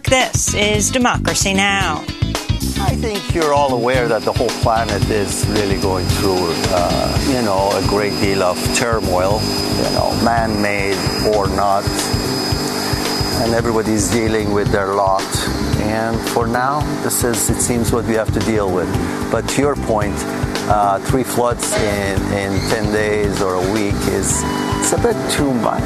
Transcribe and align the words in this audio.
This 0.00 0.54
is 0.54 0.90
Democracy 0.90 1.52
Now! 1.52 2.02
I 2.80 2.96
think 2.96 3.34
you're 3.34 3.52
all 3.52 3.74
aware 3.74 4.08
that 4.08 4.22
the 4.22 4.32
whole 4.32 4.48
planet 4.62 5.02
is 5.10 5.46
really 5.48 5.78
going 5.82 6.06
through, 6.06 6.48
uh, 6.70 7.28
you 7.28 7.42
know, 7.42 7.68
a 7.76 7.86
great 7.88 8.18
deal 8.18 8.42
of 8.42 8.56
turmoil, 8.74 9.38
you 9.76 9.90
know, 9.92 10.18
man-made 10.24 10.96
or 11.36 11.46
not, 11.48 11.84
and 13.44 13.52
everybody's 13.52 14.10
dealing 14.10 14.54
with 14.54 14.68
their 14.72 14.94
lot. 14.94 15.20
And 15.82 16.18
for 16.30 16.46
now, 16.46 16.80
this 17.02 17.22
is, 17.22 17.50
it 17.50 17.60
seems, 17.60 17.92
what 17.92 18.06
we 18.06 18.14
have 18.14 18.32
to 18.32 18.40
deal 18.40 18.72
with. 18.72 18.88
But 19.30 19.46
to 19.50 19.60
your 19.60 19.76
point, 19.76 20.16
uh, 20.68 20.98
three 21.00 21.24
floods 21.24 21.72
in, 21.72 22.22
in 22.32 22.60
10 22.70 22.92
days 22.92 23.42
or 23.42 23.54
a 23.54 23.72
week 23.72 23.94
is 24.08 24.42
it's 24.82 24.92
a 24.92 24.98
bit 24.98 25.30
too 25.30 25.54
much. 25.54 25.80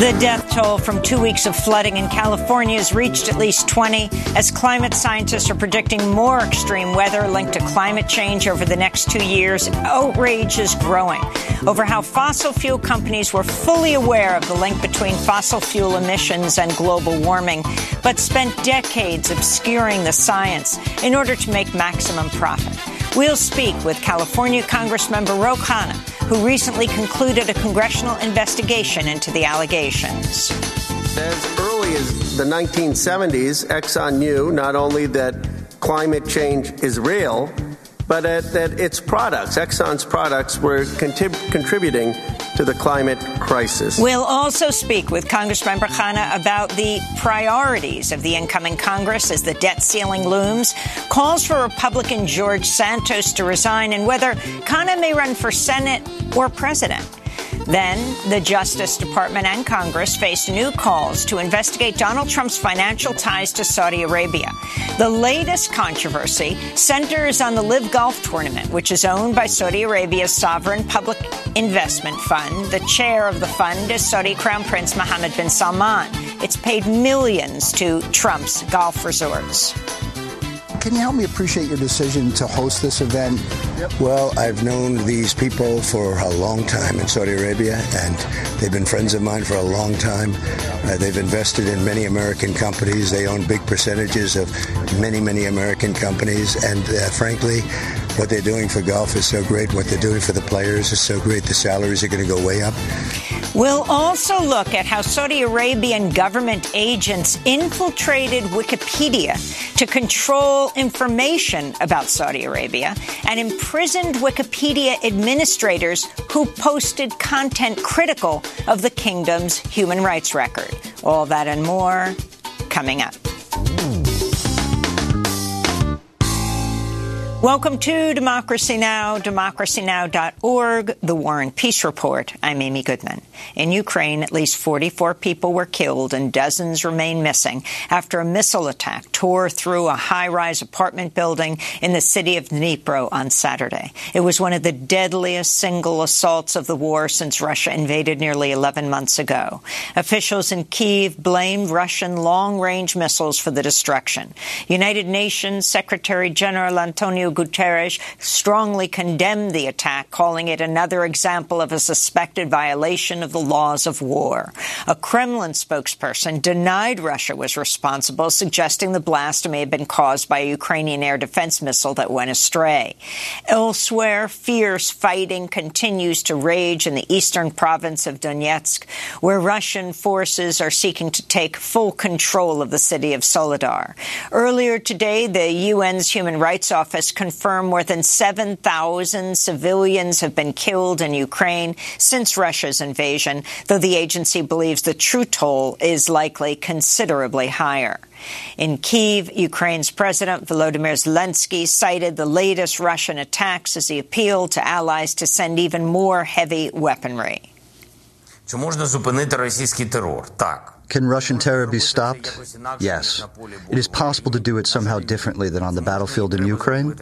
The 0.00 0.16
death 0.18 0.48
toll 0.50 0.78
from 0.78 1.02
two 1.02 1.20
weeks 1.20 1.44
of 1.44 1.54
flooding 1.54 1.98
in 1.98 2.08
California 2.08 2.78
has 2.78 2.94
reached 2.94 3.28
at 3.28 3.36
least 3.36 3.68
20 3.68 4.08
as 4.34 4.50
climate 4.50 4.94
scientists 4.94 5.50
are 5.50 5.54
predicting 5.54 6.10
more 6.10 6.40
extreme 6.40 6.94
weather 6.94 7.28
linked 7.28 7.52
to 7.52 7.60
climate 7.60 8.08
change 8.08 8.48
over 8.48 8.64
the 8.64 8.74
next 8.74 9.10
two 9.10 9.22
years. 9.24 9.68
Outrage 9.68 10.58
is 10.58 10.74
growing 10.76 11.20
over 11.66 11.84
how 11.84 12.00
fossil 12.00 12.52
fuel 12.52 12.78
companies 12.78 13.34
were 13.34 13.44
fully 13.44 13.94
aware 13.94 14.34
of 14.34 14.48
the 14.48 14.54
link 14.54 14.80
between 14.80 15.14
fossil 15.14 15.60
fuel 15.60 15.96
emissions 15.96 16.58
and 16.58 16.74
global 16.76 17.20
warming, 17.20 17.62
but 18.02 18.18
spent 18.18 18.56
decades 18.64 19.30
obscuring 19.30 20.04
the 20.04 20.12
science 20.12 20.78
in 21.02 21.14
order 21.14 21.36
to 21.36 21.50
make 21.50 21.74
maximum 21.74 22.30
profit. 22.30 22.97
We'll 23.16 23.36
speak 23.36 23.74
with 23.84 24.00
California 24.00 24.62
Congressmember 24.62 25.42
Ro 25.42 25.56
Khanna, 25.56 25.94
who 26.28 26.46
recently 26.46 26.86
concluded 26.86 27.48
a 27.48 27.54
congressional 27.54 28.16
investigation 28.16 29.08
into 29.08 29.30
the 29.32 29.44
allegations. 29.44 30.50
As 31.16 31.58
early 31.58 31.94
as 31.96 32.36
the 32.36 32.44
1970s, 32.44 33.66
Exxon 33.66 34.18
knew 34.18 34.52
not 34.52 34.76
only 34.76 35.06
that 35.06 35.34
climate 35.80 36.28
change 36.28 36.70
is 36.82 37.00
real, 37.00 37.52
but 38.06 38.22
that 38.22 38.78
its 38.78 39.00
products, 39.00 39.56
Exxon's 39.56 40.04
products, 40.04 40.58
were 40.58 40.84
contributing 40.98 42.14
to 42.58 42.64
the 42.64 42.74
climate 42.74 43.20
crisis. 43.38 44.00
We'll 44.00 44.24
also 44.24 44.70
speak 44.70 45.10
with 45.10 45.28
Congressman 45.28 45.78
Khanna 45.78 46.34
about 46.34 46.70
the 46.70 46.98
priorities 47.16 48.10
of 48.10 48.22
the 48.22 48.34
incoming 48.34 48.76
Congress 48.76 49.30
as 49.30 49.44
the 49.44 49.54
debt 49.54 49.80
ceiling 49.80 50.26
looms, 50.26 50.74
calls 51.08 51.46
for 51.46 51.62
Republican 51.62 52.26
George 52.26 52.66
Santos 52.66 53.32
to 53.34 53.44
resign, 53.44 53.92
and 53.92 54.08
whether 54.08 54.34
Khanna 54.66 55.00
may 55.00 55.14
run 55.14 55.36
for 55.36 55.52
Senate 55.52 56.02
or 56.36 56.48
president. 56.48 57.06
Then, 57.68 57.98
the 58.30 58.40
Justice 58.40 58.96
Department 58.96 59.46
and 59.46 59.66
Congress 59.66 60.16
face 60.16 60.48
new 60.48 60.70
calls 60.72 61.26
to 61.26 61.36
investigate 61.36 61.98
Donald 61.98 62.26
Trump's 62.26 62.56
financial 62.56 63.12
ties 63.12 63.52
to 63.52 63.64
Saudi 63.64 64.04
Arabia. 64.04 64.50
The 64.96 65.10
latest 65.10 65.70
controversy 65.70 66.54
centers 66.76 67.42
on 67.42 67.54
the 67.54 67.62
LIV 67.62 67.92
Golf 67.92 68.22
Tournament, 68.22 68.70
which 68.70 68.90
is 68.90 69.04
owned 69.04 69.34
by 69.34 69.44
Saudi 69.44 69.82
Arabia's 69.82 70.32
sovereign 70.32 70.82
public 70.84 71.18
investment 71.56 72.16
fund. 72.22 72.70
The 72.72 72.80
chair 72.88 73.28
of 73.28 73.38
the 73.38 73.46
fund 73.46 73.90
is 73.90 74.08
Saudi 74.08 74.34
Crown 74.34 74.64
Prince 74.64 74.96
Mohammed 74.96 75.36
bin 75.36 75.50
Salman. 75.50 76.08
It's 76.42 76.56
paid 76.56 76.86
millions 76.86 77.70
to 77.72 78.00
Trump's 78.12 78.62
golf 78.70 79.04
resorts. 79.04 79.74
Can 80.80 80.94
you 80.94 81.00
help 81.00 81.16
me 81.16 81.24
appreciate 81.24 81.66
your 81.66 81.76
decision 81.76 82.30
to 82.32 82.46
host 82.46 82.82
this 82.82 83.00
event? 83.00 83.40
Yep. 83.78 84.00
Well, 84.00 84.38
I've 84.38 84.62
known 84.62 84.94
these 85.06 85.34
people 85.34 85.82
for 85.82 86.18
a 86.18 86.28
long 86.28 86.64
time 86.66 87.00
in 87.00 87.08
Saudi 87.08 87.32
Arabia, 87.32 87.82
and 87.96 88.16
they've 88.60 88.70
been 88.70 88.86
friends 88.86 89.12
of 89.12 89.20
mine 89.20 89.42
for 89.42 89.54
a 89.54 89.62
long 89.62 89.94
time. 89.94 90.34
Uh, 90.84 90.96
they've 90.96 91.16
invested 91.16 91.66
in 91.66 91.84
many 91.84 92.04
American 92.04 92.54
companies. 92.54 93.10
They 93.10 93.26
own 93.26 93.44
big 93.46 93.66
percentages 93.66 94.36
of 94.36 94.48
many, 95.00 95.20
many 95.20 95.46
American 95.46 95.94
companies, 95.94 96.62
and 96.62 96.82
uh, 96.88 97.10
frankly, 97.10 97.60
what 98.16 98.28
they're 98.28 98.40
doing 98.40 98.68
for 98.68 98.80
golf 98.80 99.16
is 99.16 99.26
so 99.26 99.44
great. 99.44 99.74
What 99.74 99.86
they're 99.86 100.00
doing 100.00 100.20
for 100.20 100.32
the 100.32 100.42
players 100.42 100.92
is 100.92 101.00
so 101.00 101.20
great. 101.20 101.42
The 101.42 101.54
salaries 101.54 102.04
are 102.04 102.08
going 102.08 102.22
to 102.22 102.28
go 102.28 102.44
way 102.44 102.62
up. 102.62 102.74
We'll 103.58 103.90
also 103.90 104.40
look 104.40 104.72
at 104.72 104.86
how 104.86 105.02
Saudi 105.02 105.42
Arabian 105.42 106.10
government 106.10 106.70
agents 106.74 107.40
infiltrated 107.44 108.44
Wikipedia 108.44 109.34
to 109.76 109.84
control 109.84 110.70
information 110.76 111.74
about 111.80 112.04
Saudi 112.04 112.44
Arabia 112.44 112.94
and 113.28 113.40
imprisoned 113.40 114.14
Wikipedia 114.16 115.04
administrators 115.04 116.04
who 116.30 116.46
posted 116.46 117.10
content 117.18 117.82
critical 117.82 118.44
of 118.68 118.80
the 118.80 118.90
kingdom's 118.90 119.58
human 119.58 120.04
rights 120.04 120.36
record. 120.36 120.70
All 121.02 121.26
that 121.26 121.48
and 121.48 121.64
more 121.64 122.14
coming 122.70 123.02
up. 123.02 123.16
Welcome 127.40 127.78
to 127.78 128.14
Democracy 128.14 128.78
Now!, 128.78 129.18
democracynow.org, 129.18 130.96
The 131.00 131.14
War 131.14 131.40
and 131.40 131.54
Peace 131.54 131.84
Report. 131.84 132.34
I'm 132.42 132.60
Amy 132.60 132.82
Goodman. 132.82 133.22
In 133.54 133.70
Ukraine, 133.70 134.24
at 134.24 134.32
least 134.32 134.56
44 134.56 135.14
people 135.14 135.52
were 135.52 135.64
killed 135.64 136.12
and 136.12 136.32
dozens 136.32 136.84
remain 136.84 137.22
missing 137.22 137.62
after 137.90 138.18
a 138.18 138.24
missile 138.24 138.66
attack 138.66 139.12
tore 139.12 139.48
through 139.48 139.86
a 139.86 139.94
high-rise 139.94 140.62
apartment 140.62 141.14
building 141.14 141.58
in 141.80 141.92
the 141.92 142.00
city 142.00 142.38
of 142.38 142.48
Dnipro 142.48 143.08
on 143.12 143.30
Saturday. 143.30 143.92
It 144.12 144.20
was 144.20 144.40
one 144.40 144.52
of 144.52 144.64
the 144.64 144.72
deadliest 144.72 145.56
single 145.56 146.02
assaults 146.02 146.56
of 146.56 146.66
the 146.66 146.74
war 146.74 147.08
since 147.08 147.40
Russia 147.40 147.72
invaded 147.72 148.18
nearly 148.18 148.50
11 148.50 148.90
months 148.90 149.20
ago. 149.20 149.62
Officials 149.94 150.50
in 150.50 150.64
Kiev 150.64 151.16
blamed 151.16 151.70
Russian 151.70 152.16
long-range 152.16 152.96
missiles 152.96 153.38
for 153.38 153.52
the 153.52 153.62
destruction. 153.62 154.34
United 154.66 155.06
Nations 155.06 155.66
Secretary 155.66 156.30
General 156.30 156.80
Antonio 156.80 157.27
Guterres 157.30 157.98
strongly 158.18 158.88
condemned 158.88 159.52
the 159.52 159.66
attack, 159.66 160.10
calling 160.10 160.48
it 160.48 160.60
another 160.60 161.04
example 161.04 161.60
of 161.60 161.72
a 161.72 161.78
suspected 161.78 162.50
violation 162.50 163.22
of 163.22 163.32
the 163.32 163.40
laws 163.40 163.86
of 163.86 164.02
war. 164.02 164.52
A 164.86 164.94
Kremlin 164.94 165.52
spokesperson 165.52 166.40
denied 166.40 167.00
Russia 167.00 167.36
was 167.36 167.56
responsible, 167.56 168.30
suggesting 168.30 168.92
the 168.92 169.00
blast 169.00 169.48
may 169.48 169.60
have 169.60 169.70
been 169.70 169.86
caused 169.86 170.28
by 170.28 170.40
a 170.40 170.50
Ukrainian 170.50 171.02
air 171.02 171.18
defense 171.18 171.62
missile 171.62 171.94
that 171.94 172.10
went 172.10 172.30
astray. 172.30 172.96
Elsewhere, 173.46 174.28
fierce 174.28 174.90
fighting 174.90 175.48
continues 175.48 176.22
to 176.24 176.34
rage 176.36 176.86
in 176.86 176.94
the 176.94 177.12
eastern 177.12 177.50
province 177.50 178.06
of 178.06 178.20
Donetsk, 178.20 178.88
where 179.20 179.40
Russian 179.40 179.92
forces 179.92 180.60
are 180.60 180.70
seeking 180.70 181.10
to 181.10 181.26
take 181.26 181.56
full 181.56 181.92
control 181.92 182.62
of 182.62 182.70
the 182.70 182.78
city 182.78 183.14
of 183.14 183.24
Soledar. 183.24 183.94
Earlier 184.32 184.78
today, 184.78 185.26
the 185.26 185.70
UN's 185.70 186.10
Human 186.10 186.38
Rights 186.38 186.72
Office 186.72 187.12
confirmed 187.17 187.69
more 187.69 187.83
than 187.83 188.03
7,000 188.03 189.37
civilians 189.37 190.21
have 190.21 190.35
been 190.35 190.53
killed 190.53 191.01
in 191.01 191.13
Ukraine 191.13 191.75
since 191.97 192.37
Russia's 192.37 192.81
invasion, 192.81 193.43
though 193.67 193.79
the 193.79 193.95
agency 193.95 194.41
believes 194.41 194.81
the 194.81 194.93
true 194.93 195.25
toll 195.25 195.77
is 195.79 196.09
likely 196.09 196.55
considerably 196.55 197.47
higher. 197.47 197.99
In 198.57 198.77
Kiev, 198.77 199.31
Ukraine's 199.31 199.91
President 199.91 200.45
Volodymyr 200.45 200.95
Zelensky 200.95 201.67
cited 201.67 202.15
the 202.15 202.25
latest 202.25 202.79
Russian 202.79 203.17
attacks 203.17 203.75
as 203.75 203.87
he 203.87 203.99
appealed 203.99 204.51
to 204.51 204.67
allies 204.67 205.15
to 205.15 205.27
send 205.27 205.59
even 205.59 205.85
more 205.85 206.23
heavy 206.23 206.69
weaponry. 206.73 207.41
Чи 208.45 208.57
можна 208.57 208.85
зупинити 208.85 209.35
російський 209.35 209.85
терор? 209.85 210.29
Так. 210.29 210.73
Can 210.88 211.04
Russian 211.04 211.38
terror 211.38 211.66
be 211.66 211.78
stopped? 211.78 212.38
Yes. 212.80 213.22
It 213.70 213.78
is 213.78 213.88
possible 213.88 214.30
to 214.30 214.40
do 214.40 214.56
it 214.56 214.66
somehow 214.66 215.00
differently 215.00 215.50
than 215.50 215.62
on 215.62 215.74
the 215.74 215.82
battlefield 215.82 216.34
in 216.34 216.46
Ukraine? 216.46 216.94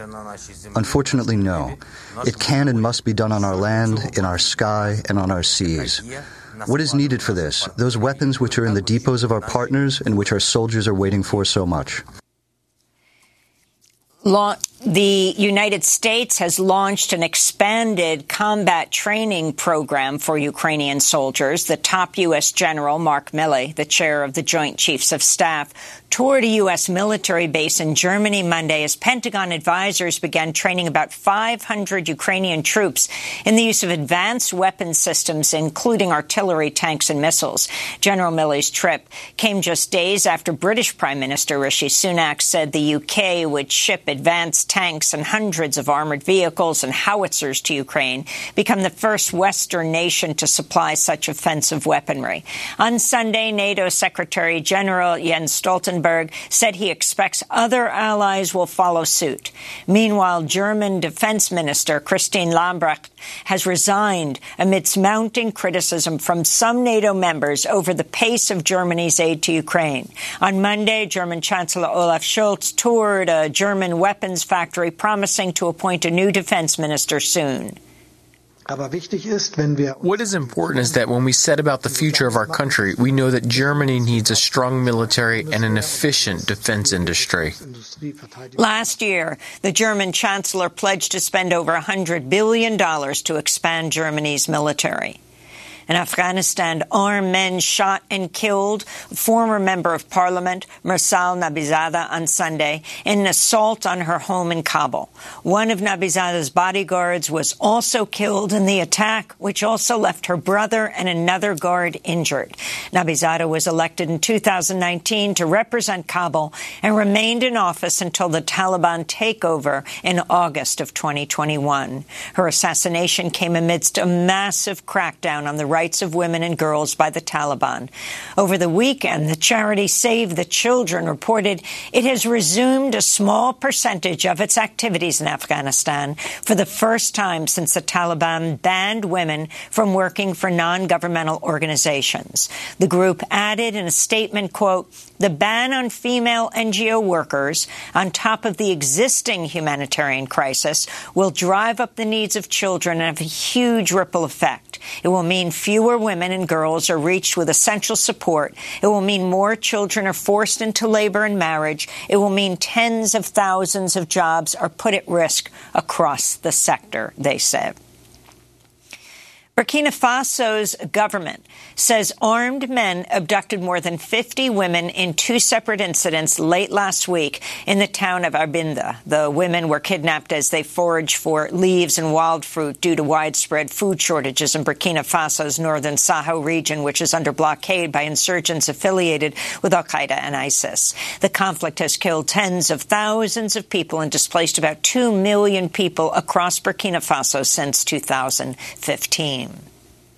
Unfortunately, 0.75 1.37
no. 1.37 1.77
It 2.25 2.37
can 2.39 2.67
and 2.67 2.81
must 2.81 3.05
be 3.05 3.13
done 3.13 3.31
on 3.31 3.45
our 3.45 3.55
land, 3.55 4.17
in 4.17 4.25
our 4.25 4.37
sky, 4.37 5.01
and 5.07 5.17
on 5.17 5.31
our 5.31 5.43
seas. 5.43 6.01
What 6.65 6.81
is 6.81 6.93
needed 6.93 7.21
for 7.21 7.33
this? 7.33 7.65
Those 7.77 7.97
weapons 7.97 8.39
which 8.39 8.57
are 8.57 8.65
in 8.65 8.73
the 8.73 8.81
depots 8.81 9.23
of 9.23 9.31
our 9.31 9.41
partners 9.41 10.01
and 10.01 10.17
which 10.17 10.31
our 10.31 10.39
soldiers 10.39 10.87
are 10.87 10.93
waiting 10.93 11.23
for 11.23 11.45
so 11.45 11.65
much. 11.65 12.03
The 14.85 15.33
United 15.35 15.83
States 15.83 16.37
has 16.37 16.59
launched 16.59 17.11
an 17.11 17.23
expanded 17.23 18.29
combat 18.29 18.91
training 18.91 19.53
program 19.53 20.19
for 20.19 20.37
Ukrainian 20.37 20.99
soldiers. 20.99 21.65
The 21.65 21.77
top 21.77 22.15
U.S. 22.19 22.51
General, 22.51 22.99
Mark 22.99 23.31
Milley, 23.31 23.73
the 23.73 23.85
chair 23.85 24.23
of 24.23 24.33
the 24.33 24.43
Joint 24.43 24.77
Chiefs 24.77 25.11
of 25.11 25.23
Staff, 25.23 25.73
toured 26.11 26.43
a 26.43 26.47
U.S. 26.61 26.89
military 26.89 27.47
base 27.47 27.79
in 27.79 27.95
Germany 27.95 28.43
Monday 28.43 28.83
as 28.83 28.95
Pentagon 28.95 29.51
advisors 29.51 30.19
began 30.19 30.53
training 30.53 30.87
about 30.87 31.11
500 31.11 32.07
Ukrainian 32.07 32.61
troops 32.61 33.09
in 33.45 33.55
the 33.55 33.63
use 33.63 33.81
of 33.83 33.89
advanced 33.89 34.53
weapon 34.53 34.93
systems, 34.93 35.53
including 35.53 36.11
artillery, 36.11 36.69
tanks, 36.69 37.09
and 37.09 37.19
missiles. 37.19 37.67
General 37.99 38.31
Milley's 38.31 38.69
trip 38.69 39.09
came 39.37 39.61
just 39.61 39.91
days 39.91 40.27
after 40.27 40.53
British 40.53 40.95
Prime 40.97 41.19
Minister 41.19 41.57
Rishi 41.57 41.87
Sunak 41.87 42.43
said 42.43 42.71
the 42.71 42.95
UK 42.95 43.49
would 43.49 43.71
ship 43.71 44.03
advanced 44.07 44.66
tanks 44.67 45.13
and 45.13 45.23
hundreds 45.23 45.77
of 45.77 45.89
armored 45.89 46.23
vehicles 46.23 46.83
and 46.83 46.93
howitzers 46.93 47.61
to 47.61 47.73
Ukraine, 47.73 48.25
become 48.55 48.83
the 48.83 48.89
first 48.89 49.33
Western 49.33 49.91
nation 49.91 50.33
to 50.35 50.47
supply 50.47 50.93
such 50.93 51.27
offensive 51.27 51.85
weaponry. 51.85 52.43
On 52.79 52.99
Sunday, 52.99 53.51
NATO 53.51 53.89
Secretary 53.89 54.61
General 54.61 55.17
Jens 55.17 55.59
Stoltenberg 55.59 56.31
said 56.49 56.75
he 56.75 56.89
expects 56.89 57.43
other 57.49 57.87
allies 57.87 58.53
will 58.53 58.65
follow 58.65 59.03
suit. 59.03 59.51
Meanwhile, 59.87 60.43
German 60.43 60.99
Defense 60.99 61.51
Minister 61.51 61.99
Christine 61.99 62.49
Lambrecht 62.49 63.09
has 63.45 63.65
resigned 63.65 64.39
amidst 64.59 64.97
mounting 64.97 65.51
criticism 65.51 66.17
from 66.17 66.45
some 66.45 66.83
NATO 66.83 67.13
members 67.13 67.65
over 67.65 67.93
the 67.93 68.03
pace 68.03 68.51
of 68.51 68.63
Germany's 68.63 69.19
aid 69.19 69.41
to 69.43 69.51
Ukraine. 69.51 70.09
On 70.41 70.61
Monday, 70.61 71.05
German 71.05 71.41
Chancellor 71.41 71.87
Olaf 71.87 72.21
Scholz 72.21 72.75
toured 72.75 73.29
a 73.29 73.49
German 73.49 73.99
weapons 73.99 74.43
factory, 74.43 74.56
promising 74.65 75.53
to 75.53 75.67
appoint 75.67 76.05
a 76.05 76.11
new 76.11 76.31
defense 76.31 76.79
minister 76.79 77.19
soon. 77.19 77.77
What 78.67 80.19
is 80.19 80.33
important 80.33 80.81
is 80.81 80.91
that 80.93 81.07
when 81.07 81.23
we 81.23 81.31
set 81.31 81.59
about 81.59 81.83
the 81.83 81.89
future 81.89 82.27
of 82.27 82.35
our 82.35 82.45
country, 82.45 82.95
we 82.95 83.13
know 83.13 83.31
that 83.31 83.47
Germany 83.47 84.01
needs 84.01 84.29
a 84.29 84.35
strong 84.35 84.83
military 84.83 85.41
and 85.41 85.63
an 85.63 85.77
efficient 85.77 86.45
defense 86.45 86.91
industry. 86.91 87.53
Last 88.57 89.01
year, 89.01 89.37
the 89.61 89.71
German 89.71 90.11
chancellor 90.11 90.67
pledged 90.67 91.13
to 91.13 91.21
spend 91.21 91.53
over 91.53 91.73
$100 91.73 92.27
billion 92.29 92.77
to 92.77 93.35
expand 93.37 93.93
Germany's 93.93 94.49
military. 94.49 95.21
In 95.87 95.95
Afghanistan, 95.95 96.83
armed 96.91 97.31
men 97.31 97.61
shot 97.61 98.03
and 98.11 98.31
killed 98.31 98.83
former 98.83 99.57
member 99.57 99.93
of 99.93 100.09
parliament 100.09 100.65
Mirsal 100.83 101.37
Nabizada 101.37 102.11
on 102.11 102.27
Sunday 102.27 102.81
in 103.05 103.19
an 103.19 103.27
assault 103.27 103.85
on 103.85 104.01
her 104.01 104.19
home 104.19 104.51
in 104.51 104.63
Kabul. 104.63 105.09
One 105.43 105.71
of 105.71 105.79
Nabizada's 105.79 106.49
bodyguards 106.49 107.31
was 107.31 107.55
also 107.61 108.05
killed 108.05 108.51
in 108.51 108.65
the 108.65 108.81
attack, 108.81 109.33
which 109.37 109.63
also 109.63 109.97
left 109.97 110.25
her 110.25 110.35
brother 110.35 110.87
and 110.87 111.07
another 111.07 111.55
guard 111.55 111.97
injured. 112.03 112.57
Nabizada 112.91 113.47
was 113.47 113.65
elected 113.65 114.09
in 114.09 114.19
2019 114.19 115.35
to 115.35 115.45
represent 115.45 116.07
Kabul 116.07 116.53
and 116.83 116.97
remained 116.97 117.43
in 117.43 117.55
office 117.55 118.01
until 118.01 118.27
the 118.27 118.41
Taliban 118.41 119.05
takeover 119.05 119.85
in 120.03 120.21
August 120.29 120.81
of 120.81 120.93
2021. 120.93 122.03
Her 122.33 122.47
assassination 122.47 123.29
came 123.29 123.55
amidst 123.55 123.97
a 123.97 124.05
massive 124.05 124.85
crackdown 124.85 125.47
on 125.47 125.55
the 125.55 125.65
rights 125.77 126.01
of 126.01 126.15
women 126.15 126.41
and 126.41 126.57
girls 126.57 126.95
by 126.95 127.11
the 127.11 127.21
Taliban. 127.21 127.87
Over 128.35 128.57
the 128.57 128.67
weekend, 128.67 129.29
the 129.29 129.35
charity 129.35 129.87
Save 129.87 130.35
the 130.35 130.43
Children 130.43 131.05
reported 131.05 131.61
it 131.93 132.03
has 132.03 132.25
resumed 132.25 132.95
a 132.95 133.01
small 133.17 133.53
percentage 133.53 134.25
of 134.25 134.41
its 134.41 134.57
activities 134.57 135.21
in 135.21 135.27
Afghanistan 135.27 136.15
for 136.41 136.55
the 136.55 136.65
first 136.65 137.13
time 137.13 137.45
since 137.45 137.75
the 137.75 137.81
Taliban 137.83 138.59
banned 138.59 139.05
women 139.05 139.49
from 139.69 139.93
working 139.93 140.33
for 140.33 140.49
non-governmental 140.49 141.41
organizations. 141.43 142.49
The 142.79 142.87
group 142.87 143.21
added 143.29 143.75
in 143.75 143.85
a 143.85 143.91
statement, 143.91 144.53
quote, 144.53 144.91
the 145.19 145.29
ban 145.29 145.73
on 145.73 145.89
female 145.89 146.49
NGO 146.55 147.03
workers, 147.03 147.67
on 147.93 148.11
top 148.11 148.45
of 148.45 148.57
the 148.57 148.71
existing 148.71 149.45
humanitarian 149.45 150.27
crisis, 150.27 150.87
will 151.13 151.31
drive 151.31 151.79
up 151.79 151.95
the 151.95 152.05
needs 152.05 152.35
of 152.35 152.49
children 152.49 152.97
and 152.97 153.17
have 153.17 153.21
a 153.21 153.29
huge 153.29 153.91
ripple 153.91 154.23
effect. 154.23 154.79
It 155.03 155.07
will 155.07 155.23
mean 155.23 155.51
fewer 155.67 155.97
women 155.97 156.31
and 156.31 156.47
girls 156.47 156.89
are 156.89 156.97
reached 156.97 157.35
with 157.35 157.49
essential 157.49 157.97
support. 157.97 158.55
It 158.81 158.87
will 158.87 159.01
mean 159.01 159.29
more 159.29 159.53
children 159.57 160.07
are 160.07 160.13
forced 160.13 160.61
into 160.61 160.87
labor 160.87 161.25
and 161.25 161.37
marriage. 161.37 161.89
It 162.07 162.15
will 162.15 162.29
mean 162.29 162.55
tens 162.55 163.13
of 163.13 163.25
thousands 163.25 163.97
of 163.97 164.07
jobs 164.07 164.55
are 164.55 164.69
put 164.69 164.93
at 164.93 165.05
risk 165.09 165.51
across 165.73 166.35
the 166.35 166.53
sector, 166.53 167.11
they 167.17 167.37
said. 167.37 167.75
Burkina 169.57 169.87
Faso's 169.87 170.75
government 170.91 171.43
says 171.73 172.13
armed 172.21 172.69
men 172.69 173.07
abducted 173.09 173.59
more 173.59 173.81
than 173.81 173.97
50 173.97 174.51
women 174.51 174.91
in 174.91 175.15
two 175.15 175.39
separate 175.39 175.81
incidents 175.81 176.37
late 176.37 176.69
last 176.71 177.07
week 177.07 177.41
in 177.65 177.79
the 177.79 177.87
town 177.87 178.23
of 178.23 178.33
Arbinda. 178.33 178.97
The 179.07 179.31
women 179.31 179.67
were 179.67 179.79
kidnapped 179.79 180.31
as 180.31 180.51
they 180.51 180.61
foraged 180.61 181.17
for 181.17 181.49
leaves 181.49 181.97
and 181.97 182.13
wild 182.13 182.45
fruit 182.45 182.79
due 182.81 182.95
to 182.97 183.03
widespread 183.03 183.71
food 183.71 183.99
shortages 183.99 184.53
in 184.53 184.63
Burkina 184.63 184.99
Faso's 184.99 185.57
northern 185.57 185.97
Sahel 185.97 186.43
region, 186.43 186.83
which 186.83 187.01
is 187.01 187.15
under 187.15 187.31
blockade 187.31 187.91
by 187.91 188.03
insurgents 188.03 188.69
affiliated 188.69 189.33
with 189.63 189.73
Al 189.73 189.83
Qaeda 189.83 190.11
and 190.11 190.35
ISIS. 190.35 190.93
The 191.21 191.29
conflict 191.29 191.79
has 191.79 191.97
killed 191.97 192.27
tens 192.27 192.69
of 192.69 192.83
thousands 192.83 193.55
of 193.55 193.71
people 193.71 194.01
and 194.01 194.11
displaced 194.11 194.59
about 194.59 194.83
2 194.83 195.11
million 195.11 195.67
people 195.67 196.13
across 196.13 196.59
Burkina 196.59 196.97
Faso 196.97 197.43
since 197.43 197.83
2015. 197.83 199.46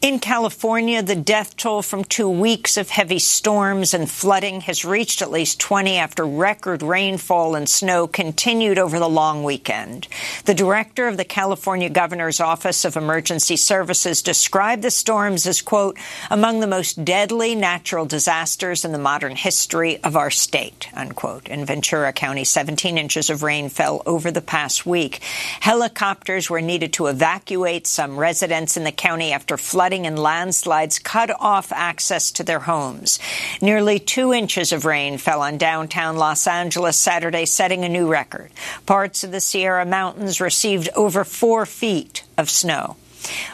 In 0.00 0.20
California, 0.20 1.02
the 1.02 1.16
death 1.16 1.56
toll 1.56 1.82
from 1.82 2.04
two 2.04 2.30
weeks 2.30 2.76
of 2.76 2.88
heavy 2.88 3.18
storms 3.18 3.92
and 3.92 4.08
flooding 4.08 4.60
has 4.60 4.84
reached 4.84 5.20
at 5.22 5.30
least 5.32 5.58
20 5.58 5.96
after 5.96 6.24
record 6.24 6.84
rainfall 6.84 7.56
and 7.56 7.68
snow 7.68 8.06
continued 8.06 8.78
over 8.78 9.00
the 9.00 9.08
long 9.08 9.42
weekend. 9.42 10.06
The 10.44 10.54
director 10.54 11.08
of 11.08 11.16
the 11.16 11.24
California 11.24 11.90
Governor's 11.90 12.38
Office 12.38 12.84
of 12.84 12.96
Emergency 12.96 13.56
Services 13.56 14.22
described 14.22 14.82
the 14.82 14.92
storms 14.92 15.48
as, 15.48 15.60
quote, 15.60 15.98
among 16.30 16.60
the 16.60 16.68
most 16.68 17.04
deadly 17.04 17.56
natural 17.56 18.06
disasters 18.06 18.84
in 18.84 18.92
the 18.92 18.98
modern 18.98 19.34
history 19.34 19.98
of 20.04 20.14
our 20.14 20.30
state, 20.30 20.88
unquote. 20.94 21.48
In 21.48 21.64
Ventura 21.64 22.12
County, 22.12 22.44
17 22.44 22.98
inches 22.98 23.30
of 23.30 23.42
rain 23.42 23.68
fell 23.68 24.04
over 24.06 24.30
the 24.30 24.40
past 24.40 24.86
week. 24.86 25.20
Helicopters 25.58 26.48
were 26.48 26.60
needed 26.60 26.92
to 26.92 27.06
evacuate 27.06 27.88
some 27.88 28.16
residents 28.16 28.76
in 28.76 28.84
the 28.84 28.92
county 28.92 29.32
after 29.32 29.56
flooding 29.56 29.87
flooding 29.88 30.06
and 30.06 30.18
landslides 30.18 30.98
cut 30.98 31.30
off 31.40 31.72
access 31.72 32.30
to 32.30 32.44
their 32.44 32.58
homes. 32.58 33.18
Nearly 33.62 33.98
two 33.98 34.34
inches 34.34 34.70
of 34.70 34.84
rain 34.84 35.16
fell 35.16 35.40
on 35.40 35.56
downtown 35.56 36.18
Los 36.18 36.46
Angeles 36.46 36.98
Saturday, 36.98 37.46
setting 37.46 37.84
a 37.84 37.88
new 37.88 38.06
record. 38.06 38.50
Parts 38.84 39.24
of 39.24 39.30
the 39.30 39.40
Sierra 39.40 39.86
Mountains 39.86 40.42
received 40.42 40.90
over 40.94 41.24
four 41.24 41.64
feet 41.64 42.22
of 42.36 42.50
snow. 42.50 42.96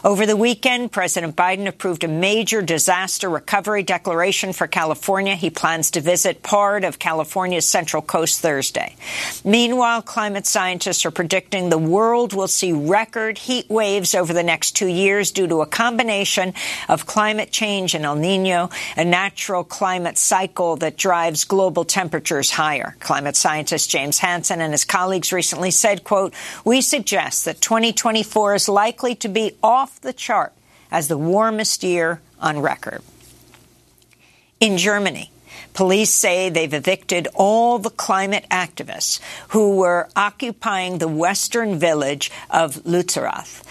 Over 0.04 0.26
the 0.26 0.36
weekend, 0.36 0.92
President 0.92 1.34
Biden 1.34 1.66
approved 1.66 2.04
a 2.04 2.08
major 2.08 2.60
disaster 2.60 3.30
recovery 3.30 3.82
declaration 3.82 4.52
for 4.52 4.66
California. 4.66 5.34
He 5.34 5.50
plans 5.50 5.90
to 5.92 6.00
visit 6.00 6.42
part 6.42 6.84
of 6.84 6.98
California's 6.98 7.66
Central 7.66 8.02
Coast 8.02 8.40
Thursday. 8.40 8.96
Meanwhile, 9.44 10.02
climate 10.02 10.46
scientists 10.46 11.06
are 11.06 11.10
predicting 11.10 11.70
the 11.70 11.78
world 11.78 12.34
will 12.34 12.48
see 12.48 12.72
record 12.72 13.38
heat 13.38 13.70
waves 13.70 14.14
over 14.14 14.32
the 14.32 14.42
next 14.42 14.72
two 14.72 14.86
years 14.86 15.30
due 15.30 15.46
to 15.46 15.62
a 15.62 15.66
combination 15.66 16.52
of 16.88 17.06
climate 17.06 17.50
change 17.50 17.94
and 17.94 18.04
El 18.04 18.16
Nino, 18.16 18.70
a 18.96 19.04
natural 19.04 19.64
climate 19.64 20.18
cycle 20.18 20.76
that 20.76 20.96
drives 20.96 21.44
global 21.44 21.84
temperatures 21.84 22.50
higher. 22.50 22.96
Climate 23.00 23.36
scientist 23.36 23.90
James 23.90 24.18
Hansen 24.18 24.60
and 24.60 24.72
his 24.72 24.84
colleagues 24.84 25.32
recently 25.32 25.70
said, 25.70 26.04
quote, 26.04 26.34
we 26.64 26.80
suggest 26.80 27.44
that 27.46 27.60
2024 27.60 28.54
is 28.54 28.68
likely 28.68 29.14
to 29.16 29.28
be 29.28 29.53
off 29.62 30.00
the 30.00 30.12
chart 30.12 30.52
as 30.90 31.08
the 31.08 31.18
warmest 31.18 31.82
year 31.82 32.20
on 32.40 32.60
record. 32.60 33.02
In 34.60 34.78
Germany, 34.78 35.30
Police 35.74 36.10
say 36.10 36.48
they've 36.50 36.72
evicted 36.72 37.26
all 37.34 37.80
the 37.80 37.90
climate 37.90 38.46
activists 38.48 39.18
who 39.48 39.76
were 39.76 40.08
occupying 40.14 40.98
the 40.98 41.08
western 41.08 41.78
village 41.80 42.30
of 42.48 42.76
Lützerath. 42.84 43.62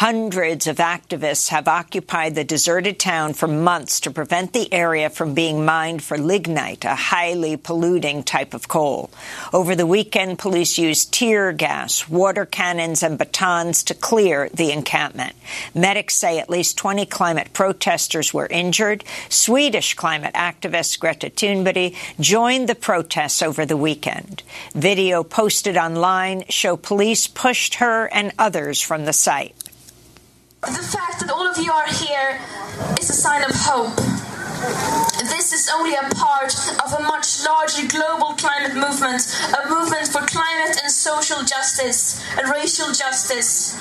Hundreds 0.00 0.66
of 0.66 0.78
activists 0.78 1.48
have 1.48 1.68
occupied 1.68 2.34
the 2.34 2.42
deserted 2.42 2.98
town 2.98 3.34
for 3.34 3.46
months 3.46 4.00
to 4.00 4.10
prevent 4.10 4.54
the 4.54 4.72
area 4.72 5.10
from 5.10 5.34
being 5.34 5.62
mined 5.62 6.02
for 6.02 6.16
lignite, 6.16 6.86
a 6.86 6.94
highly 6.94 7.54
polluting 7.54 8.22
type 8.22 8.54
of 8.54 8.66
coal. 8.66 9.10
Over 9.52 9.74
the 9.74 9.84
weekend, 9.84 10.38
police 10.38 10.78
used 10.78 11.12
tear 11.12 11.52
gas, 11.52 12.08
water 12.08 12.46
cannons, 12.46 13.02
and 13.02 13.18
batons 13.18 13.82
to 13.82 13.94
clear 13.94 14.48
the 14.54 14.72
encampment. 14.72 15.34
Medics 15.74 16.14
say 16.14 16.38
at 16.38 16.48
least 16.48 16.78
20 16.78 17.04
climate 17.04 17.52
protesters 17.52 18.32
were 18.32 18.46
injured. 18.46 19.04
Swedish 19.28 19.92
climate 19.92 20.32
activist 20.32 20.98
Greta 20.98 21.28
Thunberg 21.28 21.94
joined 22.18 22.70
the 22.70 22.74
protests 22.74 23.42
over 23.42 23.66
the 23.66 23.76
weekend. 23.76 24.42
Video 24.72 25.22
posted 25.22 25.76
online 25.76 26.44
show 26.48 26.78
police 26.78 27.26
pushed 27.26 27.74
her 27.74 28.06
and 28.06 28.32
others 28.38 28.80
from 28.80 29.04
the 29.04 29.12
site. 29.12 29.54
The 30.62 30.84
fact 30.84 31.20
that 31.20 31.30
all 31.30 31.46
of 31.48 31.56
you 31.56 31.72
are 31.72 31.88
here 31.88 32.38
is 33.00 33.08
a 33.08 33.14
sign 33.14 33.42
of 33.42 33.50
hope. 33.54 33.96
This 35.24 35.54
is 35.54 35.70
only 35.72 35.94
a 35.94 36.04
part 36.14 36.52
of 36.84 36.92
a 36.92 37.02
much 37.02 37.42
larger 37.42 37.88
global 37.88 38.36
climate 38.36 38.76
movement, 38.76 39.24
a 39.56 39.68
movement 39.72 40.08
for 40.08 40.20
climate 40.28 40.76
and 40.82 40.92
social 40.92 41.42
justice 41.44 42.20
and 42.36 42.50
racial 42.50 42.92
justice. 42.92 43.72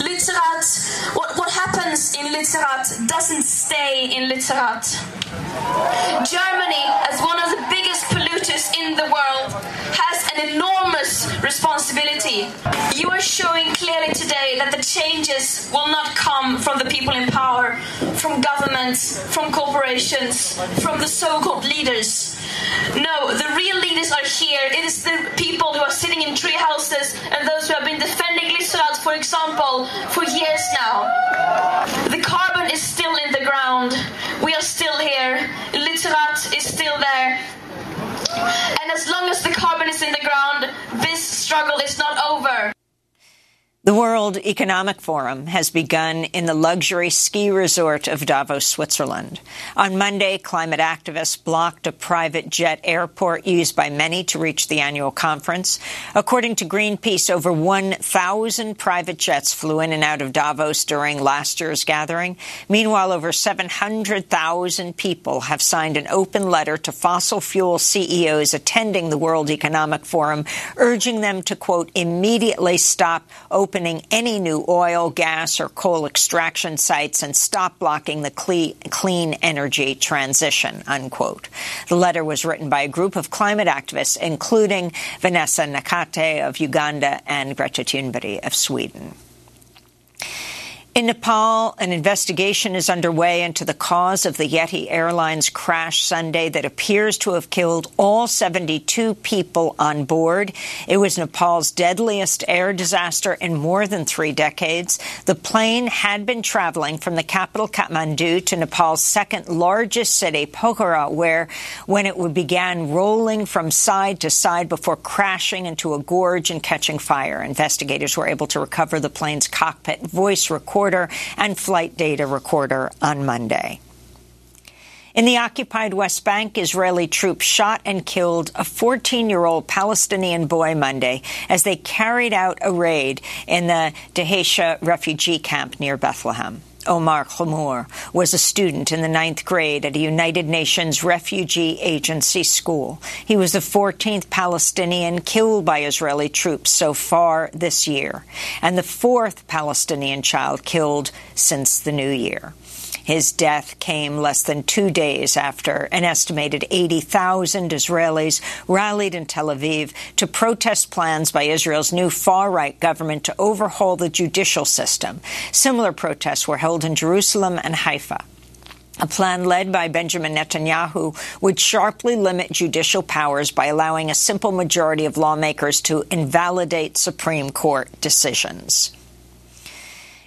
Lützerath, 0.00 1.14
what, 1.14 1.36
what 1.36 1.50
happens 1.50 2.16
in 2.16 2.32
Lützerath 2.32 3.06
doesn't 3.06 3.42
stay 3.42 4.08
in 4.08 4.30
Lützerath. 4.30 4.96
Germany, 6.24 6.84
as 7.12 7.20
one 7.20 7.36
of 7.44 7.50
the 7.50 7.66
biggest 7.68 8.08
in 8.50 8.96
the 8.96 9.04
world, 9.04 9.52
has 9.94 10.26
an 10.34 10.50
enormous 10.50 11.30
responsibility. 11.40 12.50
You 12.98 13.08
are 13.10 13.20
showing 13.20 13.66
clearly 13.74 14.12
today 14.12 14.58
that 14.58 14.74
the 14.74 14.82
changes 14.82 15.70
will 15.72 15.86
not 15.86 16.16
come 16.16 16.58
from 16.58 16.78
the 16.78 16.84
people 16.86 17.14
in 17.14 17.28
power, 17.28 17.76
from 18.18 18.40
governments, 18.40 19.22
from 19.32 19.52
corporations, 19.52 20.58
from 20.82 20.98
the 20.98 21.06
so 21.06 21.40
called 21.40 21.64
leaders. 21.64 22.36
No, 22.96 23.32
the 23.38 23.54
real 23.54 23.78
leaders 23.78 24.10
are 24.10 24.26
here. 24.26 24.66
It 24.66 24.84
is 24.84 25.04
the 25.04 25.30
people 25.36 25.72
who 25.72 25.80
are 25.80 25.92
sitting 25.92 26.22
in 26.22 26.34
tree 26.34 26.58
houses 26.58 27.14
and 27.30 27.46
those 27.46 27.68
who 27.68 27.74
have 27.74 27.84
been 27.84 28.00
defending 28.00 28.50
Lützerath, 28.50 28.98
for 28.98 29.14
example, 29.14 29.86
for 30.10 30.24
years 30.24 30.64
now. 30.74 31.06
The 32.10 32.20
carbon 32.20 32.68
is 32.72 32.82
still 32.82 33.14
in 33.14 33.30
the 33.30 33.44
ground. 33.46 33.94
We 34.42 34.54
are 34.54 34.60
still 34.60 34.98
here. 34.98 35.48
Lützerath 35.72 36.50
is 36.56 36.66
still 36.66 36.98
there. 36.98 37.38
And 38.36 38.90
as 38.92 39.08
long 39.08 39.28
as 39.28 39.42
the 39.42 39.50
carbon 39.50 39.88
is 39.88 40.02
in 40.02 40.12
the 40.12 40.20
ground, 40.20 40.70
this 41.02 41.22
struggle 41.22 41.78
is 41.78 41.98
not 41.98 42.18
over. 42.30 42.72
The 43.90 43.96
World 43.96 44.36
Economic 44.36 45.00
Forum 45.00 45.48
has 45.48 45.70
begun 45.70 46.22
in 46.22 46.46
the 46.46 46.54
luxury 46.54 47.10
ski 47.10 47.50
resort 47.50 48.06
of 48.06 48.24
Davos, 48.24 48.64
Switzerland. 48.64 49.40
On 49.76 49.98
Monday, 49.98 50.38
climate 50.38 50.78
activists 50.78 51.42
blocked 51.42 51.88
a 51.88 51.92
private 51.92 52.48
jet 52.48 52.78
airport 52.84 53.48
used 53.48 53.74
by 53.74 53.90
many 53.90 54.22
to 54.26 54.38
reach 54.38 54.68
the 54.68 54.78
annual 54.78 55.10
conference. 55.10 55.80
According 56.14 56.54
to 56.56 56.66
Greenpeace, 56.66 57.30
over 57.30 57.52
1,000 57.52 58.78
private 58.78 59.18
jets 59.18 59.52
flew 59.52 59.80
in 59.80 59.92
and 59.92 60.04
out 60.04 60.22
of 60.22 60.32
Davos 60.32 60.84
during 60.84 61.20
last 61.20 61.60
year's 61.60 61.82
gathering. 61.82 62.36
Meanwhile, 62.68 63.10
over 63.10 63.32
700,000 63.32 64.96
people 64.96 65.40
have 65.40 65.60
signed 65.60 65.96
an 65.96 66.06
open 66.06 66.48
letter 66.48 66.76
to 66.76 66.92
fossil 66.92 67.40
fuel 67.40 67.80
CEOs 67.80 68.54
attending 68.54 69.10
the 69.10 69.18
World 69.18 69.50
Economic 69.50 70.04
Forum, 70.04 70.44
urging 70.76 71.22
them 71.22 71.42
to, 71.42 71.56
quote, 71.56 71.90
immediately 71.96 72.78
stop 72.78 73.28
open 73.50 73.79
opening 73.80 74.04
any 74.10 74.38
new 74.38 74.62
oil, 74.68 75.08
gas, 75.08 75.58
or 75.58 75.70
coal 75.70 76.04
extraction 76.04 76.76
sites 76.76 77.22
and 77.22 77.34
stop 77.34 77.78
blocking 77.78 78.20
the 78.20 78.30
clean 78.30 79.32
energy 79.40 79.94
transition, 79.94 80.82
unquote. 80.86 81.48
The 81.88 81.96
letter 81.96 82.22
was 82.22 82.44
written 82.44 82.68
by 82.68 82.82
a 82.82 82.88
group 82.88 83.16
of 83.16 83.30
climate 83.30 83.68
activists, 83.68 84.20
including 84.20 84.92
Vanessa 85.20 85.62
Nakate 85.62 86.46
of 86.46 86.58
Uganda 86.58 87.22
and 87.26 87.56
Greta 87.56 87.82
Thunberg 87.82 88.44
of 88.44 88.54
Sweden. 88.54 89.14
In 91.00 91.06
Nepal, 91.06 91.74
an 91.78 91.92
investigation 91.92 92.74
is 92.74 92.90
underway 92.90 93.42
into 93.42 93.64
the 93.64 93.72
cause 93.72 94.26
of 94.26 94.36
the 94.36 94.46
Yeti 94.46 94.86
Airlines 94.90 95.48
crash 95.48 96.04
Sunday 96.04 96.50
that 96.50 96.66
appears 96.66 97.16
to 97.18 97.32
have 97.32 97.48
killed 97.48 97.90
all 97.96 98.26
72 98.26 99.14
people 99.14 99.74
on 99.78 100.04
board. 100.04 100.52
It 100.86 100.98
was 100.98 101.16
Nepal's 101.16 101.70
deadliest 101.70 102.44
air 102.46 102.74
disaster 102.74 103.32
in 103.32 103.56
more 103.56 103.86
than 103.86 104.04
three 104.04 104.32
decades. 104.32 104.98
The 105.24 105.34
plane 105.34 105.86
had 105.86 106.26
been 106.26 106.42
traveling 106.42 106.98
from 106.98 107.14
the 107.14 107.22
capital 107.22 107.66
Kathmandu 107.66 108.44
to 108.44 108.56
Nepal's 108.56 109.02
second 109.02 109.48
largest 109.48 110.16
city, 110.16 110.44
Pokhara, 110.44 111.10
where 111.10 111.48
when 111.86 112.04
it 112.04 112.34
began 112.34 112.90
rolling 112.90 113.46
from 113.46 113.70
side 113.70 114.20
to 114.20 114.28
side 114.28 114.68
before 114.68 114.96
crashing 114.96 115.64
into 115.64 115.94
a 115.94 116.02
gorge 116.02 116.50
and 116.50 116.62
catching 116.62 116.98
fire. 116.98 117.42
Investigators 117.42 118.18
were 118.18 118.28
able 118.28 118.48
to 118.48 118.60
recover 118.60 119.00
the 119.00 119.08
plane's 119.08 119.48
cockpit 119.48 120.02
voice 120.02 120.50
recorder 120.50 120.89
recorder 120.90 121.12
and 121.36 121.58
flight 121.58 121.96
data 121.96 122.26
recorder 122.26 122.90
on 123.00 123.24
Monday. 123.24 123.80
In 125.12 125.24
the 125.24 125.38
occupied 125.38 125.92
West 125.92 126.24
Bank, 126.24 126.56
Israeli 126.56 127.08
troops 127.08 127.44
shot 127.44 127.80
and 127.84 128.06
killed 128.06 128.50
a 128.54 128.62
14-year-old 128.62 129.66
Palestinian 129.66 130.46
boy 130.46 130.76
Monday 130.76 131.22
as 131.48 131.64
they 131.64 131.76
carried 131.76 132.32
out 132.32 132.58
a 132.62 132.72
raid 132.72 133.20
in 133.48 133.66
the 133.66 133.92
Dheisheh 134.14 134.78
refugee 134.82 135.40
camp 135.40 135.80
near 135.80 135.96
Bethlehem. 135.96 136.62
Omar 136.86 137.24
Khumur 137.24 137.86
was 138.12 138.32
a 138.32 138.38
student 138.38 138.92
in 138.92 139.02
the 139.02 139.08
ninth 139.08 139.44
grade 139.44 139.84
at 139.84 139.96
a 139.96 139.98
United 139.98 140.48
Nations 140.48 141.04
Refugee 141.04 141.78
Agency 141.80 142.42
school. 142.42 143.00
He 143.24 143.36
was 143.36 143.52
the 143.52 143.58
14th 143.58 144.30
Palestinian 144.30 145.20
killed 145.20 145.64
by 145.64 145.80
Israeli 145.80 146.28
troops 146.28 146.70
so 146.70 146.94
far 146.94 147.50
this 147.52 147.86
year, 147.86 148.24
and 148.62 148.78
the 148.78 148.82
fourth 148.82 149.46
Palestinian 149.46 150.22
child 150.22 150.64
killed 150.64 151.10
since 151.34 151.80
the 151.80 151.92
new 151.92 152.10
year. 152.10 152.54
His 153.04 153.32
death 153.32 153.78
came 153.78 154.18
less 154.18 154.42
than 154.42 154.62
two 154.62 154.90
days 154.90 155.36
after 155.36 155.88
an 155.90 156.04
estimated 156.04 156.64
80,000 156.70 157.70
Israelis 157.70 158.40
rallied 158.68 159.14
in 159.14 159.26
Tel 159.26 159.46
Aviv 159.46 159.92
to 160.16 160.26
protest 160.26 160.90
plans 160.90 161.32
by 161.32 161.44
Israel's 161.44 161.92
new 161.92 162.10
far-right 162.10 162.78
government 162.80 163.24
to 163.24 163.34
overhaul 163.38 163.96
the 163.96 164.08
judicial 164.08 164.64
system. 164.64 165.20
Similar 165.52 165.92
protests 165.92 166.46
were 166.46 166.58
held 166.58 166.84
in 166.84 166.94
Jerusalem 166.94 167.58
and 167.62 167.74
Haifa. 167.74 168.24
A 169.00 169.06
plan 169.06 169.44
led 169.46 169.72
by 169.72 169.88
Benjamin 169.88 170.34
Netanyahu 170.34 171.16
would 171.40 171.58
sharply 171.58 172.16
limit 172.16 172.52
judicial 172.52 173.02
powers 173.02 173.50
by 173.50 173.66
allowing 173.66 174.10
a 174.10 174.14
simple 174.14 174.52
majority 174.52 175.06
of 175.06 175.16
lawmakers 175.16 175.80
to 175.82 176.04
invalidate 176.10 176.98
Supreme 176.98 177.50
Court 177.50 177.88
decisions. 178.02 178.92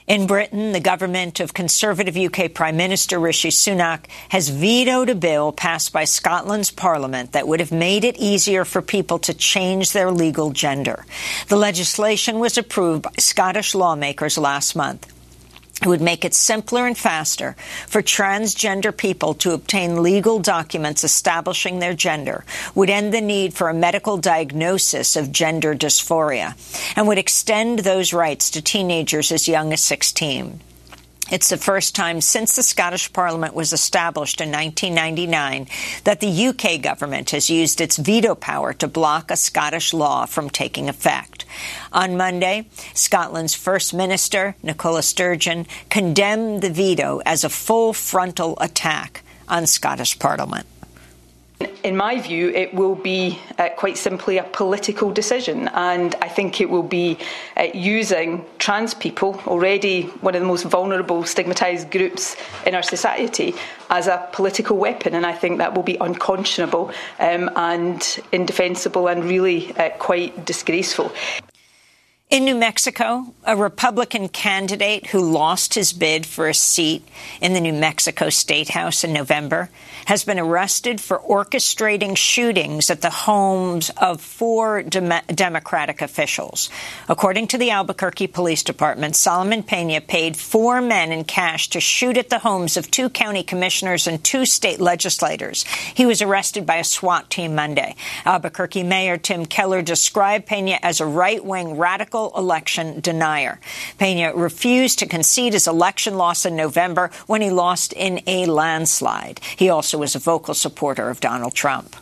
In 0.06 0.28
Britain, 0.28 0.74
the 0.74 0.82
government 0.82 1.40
of 1.40 1.54
Conservative 1.54 2.18
UK 2.18 2.54
Prime 2.54 2.76
Minister 2.76 3.20
Rishi 3.20 3.50
Sunak 3.50 4.06
has 4.30 4.50
vetoed 4.50 5.10
a 5.10 5.16
bill 5.16 5.54
passed 5.54 5.94
by 5.94 6.04
Scotland's 6.04 6.72
Parliament 6.72 7.32
that 7.32 7.48
would 7.48 7.62
have 7.62 7.72
made 7.72 8.04
it 8.04 8.18
easier 8.18 8.66
for 8.66 8.82
people 8.82 9.18
to 9.20 9.34
change 9.34 9.94
their 9.94 10.12
legal 10.12 10.52
gender. 10.52 11.06
The 11.48 11.56
legislation 11.56 12.40
was 12.40 12.58
approved 12.58 13.04
by 13.04 13.12
Scottish 13.18 13.74
lawmakers 13.74 14.38
last 14.38 14.76
month. 14.76 15.13
It 15.84 15.90
would 15.90 16.02
make 16.02 16.24
it 16.24 16.34
simpler 16.34 16.88
and 16.88 16.98
faster 16.98 17.58
for 17.88 18.02
transgender 18.02 18.96
people 18.96 19.34
to 19.36 19.52
obtain 19.52 20.02
legal 20.02 20.40
documents 20.40 21.04
establishing 21.04 21.80
their 21.80 21.94
gender, 21.94 22.46
would 22.74 22.90
end 22.90 23.14
the 23.14 23.20
need 23.20 23.54
for 23.54 23.68
a 23.68 23.74
medical 23.74 24.16
diagnosis 24.16 25.18
of 25.18 25.34
gender 25.34 25.76
dysphoria, 25.76 26.56
and 26.96 27.06
would 27.06 27.18
extend 27.18 27.80
those 27.80 28.14
rights 28.14 28.50
to 28.52 28.62
teenagers 28.62 29.30
as 29.30 29.50
young 29.50 29.74
as 29.74 29.82
16. 29.82 30.62
It's 31.32 31.50
the 31.50 31.58
first 31.58 31.96
time 31.96 32.22
since 32.22 32.56
the 32.56 32.64
Scottish 32.64 33.12
Parliament 33.12 33.54
was 33.54 33.74
established 33.74 34.40
in 34.40 34.52
1999 34.52 35.68
that 36.04 36.20
the 36.20 36.48
UK 36.48 36.82
government 36.82 37.32
has 37.32 37.50
used 37.50 37.82
its 37.82 37.98
veto 37.98 38.36
power 38.36 38.72
to 38.74 38.88
block 38.88 39.32
a 39.32 39.36
Scottish 39.36 39.94
law 39.94 40.26
from 40.28 40.50
taking 40.50 40.88
effect. 40.88 41.33
On 41.92 42.18
Monday, 42.18 42.68
Scotland's 42.94 43.54
First 43.54 43.94
Minister, 43.94 44.56
Nicola 44.64 45.04
Sturgeon, 45.04 45.68
condemned 45.90 46.62
the 46.62 46.70
veto 46.70 47.22
as 47.26 47.44
a 47.44 47.50
full 47.50 47.94
frontal 47.94 48.58
attack 48.60 49.24
on 49.48 49.68
Scottish 49.68 50.20
Parliament. 50.20 50.68
In 51.84 51.96
my 51.98 52.20
view, 52.20 52.50
it 52.50 52.74
will 52.74 52.96
be 52.96 53.40
uh, 53.58 53.70
quite 53.76 53.98
simply 53.98 54.38
a 54.38 54.44
political 54.44 55.12
decision, 55.12 55.68
and 55.74 56.16
I 56.22 56.30
think 56.30 56.62
it 56.62 56.70
will 56.70 56.84
be 56.84 57.18
uh, 57.58 57.68
using 57.74 58.46
trans 58.58 58.94
people, 58.94 59.42
already 59.48 60.04
one 60.22 60.36
of 60.36 60.42
the 60.42 60.48
most 60.48 60.64
vulnerable, 60.64 61.24
stigmatised 61.24 61.92
groups 61.92 62.36
in 62.66 62.76
our 62.76 62.84
society, 62.84 63.56
as 63.90 64.08
a 64.08 64.28
political 64.32 64.78
weapon, 64.78 65.16
and 65.16 65.26
I 65.26 65.34
think 65.34 65.58
that 65.58 65.76
will 65.76 65.84
be 65.84 65.98
unconscionable 66.00 66.92
um, 67.20 67.50
and 67.56 68.20
indefensible 68.32 69.08
and 69.08 69.24
really 69.24 69.76
uh, 69.76 69.90
quite 69.92 70.46
disgraceful. 70.46 71.12
In 72.30 72.46
New 72.46 72.56
Mexico, 72.56 73.28
a 73.46 73.56
Republican 73.56 74.28
candidate 74.28 75.08
who 75.08 75.20
lost 75.22 75.76
his 75.76 75.94
bid 75.94 76.26
for 76.26 76.48
a 76.48 76.54
seat 76.56 77.08
in 77.42 77.54
the 77.54 77.62
New 77.62 77.74
Mexico 77.74 78.30
State 78.30 78.70
House 78.70 79.04
in 79.04 79.14
November 79.14 79.70
has 80.06 80.24
been 80.24 80.40
arrested 80.40 81.00
for 81.00 81.20
orchestrating 81.20 82.16
shootings 82.18 82.90
at 82.90 83.02
the 83.02 83.10
homes 83.10 83.90
of 83.98 84.22
four 84.22 84.84
dem- 84.84 85.22
Democratic 85.28 86.02
officials. 86.02 86.70
According 87.08 87.48
to 87.48 87.58
the 87.58 87.72
Albuquerque 87.72 88.28
Police 88.28 88.64
Department, 88.64 89.16
Solomon 89.16 89.64
Pena 89.64 90.02
paid 90.02 90.38
four 90.38 90.82
men 90.82 91.12
in 91.12 91.24
cash 91.24 91.70
to 91.70 91.80
shoot 91.80 92.18
at 92.18 92.30
the 92.30 92.40
homes 92.40 92.78
of 92.78 92.90
two 92.90 93.10
county 93.10 93.44
commissioners 93.44 94.08
and 94.08 94.24
two 94.24 94.46
state 94.46 94.80
legislators. 94.80 95.64
He 95.64 96.06
was 96.06 96.22
arrested 96.22 96.66
by 96.66 96.78
a 96.78 96.84
SWAT 96.84 97.30
team 97.30 97.56
Monday. 97.56 97.96
Albuquerque 98.26 98.84
Mayor 98.84 99.18
Tim 99.18 99.46
Keller 99.46 99.82
described 99.82 100.46
Pena 100.46 100.80
as 100.82 101.00
a 101.00 101.06
right-wing 101.06 101.78
radical 101.78 102.32
election 102.38 103.00
denier. 103.00 103.60
Pena 103.98 104.34
refused 104.34 105.00
to 105.00 105.06
concede 105.06 105.54
his 105.54 105.68
election 105.68 106.18
loss 106.18 106.46
in 106.46 106.56
November 106.56 107.12
when 107.28 107.42
he 107.42 107.50
lost 107.50 107.94
in 107.94 108.22
a 108.28 108.46
landslide. 108.46 109.40
He 109.58 109.70
also 109.70 109.93
was 109.98 110.16
a 110.16 110.20
vocal 110.20 110.54
supporter 110.54 111.10
of 111.10 111.20
Donald 111.20 111.54
Trump. 111.54 111.96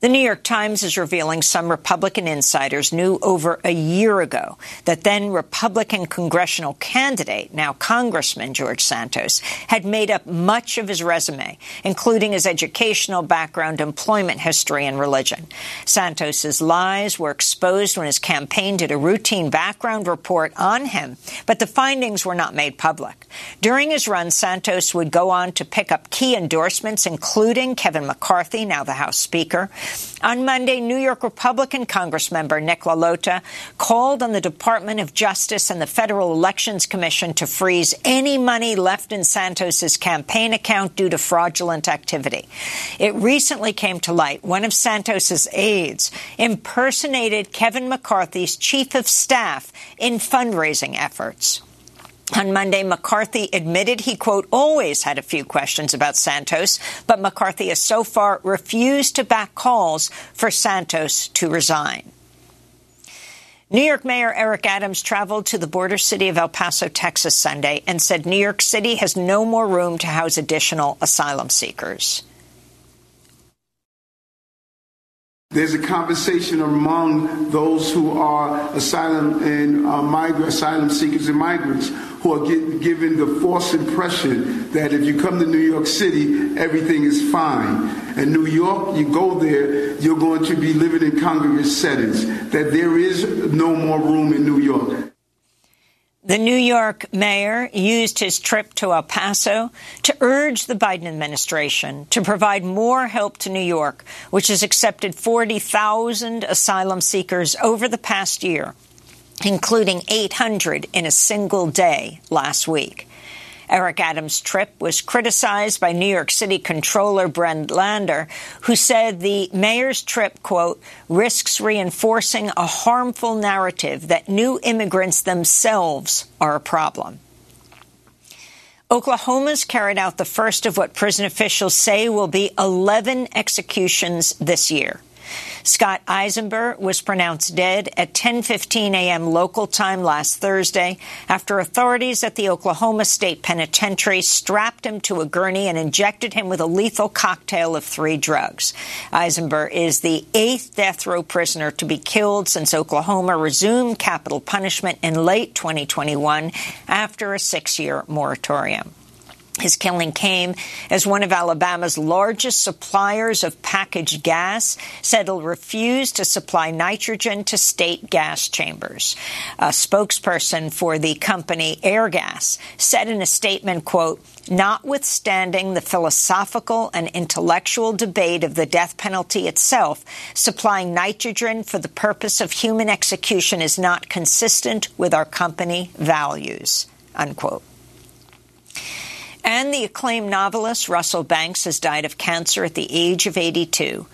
The 0.00 0.10
New 0.10 0.18
York 0.18 0.42
Times 0.42 0.82
is 0.82 0.98
revealing 0.98 1.40
some 1.40 1.70
Republican 1.70 2.28
insiders 2.28 2.92
knew 2.92 3.18
over 3.22 3.58
a 3.64 3.72
year 3.72 4.20
ago 4.20 4.58
that 4.84 5.04
then 5.04 5.30
Republican 5.30 6.04
congressional 6.04 6.74
candidate, 6.74 7.54
now 7.54 7.72
Congressman 7.72 8.52
George 8.52 8.82
Santos, 8.82 9.38
had 9.68 9.86
made 9.86 10.10
up 10.10 10.26
much 10.26 10.76
of 10.76 10.88
his 10.88 11.02
resume, 11.02 11.56
including 11.82 12.32
his 12.32 12.44
educational 12.44 13.22
background, 13.22 13.80
employment 13.80 14.40
history, 14.40 14.84
and 14.84 15.00
religion. 15.00 15.46
Santos's 15.86 16.60
lies 16.60 17.18
were 17.18 17.30
exposed 17.30 17.96
when 17.96 18.04
his 18.04 18.18
campaign 18.18 18.76
did 18.76 18.90
a 18.90 18.98
routine 18.98 19.48
background 19.48 20.06
report 20.06 20.52
on 20.58 20.84
him, 20.84 21.16
but 21.46 21.58
the 21.58 21.66
findings 21.66 22.26
were 22.26 22.34
not 22.34 22.54
made 22.54 22.76
public. 22.76 23.26
During 23.62 23.90
his 23.90 24.06
run, 24.06 24.30
Santos 24.30 24.94
would 24.94 25.10
go 25.10 25.30
on 25.30 25.52
to 25.52 25.64
pick 25.64 25.90
up 25.90 26.10
key 26.10 26.36
endorsements, 26.36 27.06
including 27.06 27.74
Kevin 27.74 28.06
McCarthy, 28.06 28.66
now 28.66 28.84
the 28.84 28.92
House 28.92 29.16
Speaker, 29.16 29.70
on 30.22 30.44
Monday, 30.44 30.80
New 30.80 30.96
York 30.96 31.22
Republican 31.22 31.86
Congressmember 31.86 32.62
Nick 32.62 32.80
LaLota 32.82 33.42
called 33.78 34.22
on 34.22 34.32
the 34.32 34.40
Department 34.40 35.00
of 35.00 35.14
Justice 35.14 35.70
and 35.70 35.80
the 35.80 35.86
Federal 35.86 36.32
Elections 36.32 36.86
Commission 36.86 37.34
to 37.34 37.46
freeze 37.46 37.94
any 38.04 38.38
money 38.38 38.76
left 38.76 39.12
in 39.12 39.24
Santos's 39.24 39.96
campaign 39.96 40.52
account 40.52 40.96
due 40.96 41.08
to 41.08 41.18
fraudulent 41.18 41.88
activity. 41.88 42.48
It 42.98 43.14
recently 43.14 43.72
came 43.72 44.00
to 44.00 44.12
light 44.12 44.44
one 44.44 44.64
of 44.64 44.72
Santos's 44.72 45.48
aides 45.52 46.10
impersonated 46.38 47.52
Kevin 47.52 47.88
McCarthy's 47.88 48.56
chief 48.56 48.94
of 48.94 49.06
staff 49.06 49.72
in 49.98 50.14
fundraising 50.14 50.94
efforts. 50.96 51.62
On 52.34 52.52
Monday, 52.52 52.82
McCarthy 52.82 53.48
admitted 53.52 54.00
he, 54.00 54.16
quote, 54.16 54.48
always 54.50 55.04
had 55.04 55.16
a 55.16 55.22
few 55.22 55.44
questions 55.44 55.94
about 55.94 56.16
Santos, 56.16 56.80
but 57.06 57.20
McCarthy 57.20 57.68
has 57.68 57.80
so 57.80 58.02
far 58.02 58.40
refused 58.42 59.16
to 59.16 59.24
back 59.24 59.54
calls 59.54 60.08
for 60.34 60.50
Santos 60.50 61.28
to 61.28 61.48
resign. 61.48 62.10
New 63.70 63.82
York 63.82 64.04
Mayor 64.04 64.32
Eric 64.32 64.66
Adams 64.66 65.02
traveled 65.02 65.46
to 65.46 65.58
the 65.58 65.66
border 65.66 65.98
city 65.98 66.28
of 66.28 66.38
El 66.38 66.48
Paso, 66.48 66.88
Texas 66.88 67.34
Sunday 67.34 67.82
and 67.86 68.00
said 68.00 68.24
New 68.24 68.36
York 68.36 68.62
City 68.62 68.96
has 68.96 69.16
no 69.16 69.44
more 69.44 69.66
room 69.66 69.98
to 69.98 70.06
house 70.06 70.36
additional 70.36 70.98
asylum 71.00 71.50
seekers. 71.50 72.22
There's 75.50 75.72
a 75.72 75.78
conversation 75.78 76.60
among 76.60 77.50
those 77.50 77.90
who 77.90 78.18
are 78.18 78.76
asylum 78.76 79.42
and 79.42 79.86
uh, 79.86 80.02
migrant, 80.02 80.48
asylum 80.48 80.90
seekers 80.90 81.28
and 81.28 81.38
migrants 81.38 81.88
who 82.20 82.34
are 82.34 82.46
get, 82.46 82.82
given 82.82 83.16
the 83.16 83.40
false 83.40 83.72
impression 83.72 84.70
that 84.72 84.92
if 84.92 85.02
you 85.04 85.18
come 85.18 85.38
to 85.38 85.46
New 85.46 85.56
York 85.56 85.86
City, 85.86 86.58
everything 86.58 87.04
is 87.04 87.30
fine. 87.32 87.88
In 88.18 88.34
New 88.34 88.44
York, 88.46 88.98
you 88.98 89.10
go 89.10 89.38
there, 89.38 89.94
you're 89.98 90.18
going 90.18 90.44
to 90.44 90.56
be 90.56 90.74
living 90.74 91.02
in 91.02 91.20
congregate 91.20 91.66
settings. 91.66 92.26
That 92.50 92.72
there 92.72 92.98
is 92.98 93.24
no 93.52 93.74
more 93.74 93.98
room 93.98 94.34
in 94.34 94.44
New 94.44 94.58
York. 94.58 95.15
The 96.26 96.38
New 96.38 96.56
York 96.56 97.06
mayor 97.12 97.70
used 97.72 98.18
his 98.18 98.40
trip 98.40 98.74
to 98.74 98.92
El 98.92 99.04
Paso 99.04 99.70
to 100.02 100.16
urge 100.20 100.66
the 100.66 100.74
Biden 100.74 101.06
administration 101.06 102.06
to 102.06 102.20
provide 102.20 102.64
more 102.64 103.06
help 103.06 103.38
to 103.38 103.48
New 103.48 103.62
York, 103.62 104.04
which 104.30 104.48
has 104.48 104.64
accepted 104.64 105.14
40,000 105.14 106.42
asylum 106.42 107.00
seekers 107.00 107.54
over 107.62 107.86
the 107.86 107.96
past 107.96 108.42
year, 108.42 108.74
including 109.44 110.02
800 110.08 110.88
in 110.92 111.06
a 111.06 111.12
single 111.12 111.68
day 111.68 112.20
last 112.28 112.66
week. 112.66 113.06
Eric 113.68 114.00
Adams' 114.00 114.40
trip 114.40 114.70
was 114.80 115.00
criticized 115.00 115.80
by 115.80 115.92
New 115.92 116.06
York 116.06 116.30
City 116.30 116.58
Comptroller 116.58 117.28
Brad 117.28 117.70
Lander, 117.70 118.28
who 118.62 118.76
said 118.76 119.20
the 119.20 119.50
mayor's 119.52 120.02
trip, 120.02 120.42
quote, 120.42 120.80
risks 121.08 121.60
reinforcing 121.60 122.50
a 122.56 122.66
harmful 122.66 123.34
narrative 123.34 124.08
that 124.08 124.28
new 124.28 124.60
immigrants 124.62 125.22
themselves 125.22 126.26
are 126.40 126.54
a 126.54 126.60
problem. 126.60 127.18
Oklahoma's 128.88 129.64
carried 129.64 129.98
out 129.98 130.16
the 130.16 130.24
first 130.24 130.64
of 130.64 130.76
what 130.76 130.94
prison 130.94 131.26
officials 131.26 131.74
say 131.74 132.08
will 132.08 132.28
be 132.28 132.50
11 132.56 133.28
executions 133.34 134.34
this 134.34 134.70
year. 134.70 135.00
Scott 135.62 136.00
Eizember 136.06 136.78
was 136.78 137.00
pronounced 137.00 137.54
dead 137.54 137.88
at 137.96 138.14
10:15 138.14 138.94
a.m. 138.94 139.26
local 139.26 139.66
time 139.66 140.02
last 140.02 140.36
Thursday 140.36 140.98
after 141.28 141.58
authorities 141.58 142.22
at 142.22 142.36
the 142.36 142.48
Oklahoma 142.48 143.04
State 143.04 143.42
Penitentiary 143.42 144.22
strapped 144.22 144.86
him 144.86 145.00
to 145.02 145.20
a 145.20 145.26
gurney 145.26 145.68
and 145.68 145.78
injected 145.78 146.34
him 146.34 146.48
with 146.48 146.60
a 146.60 146.66
lethal 146.66 147.08
cocktail 147.08 147.76
of 147.76 147.84
three 147.84 148.16
drugs. 148.16 148.72
Eizember 149.12 149.70
is 149.70 150.00
the 150.00 150.24
eighth 150.34 150.76
death 150.76 151.06
row 151.06 151.22
prisoner 151.22 151.70
to 151.72 151.84
be 151.84 151.98
killed 151.98 152.48
since 152.48 152.74
Oklahoma 152.74 153.36
resumed 153.36 153.98
capital 153.98 154.40
punishment 154.40 154.98
in 155.02 155.24
late 155.24 155.54
2021 155.54 156.52
after 156.88 157.34
a 157.34 157.38
six-year 157.38 158.04
moratorium. 158.08 158.92
His 159.60 159.76
killing 159.76 160.12
came 160.12 160.54
as 160.90 161.06
one 161.06 161.22
of 161.22 161.32
Alabama's 161.32 161.96
largest 161.96 162.62
suppliers 162.62 163.42
of 163.42 163.62
packaged 163.62 164.22
gas 164.22 164.76
said 165.00 165.22
it'll 165.22 165.40
refuse 165.40 166.12
to 166.12 166.26
supply 166.26 166.70
nitrogen 166.70 167.42
to 167.44 167.56
state 167.56 168.10
gas 168.10 168.48
chambers. 168.48 169.16
A 169.58 169.68
spokesperson 169.68 170.70
for 170.72 170.98
the 170.98 171.14
company 171.14 171.78
Airgas 171.82 172.58
said 172.76 173.08
in 173.08 173.22
a 173.22 173.26
statement, 173.26 173.86
quote, 173.86 174.22
Notwithstanding 174.48 175.74
the 175.74 175.80
philosophical 175.80 176.90
and 176.92 177.08
intellectual 177.08 177.92
debate 177.92 178.44
of 178.44 178.54
the 178.54 178.66
death 178.66 178.96
penalty 178.96 179.48
itself, 179.48 180.04
supplying 180.34 180.94
nitrogen 180.94 181.64
for 181.64 181.78
the 181.78 181.88
purpose 181.88 182.40
of 182.40 182.52
human 182.52 182.88
execution 182.88 183.60
is 183.60 183.78
not 183.78 184.08
consistent 184.08 184.88
with 184.98 185.12
our 185.14 185.24
company 185.24 185.90
values, 185.96 186.86
unquote. 187.14 187.62
And 189.46 189.72
the 189.72 189.84
acclaimed 189.84 190.28
novelist 190.28 190.88
Russell 190.88 191.22
Banks 191.22 191.66
has 191.66 191.78
died 191.78 192.04
of 192.04 192.18
cancer 192.18 192.64
at 192.64 192.74
the 192.74 192.88
age 192.90 193.28
of 193.28 193.36
82. 193.36 194.04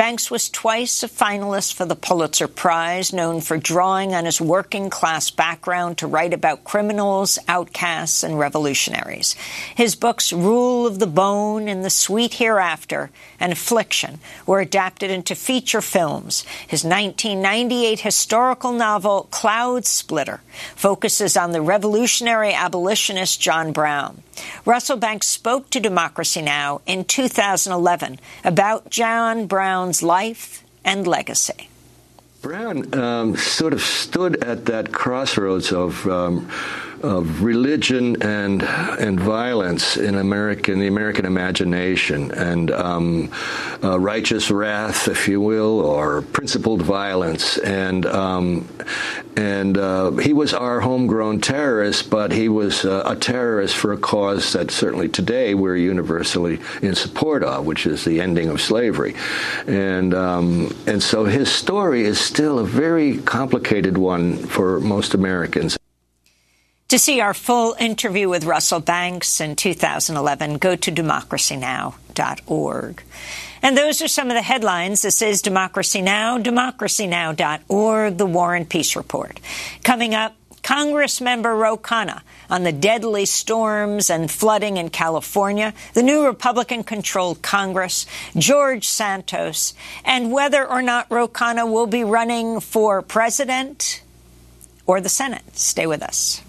Banks 0.00 0.30
was 0.30 0.48
twice 0.48 1.02
a 1.02 1.08
finalist 1.08 1.74
for 1.74 1.84
the 1.84 1.94
Pulitzer 1.94 2.48
Prize, 2.48 3.12
known 3.12 3.42
for 3.42 3.58
drawing 3.58 4.14
on 4.14 4.24
his 4.24 4.40
working 4.40 4.88
class 4.88 5.30
background 5.30 5.98
to 5.98 6.06
write 6.06 6.32
about 6.32 6.64
criminals, 6.64 7.38
outcasts, 7.46 8.22
and 8.22 8.38
revolutionaries. 8.38 9.34
His 9.74 9.94
books 9.94 10.32
Rule 10.32 10.86
of 10.86 11.00
the 11.00 11.06
Bone 11.06 11.68
and 11.68 11.84
The 11.84 11.90
Sweet 11.90 12.32
Hereafter 12.32 13.10
and 13.38 13.52
Affliction 13.52 14.20
were 14.46 14.60
adapted 14.60 15.10
into 15.10 15.34
feature 15.34 15.82
films. 15.82 16.46
His 16.66 16.82
1998 16.82 18.00
historical 18.00 18.72
novel 18.72 19.28
Cloud 19.30 19.84
Splitter 19.84 20.40
focuses 20.76 21.36
on 21.36 21.52
the 21.52 21.60
revolutionary 21.60 22.54
abolitionist 22.54 23.38
John 23.38 23.70
Brown. 23.70 24.22
Russell 24.64 24.96
Banks 24.96 25.26
spoke 25.26 25.68
to 25.68 25.80
Democracy 25.80 26.40
Now! 26.40 26.80
in 26.86 27.04
2011 27.04 28.18
about 28.44 28.88
John 28.88 29.46
Brown's 29.46 29.89
life 30.02 30.62
and 30.84 31.06
legacy. 31.06 31.68
Brown 32.42 32.94
um, 32.94 33.36
sort 33.36 33.72
of 33.72 33.82
stood 33.82 34.42
at 34.42 34.64
that 34.66 34.92
crossroads 34.92 35.72
of. 35.72 36.06
Um, 36.06 36.50
of 37.02 37.42
religion 37.42 38.20
and 38.22 38.62
and 38.62 39.18
violence 39.18 39.96
in 39.96 40.16
American 40.16 40.78
the 40.80 40.86
American 40.86 41.24
imagination 41.24 42.30
and 42.32 42.70
um, 42.70 43.30
uh, 43.82 43.98
righteous 43.98 44.50
wrath, 44.50 45.08
if 45.08 45.26
you 45.26 45.40
will, 45.40 45.80
or 45.80 46.22
principled 46.22 46.82
violence. 46.82 47.58
And 47.58 48.04
um, 48.06 48.68
and 49.36 49.78
uh, 49.78 50.12
he 50.12 50.32
was 50.32 50.52
our 50.52 50.80
homegrown 50.80 51.40
terrorist, 51.40 52.10
but 52.10 52.32
he 52.32 52.48
was 52.48 52.84
uh, 52.84 53.02
a 53.06 53.16
terrorist 53.16 53.76
for 53.76 53.92
a 53.92 53.98
cause 53.98 54.52
that 54.52 54.70
certainly 54.70 55.08
today 55.08 55.54
we're 55.54 55.76
universally 55.76 56.60
in 56.82 56.94
support 56.94 57.42
of, 57.42 57.64
which 57.64 57.86
is 57.86 58.04
the 58.04 58.20
ending 58.20 58.48
of 58.48 58.60
slavery. 58.60 59.14
And 59.66 60.12
um, 60.12 60.76
and 60.86 61.02
so 61.02 61.24
his 61.24 61.50
story 61.50 62.02
is 62.02 62.20
still 62.20 62.58
a 62.58 62.64
very 62.64 63.18
complicated 63.18 63.96
one 63.96 64.36
for 64.36 64.80
most 64.80 65.14
Americans. 65.14 65.79
To 66.90 66.98
see 66.98 67.20
our 67.20 67.34
full 67.34 67.76
interview 67.78 68.28
with 68.28 68.42
Russell 68.42 68.80
Banks 68.80 69.40
in 69.40 69.54
2011, 69.54 70.58
go 70.58 70.74
to 70.74 70.90
democracynow.org. 70.90 73.02
And 73.62 73.78
those 73.78 74.02
are 74.02 74.08
some 74.08 74.26
of 74.26 74.34
the 74.34 74.42
headlines. 74.42 75.02
This 75.02 75.22
is 75.22 75.40
Democracy 75.40 76.02
Now!, 76.02 76.36
democracynow.org, 76.38 78.18
The 78.18 78.26
War 78.26 78.56
and 78.56 78.68
Peace 78.68 78.96
Report. 78.96 79.38
Coming 79.84 80.16
up, 80.16 80.34
Congress 80.64 81.20
member 81.20 81.54
Ro 81.54 81.76
Khanna 81.76 82.22
on 82.50 82.64
the 82.64 82.72
deadly 82.72 83.24
storms 83.24 84.10
and 84.10 84.28
flooding 84.28 84.76
in 84.76 84.90
California, 84.90 85.72
the 85.94 86.02
new 86.02 86.26
Republican 86.26 86.82
controlled 86.82 87.40
Congress, 87.40 88.04
George 88.36 88.88
Santos, 88.88 89.74
and 90.04 90.32
whether 90.32 90.68
or 90.68 90.82
not 90.82 91.06
Ro 91.08 91.28
Khanna 91.28 91.70
will 91.70 91.86
be 91.86 92.02
running 92.02 92.58
for 92.58 93.00
president 93.00 94.02
or 94.88 95.00
the 95.00 95.08
Senate. 95.08 95.56
Stay 95.56 95.86
with 95.86 96.02
us. 96.02 96.42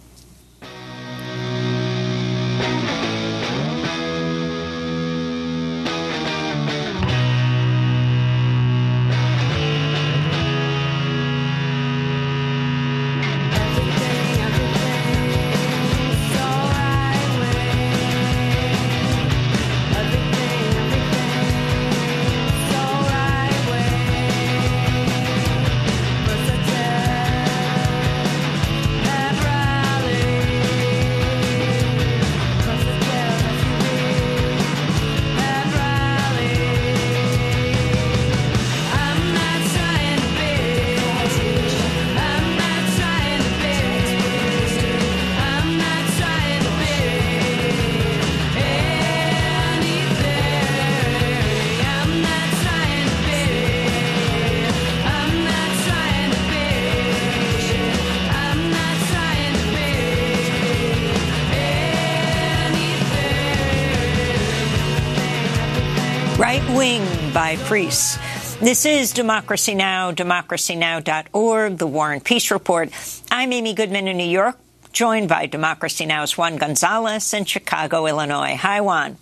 By 67.51 67.57
priests. 67.57 68.15
This 68.59 68.85
is 68.85 69.11
Democracy 69.11 69.75
Now!, 69.75 70.13
democracynow.org, 70.13 71.77
The 71.77 71.85
War 71.85 72.13
and 72.13 72.23
Peace 72.23 72.49
Report. 72.49 72.89
I'm 73.29 73.51
Amy 73.51 73.73
Goodman 73.73 74.07
in 74.07 74.15
New 74.15 74.23
York, 74.23 74.57
joined 74.93 75.27
by 75.27 75.47
Democracy 75.47 76.05
Now!'s 76.05 76.37
Juan 76.37 76.55
Gonzalez 76.55 77.33
in 77.33 77.43
Chicago, 77.43 78.05
Illinois. 78.05 78.55
Hi, 78.55 78.79
Juan. 78.79 79.17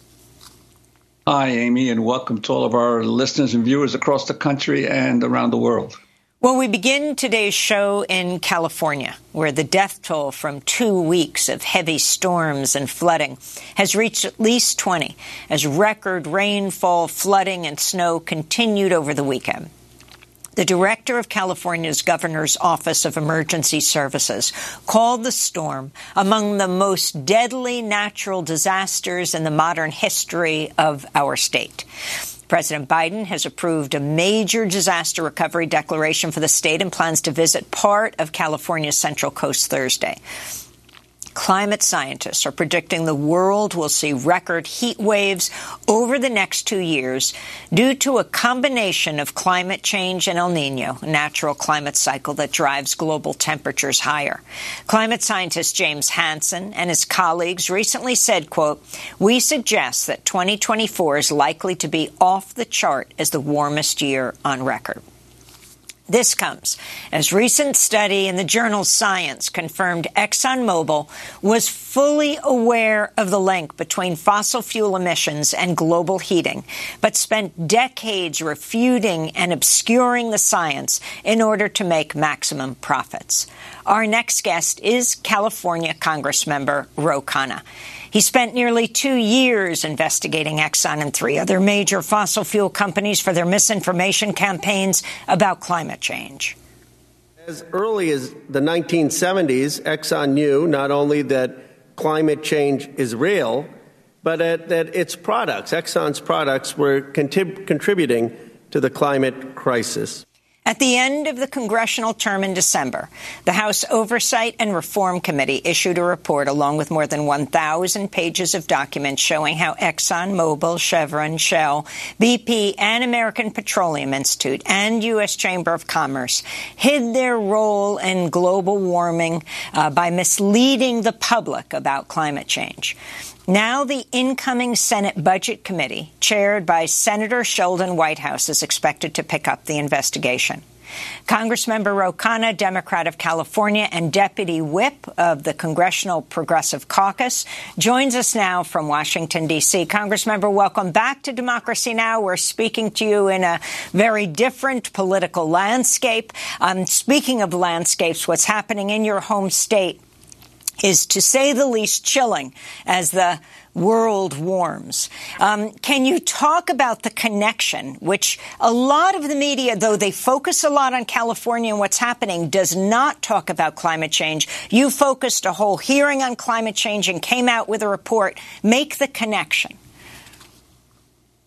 Hi, 1.25 1.47
Amy, 1.47 1.89
and 1.89 2.05
welcome 2.05 2.39
to 2.41 2.53
all 2.53 2.65
of 2.65 2.75
our 2.75 3.03
listeners 3.03 3.55
and 3.55 3.65
viewers 3.65 3.95
across 3.95 4.27
the 4.27 4.35
country 4.35 4.87
and 4.87 5.23
around 5.23 5.49
the 5.49 5.57
world. 5.57 5.97
Well, 6.41 6.55
we 6.55 6.69
begin 6.69 7.17
today's 7.17 7.53
show 7.53 8.05
in 8.07 8.39
California, 8.39 9.17
where 9.33 9.51
the 9.51 9.65
death 9.65 10.01
toll 10.01 10.31
from 10.31 10.61
two 10.61 11.01
weeks 11.01 11.49
of 11.49 11.63
heavy 11.63 11.97
storms 11.97 12.77
and 12.77 12.89
flooding 12.89 13.37
has 13.75 13.93
reached 13.93 14.23
at 14.23 14.39
least 14.39 14.79
20 14.79 15.17
as 15.49 15.67
record 15.67 16.27
rainfall, 16.27 17.09
flooding, 17.09 17.67
and 17.67 17.77
snow 17.77 18.21
continued 18.21 18.93
over 18.93 19.13
the 19.13 19.23
weekend. 19.23 19.69
The 20.55 20.63
director 20.63 21.19
of 21.19 21.27
California's 21.27 22.03
governor's 22.03 22.55
office 22.61 23.03
of 23.03 23.17
emergency 23.17 23.81
services 23.81 24.53
called 24.87 25.25
the 25.25 25.33
storm 25.33 25.91
among 26.15 26.57
the 26.57 26.69
most 26.69 27.25
deadly 27.25 27.81
natural 27.81 28.43
disasters 28.43 29.35
in 29.35 29.43
the 29.43 29.51
modern 29.51 29.91
history 29.91 30.71
of 30.77 31.05
our 31.15 31.35
state. 31.35 31.83
President 32.49 32.89
Biden 32.89 33.25
has 33.25 33.45
approved 33.45 33.93
a 33.93 33.99
major 33.99 34.65
disaster 34.65 35.21
recovery 35.21 35.67
declaration 35.67 36.31
for 36.31 36.39
the 36.39 36.47
state 36.47 36.81
and 36.81 36.91
plans 36.91 37.21
to 37.21 37.31
visit 37.31 37.69
part 37.69 38.15
of 38.17 38.31
California's 38.31 38.97
Central 38.97 39.31
Coast 39.31 39.69
Thursday. 39.69 40.17
Climate 41.39 41.81
scientists 41.81 42.45
are 42.45 42.51
predicting 42.51 43.05
the 43.05 43.15
world 43.15 43.73
will 43.73 43.87
see 43.87 44.11
record 44.11 44.67
heat 44.67 44.99
waves 44.99 45.49
over 45.87 46.19
the 46.19 46.29
next 46.29 46.63
two 46.63 46.79
years 46.79 47.33
due 47.73 47.95
to 47.95 48.17
a 48.17 48.25
combination 48.25 49.21
of 49.21 49.35
climate 49.35 49.81
change 49.81 50.27
and 50.27 50.37
El 50.37 50.49
Nino, 50.49 50.97
a 51.01 51.05
natural 51.05 51.55
climate 51.55 51.95
cycle 51.95 52.33
that 52.33 52.51
drives 52.51 52.93
global 52.93 53.33
temperatures 53.33 54.01
higher. 54.01 54.41
Climate 54.85 55.23
scientist 55.23 55.77
James 55.77 56.09
Hansen 56.09 56.73
and 56.73 56.89
his 56.89 57.05
colleagues 57.05 57.69
recently 57.69 58.15
said, 58.15 58.49
quote, 58.49 58.83
we 59.17 59.39
suggest 59.39 60.07
that 60.07 60.25
2024 60.25 61.19
is 61.19 61.31
likely 61.31 61.75
to 61.75 61.87
be 61.87 62.09
off 62.19 62.53
the 62.53 62.65
chart 62.65 63.13
as 63.17 63.29
the 63.29 63.39
warmest 63.39 64.01
year 64.01 64.35
on 64.43 64.63
record. 64.63 65.01
This 66.09 66.33
comes 66.33 66.75
as 67.11 67.31
recent 67.31 67.75
study 67.75 68.27
in 68.27 68.35
the 68.35 68.43
journal 68.43 68.83
Science 68.83 69.47
confirmed 69.47 70.07
ExxonMobil 70.15 71.07
was 71.43 71.69
fully 71.69 72.39
aware 72.43 73.13
of 73.15 73.29
the 73.29 73.39
link 73.39 73.77
between 73.77 74.15
fossil 74.15 74.63
fuel 74.63 74.95
emissions 74.95 75.53
and 75.53 75.77
global 75.77 76.17
heating, 76.17 76.63
but 76.99 77.15
spent 77.15 77.67
decades 77.67 78.41
refuting 78.41 79.29
and 79.31 79.53
obscuring 79.53 80.31
the 80.31 80.39
science 80.39 80.99
in 81.23 81.43
order 81.43 81.69
to 81.69 81.83
make 81.83 82.15
maximum 82.15 82.73
profits. 82.73 83.45
Our 83.89 84.05
next 84.05 84.43
guest 84.43 84.79
is 84.81 85.15
California 85.15 85.95
Congressmember 85.95 86.85
Ro 86.95 87.23
Khanna. 87.23 87.63
He 88.11 88.21
spent 88.21 88.53
nearly 88.53 88.87
two 88.87 89.15
years 89.15 89.83
investigating 89.83 90.57
Exxon 90.57 91.01
and 91.01 91.11
three 91.11 91.39
other 91.39 91.59
major 91.59 92.03
fossil 92.03 92.43
fuel 92.43 92.69
companies 92.69 93.19
for 93.19 93.33
their 93.33 93.47
misinformation 93.47 94.33
campaigns 94.33 95.01
about 95.27 95.59
climate 95.59 96.01
change. 96.01 96.55
As 97.47 97.65
early 97.73 98.11
as 98.11 98.29
the 98.47 98.59
1970s, 98.59 99.81
Exxon 99.81 100.33
knew 100.33 100.67
not 100.67 100.91
only 100.91 101.23
that 101.23 101.95
climate 101.95 102.43
change 102.43 102.87
is 102.97 103.15
real, 103.15 103.65
but 104.21 104.37
that, 104.37 104.95
its 104.95 105.15
products, 105.15 105.71
Exxon's 105.71 106.19
products, 106.19 106.77
were 106.77 107.01
contrib- 107.01 107.65
contributing 107.65 108.37
to 108.69 108.79
the 108.79 108.91
climate 108.91 109.55
crisis. 109.55 110.27
At 110.69 110.77
the 110.77 110.97
end 110.97 111.25
of 111.25 111.37
the 111.37 111.47
congressional 111.47 112.13
term 112.13 112.43
in 112.43 112.53
December, 112.53 113.09
the 113.45 113.53
House 113.53 113.83
Oversight 113.89 114.55
and 114.59 114.71
Reform 114.71 115.19
Committee 115.19 115.63
issued 115.65 115.97
a 115.97 116.03
report 116.03 116.47
along 116.47 116.77
with 116.77 116.91
more 116.91 117.07
than 117.07 117.25
1,000 117.25 118.11
pages 118.11 118.53
of 118.53 118.67
documents 118.67 119.19
showing 119.19 119.57
how 119.57 119.73
Exxon, 119.73 120.35
Mobil, 120.35 120.79
Chevron, 120.79 121.37
Shell, 121.39 121.87
BP, 122.19 122.75
and 122.77 123.03
American 123.03 123.49
Petroleum 123.49 124.13
Institute 124.13 124.61
and 124.67 125.03
U.S. 125.05 125.35
Chamber 125.35 125.73
of 125.73 125.87
Commerce 125.87 126.43
hid 126.75 127.15
their 127.15 127.39
role 127.39 127.97
in 127.97 128.29
global 128.29 128.77
warming 128.77 129.41
uh, 129.73 129.89
by 129.89 130.11
misleading 130.11 131.01
the 131.01 131.13
public 131.13 131.73
about 131.73 132.09
climate 132.09 132.45
change. 132.45 132.95
Now, 133.49 133.83
the 133.83 134.05
incoming 134.11 134.75
Senate 134.75 135.23
Budget 135.23 135.63
Committee, 135.63 136.13
chaired 136.19 136.67
by 136.67 136.85
Senator 136.85 137.43
Sheldon 137.43 137.95
Whitehouse, 137.95 138.47
is 138.47 138.61
expected 138.61 139.15
to 139.15 139.23
pick 139.23 139.47
up 139.47 139.65
the 139.65 139.79
investigation. 139.79 140.61
Congressmember 141.25 141.95
Ro 141.95 142.13
Khanna, 142.13 142.55
Democrat 142.55 143.07
of 143.07 143.17
California 143.17 143.89
and 143.91 144.13
Deputy 144.13 144.61
Whip 144.61 145.07
of 145.17 145.41
the 145.41 145.55
Congressional 145.55 146.21
Progressive 146.21 146.87
Caucus, 146.87 147.45
joins 147.79 148.13
us 148.13 148.35
now 148.35 148.61
from 148.61 148.87
Washington, 148.87 149.47
D.C. 149.47 149.87
Congressmember, 149.87 150.53
welcome 150.53 150.91
back 150.91 151.23
to 151.23 151.33
Democracy 151.33 151.95
Now! 151.95 152.21
We're 152.21 152.37
speaking 152.37 152.91
to 152.91 153.05
you 153.05 153.29
in 153.29 153.43
a 153.43 153.59
very 153.93 154.27
different 154.27 154.93
political 154.93 155.49
landscape. 155.49 156.33
Um, 156.61 156.85
speaking 156.85 157.41
of 157.41 157.55
landscapes, 157.55 158.27
what's 158.27 158.45
happening 158.45 158.91
in 158.91 159.05
your 159.05 159.21
home 159.21 159.49
state 159.49 160.01
is, 160.83 161.05
to 161.07 161.21
say 161.21 161.53
the 161.53 161.67
least, 161.67 162.05
chilling 162.05 162.53
as 162.85 163.11
the 163.11 163.39
world 163.73 164.37
warms. 164.37 165.09
Um, 165.39 165.71
can 165.71 166.05
you 166.05 166.19
talk 166.19 166.69
about 166.69 167.03
the 167.03 167.09
connection, 167.09 167.95
which 167.95 168.39
a 168.59 168.71
lot 168.71 169.15
of 169.15 169.27
the 169.27 169.35
media, 169.35 169.75
though 169.75 169.95
they 169.95 170.11
focus 170.11 170.63
a 170.63 170.69
lot 170.69 170.93
on 170.93 171.05
California 171.05 171.71
and 171.71 171.79
what's 171.79 171.97
happening, 171.97 172.49
does 172.49 172.75
not 172.75 173.21
talk 173.21 173.49
about 173.49 173.75
climate 173.75 174.11
change? 174.11 174.47
You 174.69 174.89
focused 174.89 175.45
a 175.45 175.53
whole 175.53 175.77
hearing 175.77 176.21
on 176.21 176.35
climate 176.35 176.75
change 176.75 177.09
and 177.09 177.21
came 177.21 177.47
out 177.47 177.69
with 177.69 177.81
a 177.81 177.87
report. 177.87 178.39
Make 178.63 178.97
the 178.97 179.07
connection. 179.07 179.77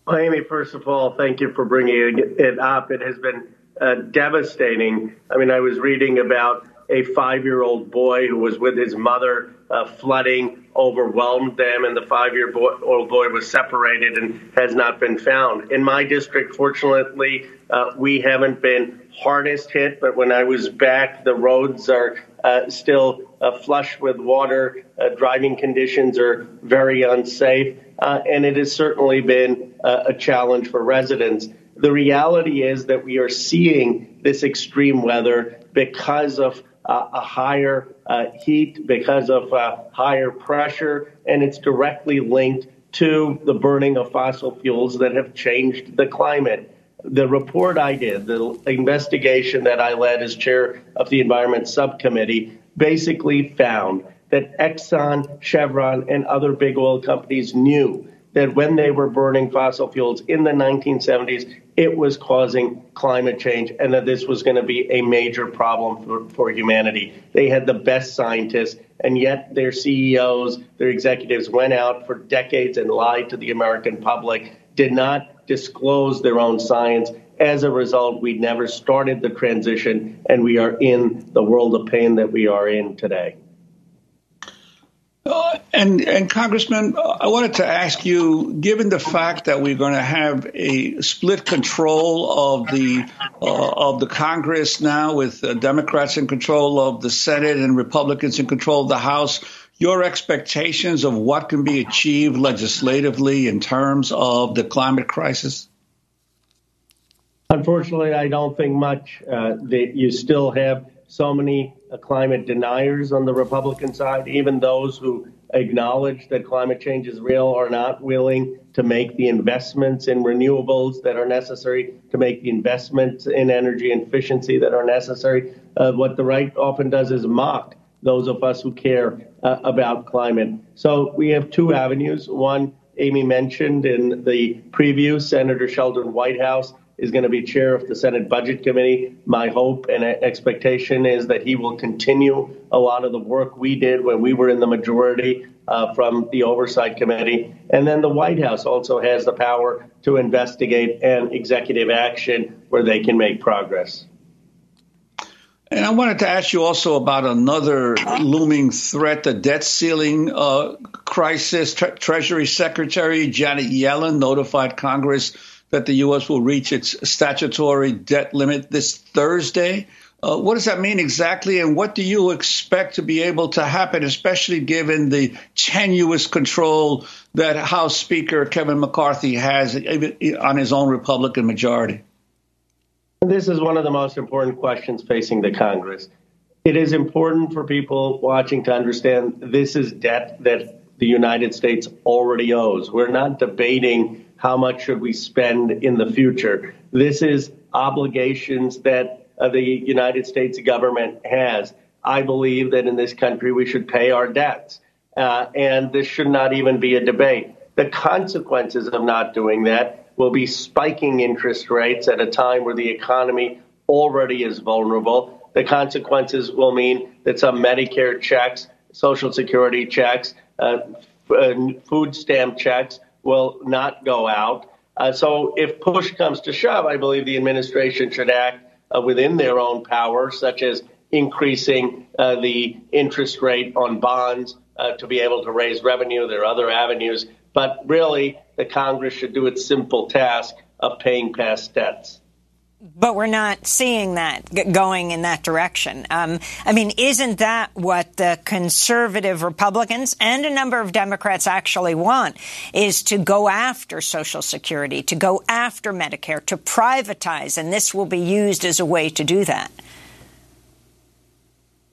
Well, 0.05 0.17
Amy, 0.17 0.41
first 0.43 0.73
of 0.73 0.87
all, 0.87 1.15
thank 1.15 1.39
you 1.39 1.53
for 1.53 1.63
bringing 1.63 2.19
it 2.37 2.59
up. 2.59 2.91
It 2.91 3.01
has 3.01 3.17
been 3.17 3.47
uh, 3.79 3.95
devastating. 3.95 5.15
I 5.29 5.37
mean, 5.37 5.49
I 5.49 5.61
was 5.61 5.79
reading 5.79 6.19
about 6.19 6.67
a 6.89 7.03
five 7.03 7.43
year 7.43 7.63
old 7.63 7.91
boy 7.91 8.27
who 8.27 8.37
was 8.37 8.57
with 8.57 8.77
his 8.77 8.95
mother. 8.95 9.55
Uh, 9.69 9.85
flooding 9.85 10.65
overwhelmed 10.75 11.57
them, 11.57 11.83
and 11.83 11.97
the 11.97 12.05
five 12.05 12.33
year 12.33 12.53
old 12.55 13.09
boy 13.09 13.27
was 13.29 13.49
separated 13.49 14.17
and 14.17 14.51
has 14.55 14.75
not 14.75 14.99
been 14.99 15.17
found. 15.17 15.71
In 15.71 15.83
my 15.83 16.03
district, 16.03 16.55
fortunately, 16.55 17.47
uh, 17.71 17.91
we 17.97 18.21
haven't 18.21 18.61
been 18.61 19.01
hardest 19.17 19.71
hit, 19.71 19.99
but 19.99 20.15
when 20.15 20.31
I 20.31 20.43
was 20.43 20.69
back, 20.69 21.23
the 21.23 21.33
roads 21.33 21.89
are 21.89 22.17
uh, 22.43 22.69
still 22.69 23.35
uh, 23.41 23.57
flush 23.57 23.99
with 23.99 24.17
water. 24.17 24.85
Uh, 24.99 25.09
driving 25.09 25.55
conditions 25.55 26.19
are 26.19 26.47
very 26.61 27.03
unsafe, 27.03 27.77
uh, 27.99 28.19
and 28.29 28.45
it 28.45 28.57
has 28.57 28.75
certainly 28.75 29.21
been 29.21 29.73
a 29.83 30.13
challenge 30.13 30.69
for 30.69 30.83
residents. 30.83 31.47
The 31.75 31.91
reality 31.91 32.63
is 32.63 32.85
that 32.85 33.03
we 33.03 33.17
are 33.17 33.29
seeing 33.29 34.19
this 34.23 34.43
extreme 34.43 35.01
weather 35.01 35.59
because 35.73 36.39
of 36.39 36.61
uh, 36.85 37.07
a 37.13 37.21
higher 37.21 37.87
uh, 38.07 38.25
heat, 38.43 38.85
because 38.87 39.29
of 39.29 39.53
uh, 39.53 39.77
higher 39.91 40.31
pressure, 40.31 41.13
and 41.25 41.41
it's 41.43 41.57
directly 41.57 42.19
linked 42.19 42.67
to 42.93 43.39
the 43.45 43.53
burning 43.53 43.97
of 43.97 44.11
fossil 44.11 44.55
fuels 44.55 44.97
that 44.99 45.15
have 45.15 45.33
changed 45.33 45.97
the 45.97 46.05
climate. 46.05 46.69
The 47.03 47.27
report 47.27 47.77
I 47.77 47.95
did, 47.95 48.27
the 48.27 48.61
investigation 48.67 49.63
that 49.65 49.81
I 49.81 49.93
led 49.93 50.21
as 50.21 50.35
chair 50.35 50.81
of 50.95 51.09
the 51.09 51.19
Environment 51.19 51.67
Subcommittee, 51.67 52.57
basically 52.77 53.49
found 53.49 54.05
that 54.29 54.57
Exxon, 54.57 55.41
Chevron, 55.41 56.09
and 56.09 56.25
other 56.25 56.53
big 56.53 56.77
oil 56.77 57.01
companies 57.01 57.53
knew 57.53 58.07
that 58.33 58.55
when 58.55 58.75
they 58.75 58.91
were 58.91 59.09
burning 59.09 59.49
fossil 59.51 59.87
fuels 59.87 60.21
in 60.21 60.43
the 60.43 60.51
1970s, 60.51 61.61
it 61.77 61.95
was 61.95 62.17
causing 62.17 62.83
climate 62.93 63.39
change 63.39 63.71
and 63.79 63.93
that 63.93 64.05
this 64.05 64.25
was 64.25 64.43
going 64.43 64.55
to 64.55 64.63
be 64.63 64.91
a 64.91 65.01
major 65.01 65.47
problem 65.47 66.03
for, 66.03 66.29
for 66.29 66.51
humanity. 66.51 67.13
They 67.33 67.49
had 67.49 67.65
the 67.65 67.73
best 67.73 68.15
scientists, 68.15 68.79
and 68.99 69.17
yet 69.17 69.53
their 69.55 69.71
CEOs, 69.71 70.59
their 70.77 70.89
executives 70.89 71.49
went 71.49 71.73
out 71.73 72.05
for 72.05 72.15
decades 72.15 72.77
and 72.77 72.89
lied 72.89 73.29
to 73.29 73.37
the 73.37 73.51
American 73.51 73.97
public, 73.97 74.57
did 74.75 74.91
not 74.91 75.45
disclose 75.47 76.21
their 76.21 76.39
own 76.39 76.59
science. 76.59 77.11
As 77.39 77.63
a 77.63 77.71
result, 77.71 78.21
we 78.21 78.33
never 78.33 78.67
started 78.67 79.21
the 79.21 79.29
transition, 79.29 80.23
and 80.27 80.43
we 80.43 80.57
are 80.57 80.77
in 80.77 81.31
the 81.33 81.43
world 81.43 81.75
of 81.75 81.87
pain 81.87 82.15
that 82.15 82.31
we 82.31 82.47
are 82.47 82.67
in 82.67 82.95
today. 82.95 83.35
Uh, 85.25 85.57
and 85.73 86.01
and 86.01 86.29
Congressman, 86.29 86.95
I 86.97 87.27
wanted 87.27 87.55
to 87.55 87.65
ask 87.65 88.05
you, 88.05 88.53
given 88.53 88.89
the 88.89 88.99
fact 88.99 89.45
that 89.45 89.61
we're 89.61 89.75
going 89.75 89.93
to 89.93 90.01
have 90.01 90.47
a 90.53 91.01
split 91.01 91.45
control 91.45 92.59
of 92.61 92.67
the 92.67 93.05
uh, 93.41 93.69
of 93.71 93.99
the 93.99 94.07
Congress 94.07 94.81
now, 94.81 95.15
with 95.15 95.43
uh, 95.43 95.55
Democrats 95.55 96.17
in 96.17 96.27
control 96.27 96.79
of 96.79 97.01
the 97.01 97.09
Senate 97.09 97.57
and 97.57 97.75
Republicans 97.75 98.39
in 98.39 98.45
control 98.45 98.83
of 98.83 98.89
the 98.89 98.99
House, 98.99 99.43
your 99.77 100.03
expectations 100.03 101.03
of 101.03 101.15
what 101.15 101.49
can 101.49 101.63
be 101.63 101.81
achieved 101.81 102.37
legislatively 102.37 103.47
in 103.47 103.59
terms 103.59 104.11
of 104.11 104.53
the 104.53 104.63
climate 104.63 105.07
crisis? 105.07 105.67
Unfortunately, 107.49 108.13
I 108.13 108.27
don't 108.27 108.55
think 108.55 108.75
much. 108.75 109.21
Uh, 109.27 109.55
that 109.63 109.91
you 109.95 110.11
still 110.11 110.51
have 110.51 110.85
so 111.07 111.33
many 111.33 111.75
uh, 111.91 111.97
climate 111.97 112.45
deniers 112.45 113.11
on 113.11 113.25
the 113.25 113.33
Republican 113.33 113.93
side, 113.93 114.27
even 114.27 114.59
those 114.59 114.97
who 114.97 115.27
acknowledge 115.53 116.29
that 116.29 116.45
climate 116.45 116.81
change 116.81 117.07
is 117.07 117.19
real 117.19 117.47
are 117.47 117.69
not 117.69 118.01
willing 118.01 118.59
to 118.73 118.83
make 118.83 119.15
the 119.17 119.27
investments 119.27 120.07
in 120.07 120.23
renewables 120.23 121.01
that 121.03 121.15
are 121.15 121.25
necessary, 121.25 121.93
to 122.11 122.17
make 122.17 122.41
the 122.41 122.49
investments 122.49 123.27
in 123.27 123.49
energy 123.49 123.91
efficiency 123.91 124.57
that 124.57 124.73
are 124.73 124.85
necessary. 124.85 125.53
Uh, 125.77 125.91
what 125.91 126.17
the 126.17 126.23
right 126.23 126.55
often 126.57 126.89
does 126.89 127.11
is 127.11 127.25
mock 127.25 127.75
those 128.03 128.27
of 128.27 128.43
us 128.43 128.61
who 128.61 128.71
care 128.73 129.17
uh, 129.43 129.59
about 129.63 130.05
climate. 130.05 130.49
So 130.75 131.13
we 131.15 131.29
have 131.29 131.49
two 131.49 131.73
avenues. 131.73 132.27
One, 132.27 132.73
Amy 132.97 133.23
mentioned 133.23 133.85
in 133.85 134.23
the 134.23 134.61
preview, 134.71 135.21
Senator 135.21 135.67
Sheldon 135.67 136.13
Whitehouse 136.13 136.73
is 136.97 137.11
going 137.11 137.23
to 137.23 137.29
be 137.29 137.43
chair 137.43 137.73
of 137.73 137.87
the 137.87 137.95
Senate 137.95 138.29
Budget 138.29 138.63
Committee. 138.63 139.15
My 139.25 139.49
hope 139.49 139.87
and 139.89 140.03
expectation 140.03 141.05
is 141.05 141.27
that 141.27 141.45
he 141.45 141.55
will 141.55 141.77
continue 141.77 142.55
a 142.71 142.77
lot 142.77 143.03
of 143.03 143.11
the 143.11 143.19
work 143.19 143.57
we 143.57 143.75
did 143.79 144.03
when 144.03 144.21
we 144.21 144.33
were 144.33 144.49
in 144.49 144.59
the 144.59 144.67
majority 144.67 145.47
uh, 145.67 145.93
from 145.93 146.29
the 146.31 146.43
Oversight 146.43 146.97
Committee. 146.97 147.55
And 147.69 147.87
then 147.87 148.01
the 148.01 148.09
White 148.09 148.41
House 148.41 148.65
also 148.65 148.99
has 149.01 149.25
the 149.25 149.33
power 149.33 149.89
to 150.03 150.17
investigate 150.17 151.01
and 151.01 151.33
executive 151.33 151.89
action 151.89 152.63
where 152.69 152.83
they 152.83 153.03
can 153.03 153.17
make 153.17 153.41
progress. 153.41 154.05
And 155.71 155.83
I 155.83 155.89
wanted 155.89 156.19
to 156.19 156.29
ask 156.29 156.53
you 156.53 156.61
also 156.61 156.97
about 156.97 157.25
another 157.25 157.95
looming 157.95 158.69
threat, 158.69 159.23
the 159.23 159.33
debt 159.33 159.63
ceiling 159.63 160.31
uh, 160.31 160.75
crisis. 160.93 161.73
Tre- 161.73 161.95
Treasury 161.95 162.45
Secretary 162.45 163.27
Janet 163.27 163.65
Yellen 163.65 164.19
notified 164.19 164.77
Congress 164.77 165.35
that 165.73 165.87
the 165.87 165.93
U.S. 166.05 166.29
will 166.29 166.39
reach 166.39 166.71
its 166.71 167.09
statutory 167.09 167.91
debt 167.91 168.35
limit 168.35 168.69
this 168.69 168.95
Thursday. 168.95 169.87
Uh, 170.21 170.37
what 170.37 170.53
does 170.53 170.65
that 170.65 170.79
mean 170.79 170.99
exactly, 170.99 171.59
and 171.59 171.75
what 171.75 171.95
do 171.95 172.03
you 172.03 172.29
expect 172.29 172.95
to 172.95 173.01
be 173.01 173.23
able 173.23 173.49
to 173.49 173.65
happen, 173.65 174.03
especially 174.03 174.59
given 174.59 175.09
the 175.09 175.35
tenuous 175.55 176.27
control 176.27 177.07
that 177.33 177.55
House 177.55 177.97
Speaker 177.97 178.45
Kevin 178.45 178.79
McCarthy 178.79 179.33
has 179.33 179.75
on 179.75 180.57
his 180.57 180.71
own 180.71 180.89
Republican 180.89 181.47
majority? 181.47 182.03
This 183.21 183.47
is 183.47 183.59
one 183.59 183.75
of 183.75 183.83
the 183.83 183.91
most 183.91 184.17
important 184.17 184.59
questions 184.59 185.01
facing 185.01 185.41
the 185.41 185.53
Congress. 185.53 186.07
It 186.63 186.77
is 186.77 186.93
important 186.93 187.51
for 187.51 187.63
people 187.63 188.21
watching 188.21 188.63
to 188.65 188.73
understand 188.73 189.37
this 189.41 189.75
is 189.75 189.91
debt 189.91 190.37
that 190.43 190.99
the 190.99 191.07
United 191.07 191.55
States 191.55 191.87
already 192.05 192.53
owes. 192.53 192.91
We're 192.91 193.07
not 193.07 193.39
debating 193.39 194.22
how 194.43 194.57
much 194.57 194.83
should 194.83 194.99
we 194.99 195.13
spend 195.13 195.71
in 195.71 195.97
the 195.97 196.05
future. 196.05 196.75
This 196.91 197.21
is 197.21 197.49
obligations 197.73 198.79
that 198.79 199.25
uh, 199.39 199.47
the 199.47 199.61
United 199.61 200.27
States 200.27 200.59
government 200.59 201.25
has. 201.25 201.73
I 202.03 202.23
believe 202.23 202.71
that 202.71 202.85
in 202.85 202.97
this 202.97 203.13
country 203.13 203.53
we 203.53 203.65
should 203.65 203.87
pay 203.87 204.11
our 204.11 204.27
debts, 204.27 204.81
uh, 205.15 205.45
and 205.55 205.93
this 205.93 206.07
should 206.07 206.27
not 206.27 206.51
even 206.51 206.81
be 206.81 206.95
a 206.95 207.05
debate. 207.05 207.55
The 207.75 207.85
consequences 207.85 208.89
of 208.89 209.01
not 209.01 209.33
doing 209.33 209.63
that 209.63 210.09
will 210.17 210.31
be 210.31 210.45
spiking 210.45 211.21
interest 211.21 211.69
rates 211.69 212.09
at 212.09 212.19
a 212.19 212.27
time 212.27 212.65
where 212.65 212.75
the 212.75 212.89
economy 212.89 213.61
already 213.87 214.43
is 214.43 214.59
vulnerable. 214.59 215.49
The 215.53 215.63
consequences 215.63 216.51
will 216.51 216.73
mean 216.73 217.15
that 217.23 217.39
some 217.39 217.63
Medicare 217.63 218.19
checks, 218.19 218.67
Social 218.91 219.31
Security 219.31 219.85
checks, 219.85 220.33
uh, 220.59 220.79
uh, 221.29 221.53
food 221.85 222.13
stamp 222.13 222.57
checks 222.57 222.99
will 223.23 223.59
not 223.63 224.05
go 224.05 224.27
out. 224.27 224.69
Uh, 224.95 225.11
so, 225.11 225.53
if 225.57 225.79
push 225.79 226.13
comes 226.13 226.41
to 226.41 226.53
shove, 226.53 226.85
I 226.85 226.97
believe 226.97 227.25
the 227.25 227.37
administration 227.37 228.11
should 228.11 228.29
act 228.29 228.63
uh, 228.95 229.01
within 229.01 229.37
their 229.37 229.59
own 229.59 229.83
power, 229.83 230.29
such 230.29 230.61
as 230.61 230.83
increasing 231.11 232.07
uh, 232.19 232.39
the 232.39 232.77
interest 232.91 233.41
rate 233.41 233.75
on 233.75 233.99
bonds 233.99 234.55
uh, 234.77 234.91
to 234.97 235.07
be 235.07 235.21
able 235.21 235.43
to 235.43 235.51
raise 235.51 235.81
revenue. 235.81 236.27
There 236.27 236.41
are 236.41 236.45
other 236.45 236.69
avenues 236.69 237.25
but 237.53 237.83
really, 237.85 238.39
the 238.57 238.65
Congress 238.65 239.13
should 239.13 239.33
do 239.33 239.45
its 239.45 239.65
simple 239.65 240.07
task 240.09 240.55
of 240.79 240.99
paying 240.99 241.33
past 241.33 241.73
debts. 241.73 242.19
But 242.83 243.15
we're 243.15 243.27
not 243.27 243.65
seeing 243.65 244.15
that 244.15 244.73
going 244.73 245.11
in 245.11 245.21
that 245.21 245.41
direction. 245.41 246.05
Um, 246.09 246.39
I 246.65 246.73
mean, 246.73 246.91
isn't 246.97 247.39
that 247.39 247.69
what 247.75 248.17
the 248.17 248.37
conservative 248.43 249.41
Republicans 249.41 250.17
and 250.19 250.45
a 250.45 250.49
number 250.49 250.81
of 250.81 250.91
Democrats 250.91 251.47
actually 251.47 251.95
want? 251.95 252.35
Is 252.73 253.03
to 253.03 253.17
go 253.17 253.47
after 253.47 254.01
Social 254.01 254.41
Security, 254.41 255.01
to 255.03 255.15
go 255.15 255.41
after 255.47 255.93
Medicare, 255.93 256.45
to 256.47 256.57
privatize, 256.57 257.57
and 257.57 257.71
this 257.71 257.93
will 257.93 258.05
be 258.05 258.19
used 258.19 258.65
as 258.65 258.81
a 258.81 258.85
way 258.85 259.07
to 259.11 259.23
do 259.23 259.45
that. 259.45 259.71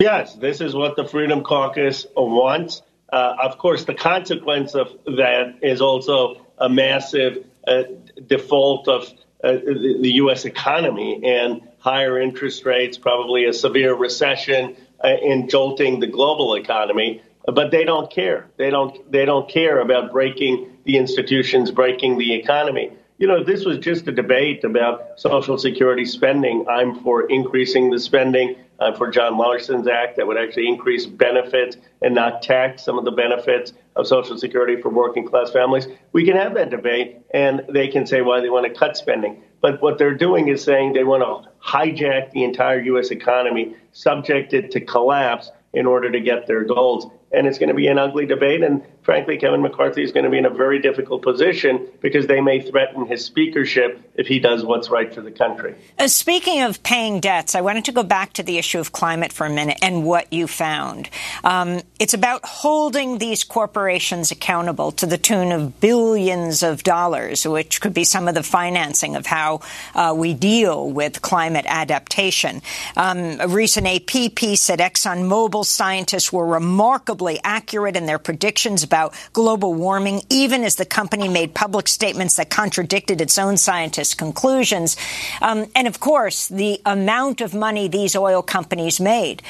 Yes, 0.01 0.35
this 0.35 0.61
is 0.61 0.75
what 0.75 0.97
the 0.97 1.05
Freedom 1.05 1.45
Caucus 1.45 2.05
wants. 2.17 2.83
Uh, 3.13 3.37
of 3.41 3.59
course, 3.59 3.85
the 3.85 3.95
consequence 3.95 4.75
of 4.75 4.89
that 5.05 5.59
is 5.63 5.81
also 5.81 6.45
a 6.59 6.69
massive 6.69 7.47
uh, 7.69 7.85
default 8.27 8.89
of 8.89 9.09
uh, 9.43 9.53
the 9.53 10.13
U.S. 10.15 10.45
economy 10.45 11.21
and 11.25 11.63
higher 11.79 12.21
interest 12.21 12.65
rates, 12.65 12.99
probably 12.99 13.47
a 13.47 13.53
severe 13.53 13.95
recession, 13.95 14.77
uh, 15.03 15.17
jolting 15.49 16.01
the 16.01 16.07
global 16.07 16.55
economy. 16.55 17.23
But 17.47 17.71
they 17.71 17.85
don't 17.85 18.11
care. 18.11 18.49
They 18.59 18.71
don't. 18.71 19.11
They 19.11 19.25
don't 19.25 19.49
care 19.49 19.81
about 19.81 20.13
breaking 20.13 20.79
the 20.85 20.99
institutions, 20.99 21.71
breaking 21.71 22.19
the 22.19 22.35
economy. 22.35 22.93
You 23.17 23.27
know, 23.27 23.43
this 23.43 23.65
was 23.65 23.79
just 23.79 24.07
a 24.09 24.13
debate 24.13 24.63
about 24.65 25.19
Social 25.19 25.59
Security 25.59 26.05
spending. 26.05 26.67
I'm 26.69 27.01
for 27.03 27.29
increasing 27.31 27.91
the 27.91 27.99
spending 27.99 28.57
uh, 28.81 28.93
for 28.93 29.11
John 29.11 29.37
Larson's 29.37 29.87
act 29.87 30.17
that 30.17 30.27
would 30.27 30.39
actually 30.39 30.69
increase 30.69 31.07
benefits 31.07 31.77
and 32.03 32.15
not 32.15 32.43
tax 32.43 32.85
some 32.85 32.99
of 32.99 33.05
the 33.05 33.11
benefits 33.11 33.73
of 33.97 34.07
Social 34.07 34.39
Security 34.39 34.81
for 34.81 34.89
working 34.89 35.27
class 35.27 35.51
families. 35.51 35.87
We 36.13 36.25
can 36.25 36.37
have 36.37 36.55
that 36.55 36.71
debate, 36.71 37.19
and 37.33 37.63
they 37.69 37.89
can 37.89 38.07
say 38.07 38.23
why 38.23 38.41
they 38.41 38.51
want 38.51 38.67
to 38.67 38.79
cut 38.79 38.97
spending. 38.97 39.43
But 39.61 39.83
what 39.83 39.99
they're 39.99 40.15
doing 40.15 40.49
is 40.49 40.65
saying 40.65 40.95
they 40.95 41.05
want 41.05 41.23
to 41.23 41.51
hijack 41.67 42.33
the 42.33 42.45
entire 42.45 42.81
U.S. 42.81 43.11
economy, 43.11 43.77
subject 43.93 44.55
it 44.55 44.71
to 44.71 44.81
collapse 44.81 45.51
in 45.73 45.87
order 45.87 46.11
to 46.11 46.21
get 46.21 46.47
their 46.47 46.65
goals 46.65 47.11
and 47.33 47.47
it's 47.47 47.59
going 47.59 47.69
to 47.69 47.75
be 47.75 47.87
an 47.87 47.99
ugly 47.99 48.27
debate. 48.27 48.63
And 48.63 48.83
frankly, 49.03 49.39
Kevin 49.39 49.63
McCarthy 49.63 50.03
is 50.03 50.13
going 50.13 50.25
to 50.25 50.31
be 50.31 50.39
in 50.39 50.47
a 50.47 50.51
very 50.51 50.79
difficult 50.81 51.23
position 51.23 51.89
because 52.01 52.27
they 52.27 52.41
may 52.41 52.61
threaten 52.61 53.07
his 53.07 53.25
speakership 53.25 54.01
if 54.15 54.27
he 54.27 54.39
does 54.39 54.65
what's 54.65 54.91
right 54.91 55.15
for 55.15 55.23
the 55.23 55.31
country. 55.31 55.75
Uh, 55.99 56.09
speaking 56.09 56.63
of 56.63 56.83
paying 56.83 57.21
debts, 57.21 57.55
I 57.55 57.61
wanted 57.61 57.85
to 57.87 57.93
go 57.93 58.03
back 58.03 58.35
to 58.35 58.43
the 58.43 58.59
issue 58.59 58.79
of 58.79 58.93
climate 58.93 59.33
for 59.33 59.47
a 59.47 59.51
minute 59.51 59.79
and 59.83 60.05
what 60.05 60.33
you 60.33 60.47
found. 60.47 61.09
Um, 61.45 61.81
it's 61.99 62.15
about 62.15 62.45
holding 62.45 63.19
these 63.19 63.45
corporations 63.45 64.31
accountable 64.31 64.93
to 64.93 65.07
the 65.07 65.19
tune 65.19 65.53
of 65.53 65.81
billions 65.81 66.63
of 66.63 66.83
dollars, 66.83 67.47
which 67.47 67.81
could 67.81 67.95
be 67.95 68.05
some 68.05 68.29
of 68.29 68.35
the 68.35 68.43
financing 68.43 69.17
of 69.17 69.27
how 69.27 69.61
uh, 69.95 70.15
we 70.17 70.35
deal 70.35 70.91
with 70.91 71.23
climate 71.23 71.65
adaptation. 71.67 72.61
Um, 72.97 73.41
a 73.41 73.49
recent 73.49 73.87
AP 73.87 74.35
piece 74.35 74.61
said 74.61 74.79
ExxonMobil 74.79 75.65
scientists 75.65 76.33
were 76.33 76.47
remarkably 76.47 77.41
accurate 77.43 77.97
in 77.97 78.07
their 78.07 78.19
predictions 78.19 78.85
about 78.91 79.15
global 79.33 79.73
warming, 79.73 80.23
even 80.29 80.65
as 80.65 80.75
the 80.75 80.85
company 80.85 81.29
made 81.29 81.55
public 81.55 81.87
statements 81.87 82.35
that 82.37 82.51
contradicted 82.51 83.21
its 83.21 83.39
own 83.39 83.57
scientists' 83.57 84.15
conclusions. 84.15 84.97
Um, 85.41 85.67
and 85.77 85.87
of 85.87 86.01
course, 86.01 86.49
the 86.49 86.81
amount 86.85 87.41
of 87.41 87.55
money 87.55 87.87
these 87.87 88.17
oil 88.17 88.43
companies 88.43 88.99
made. 88.99 89.43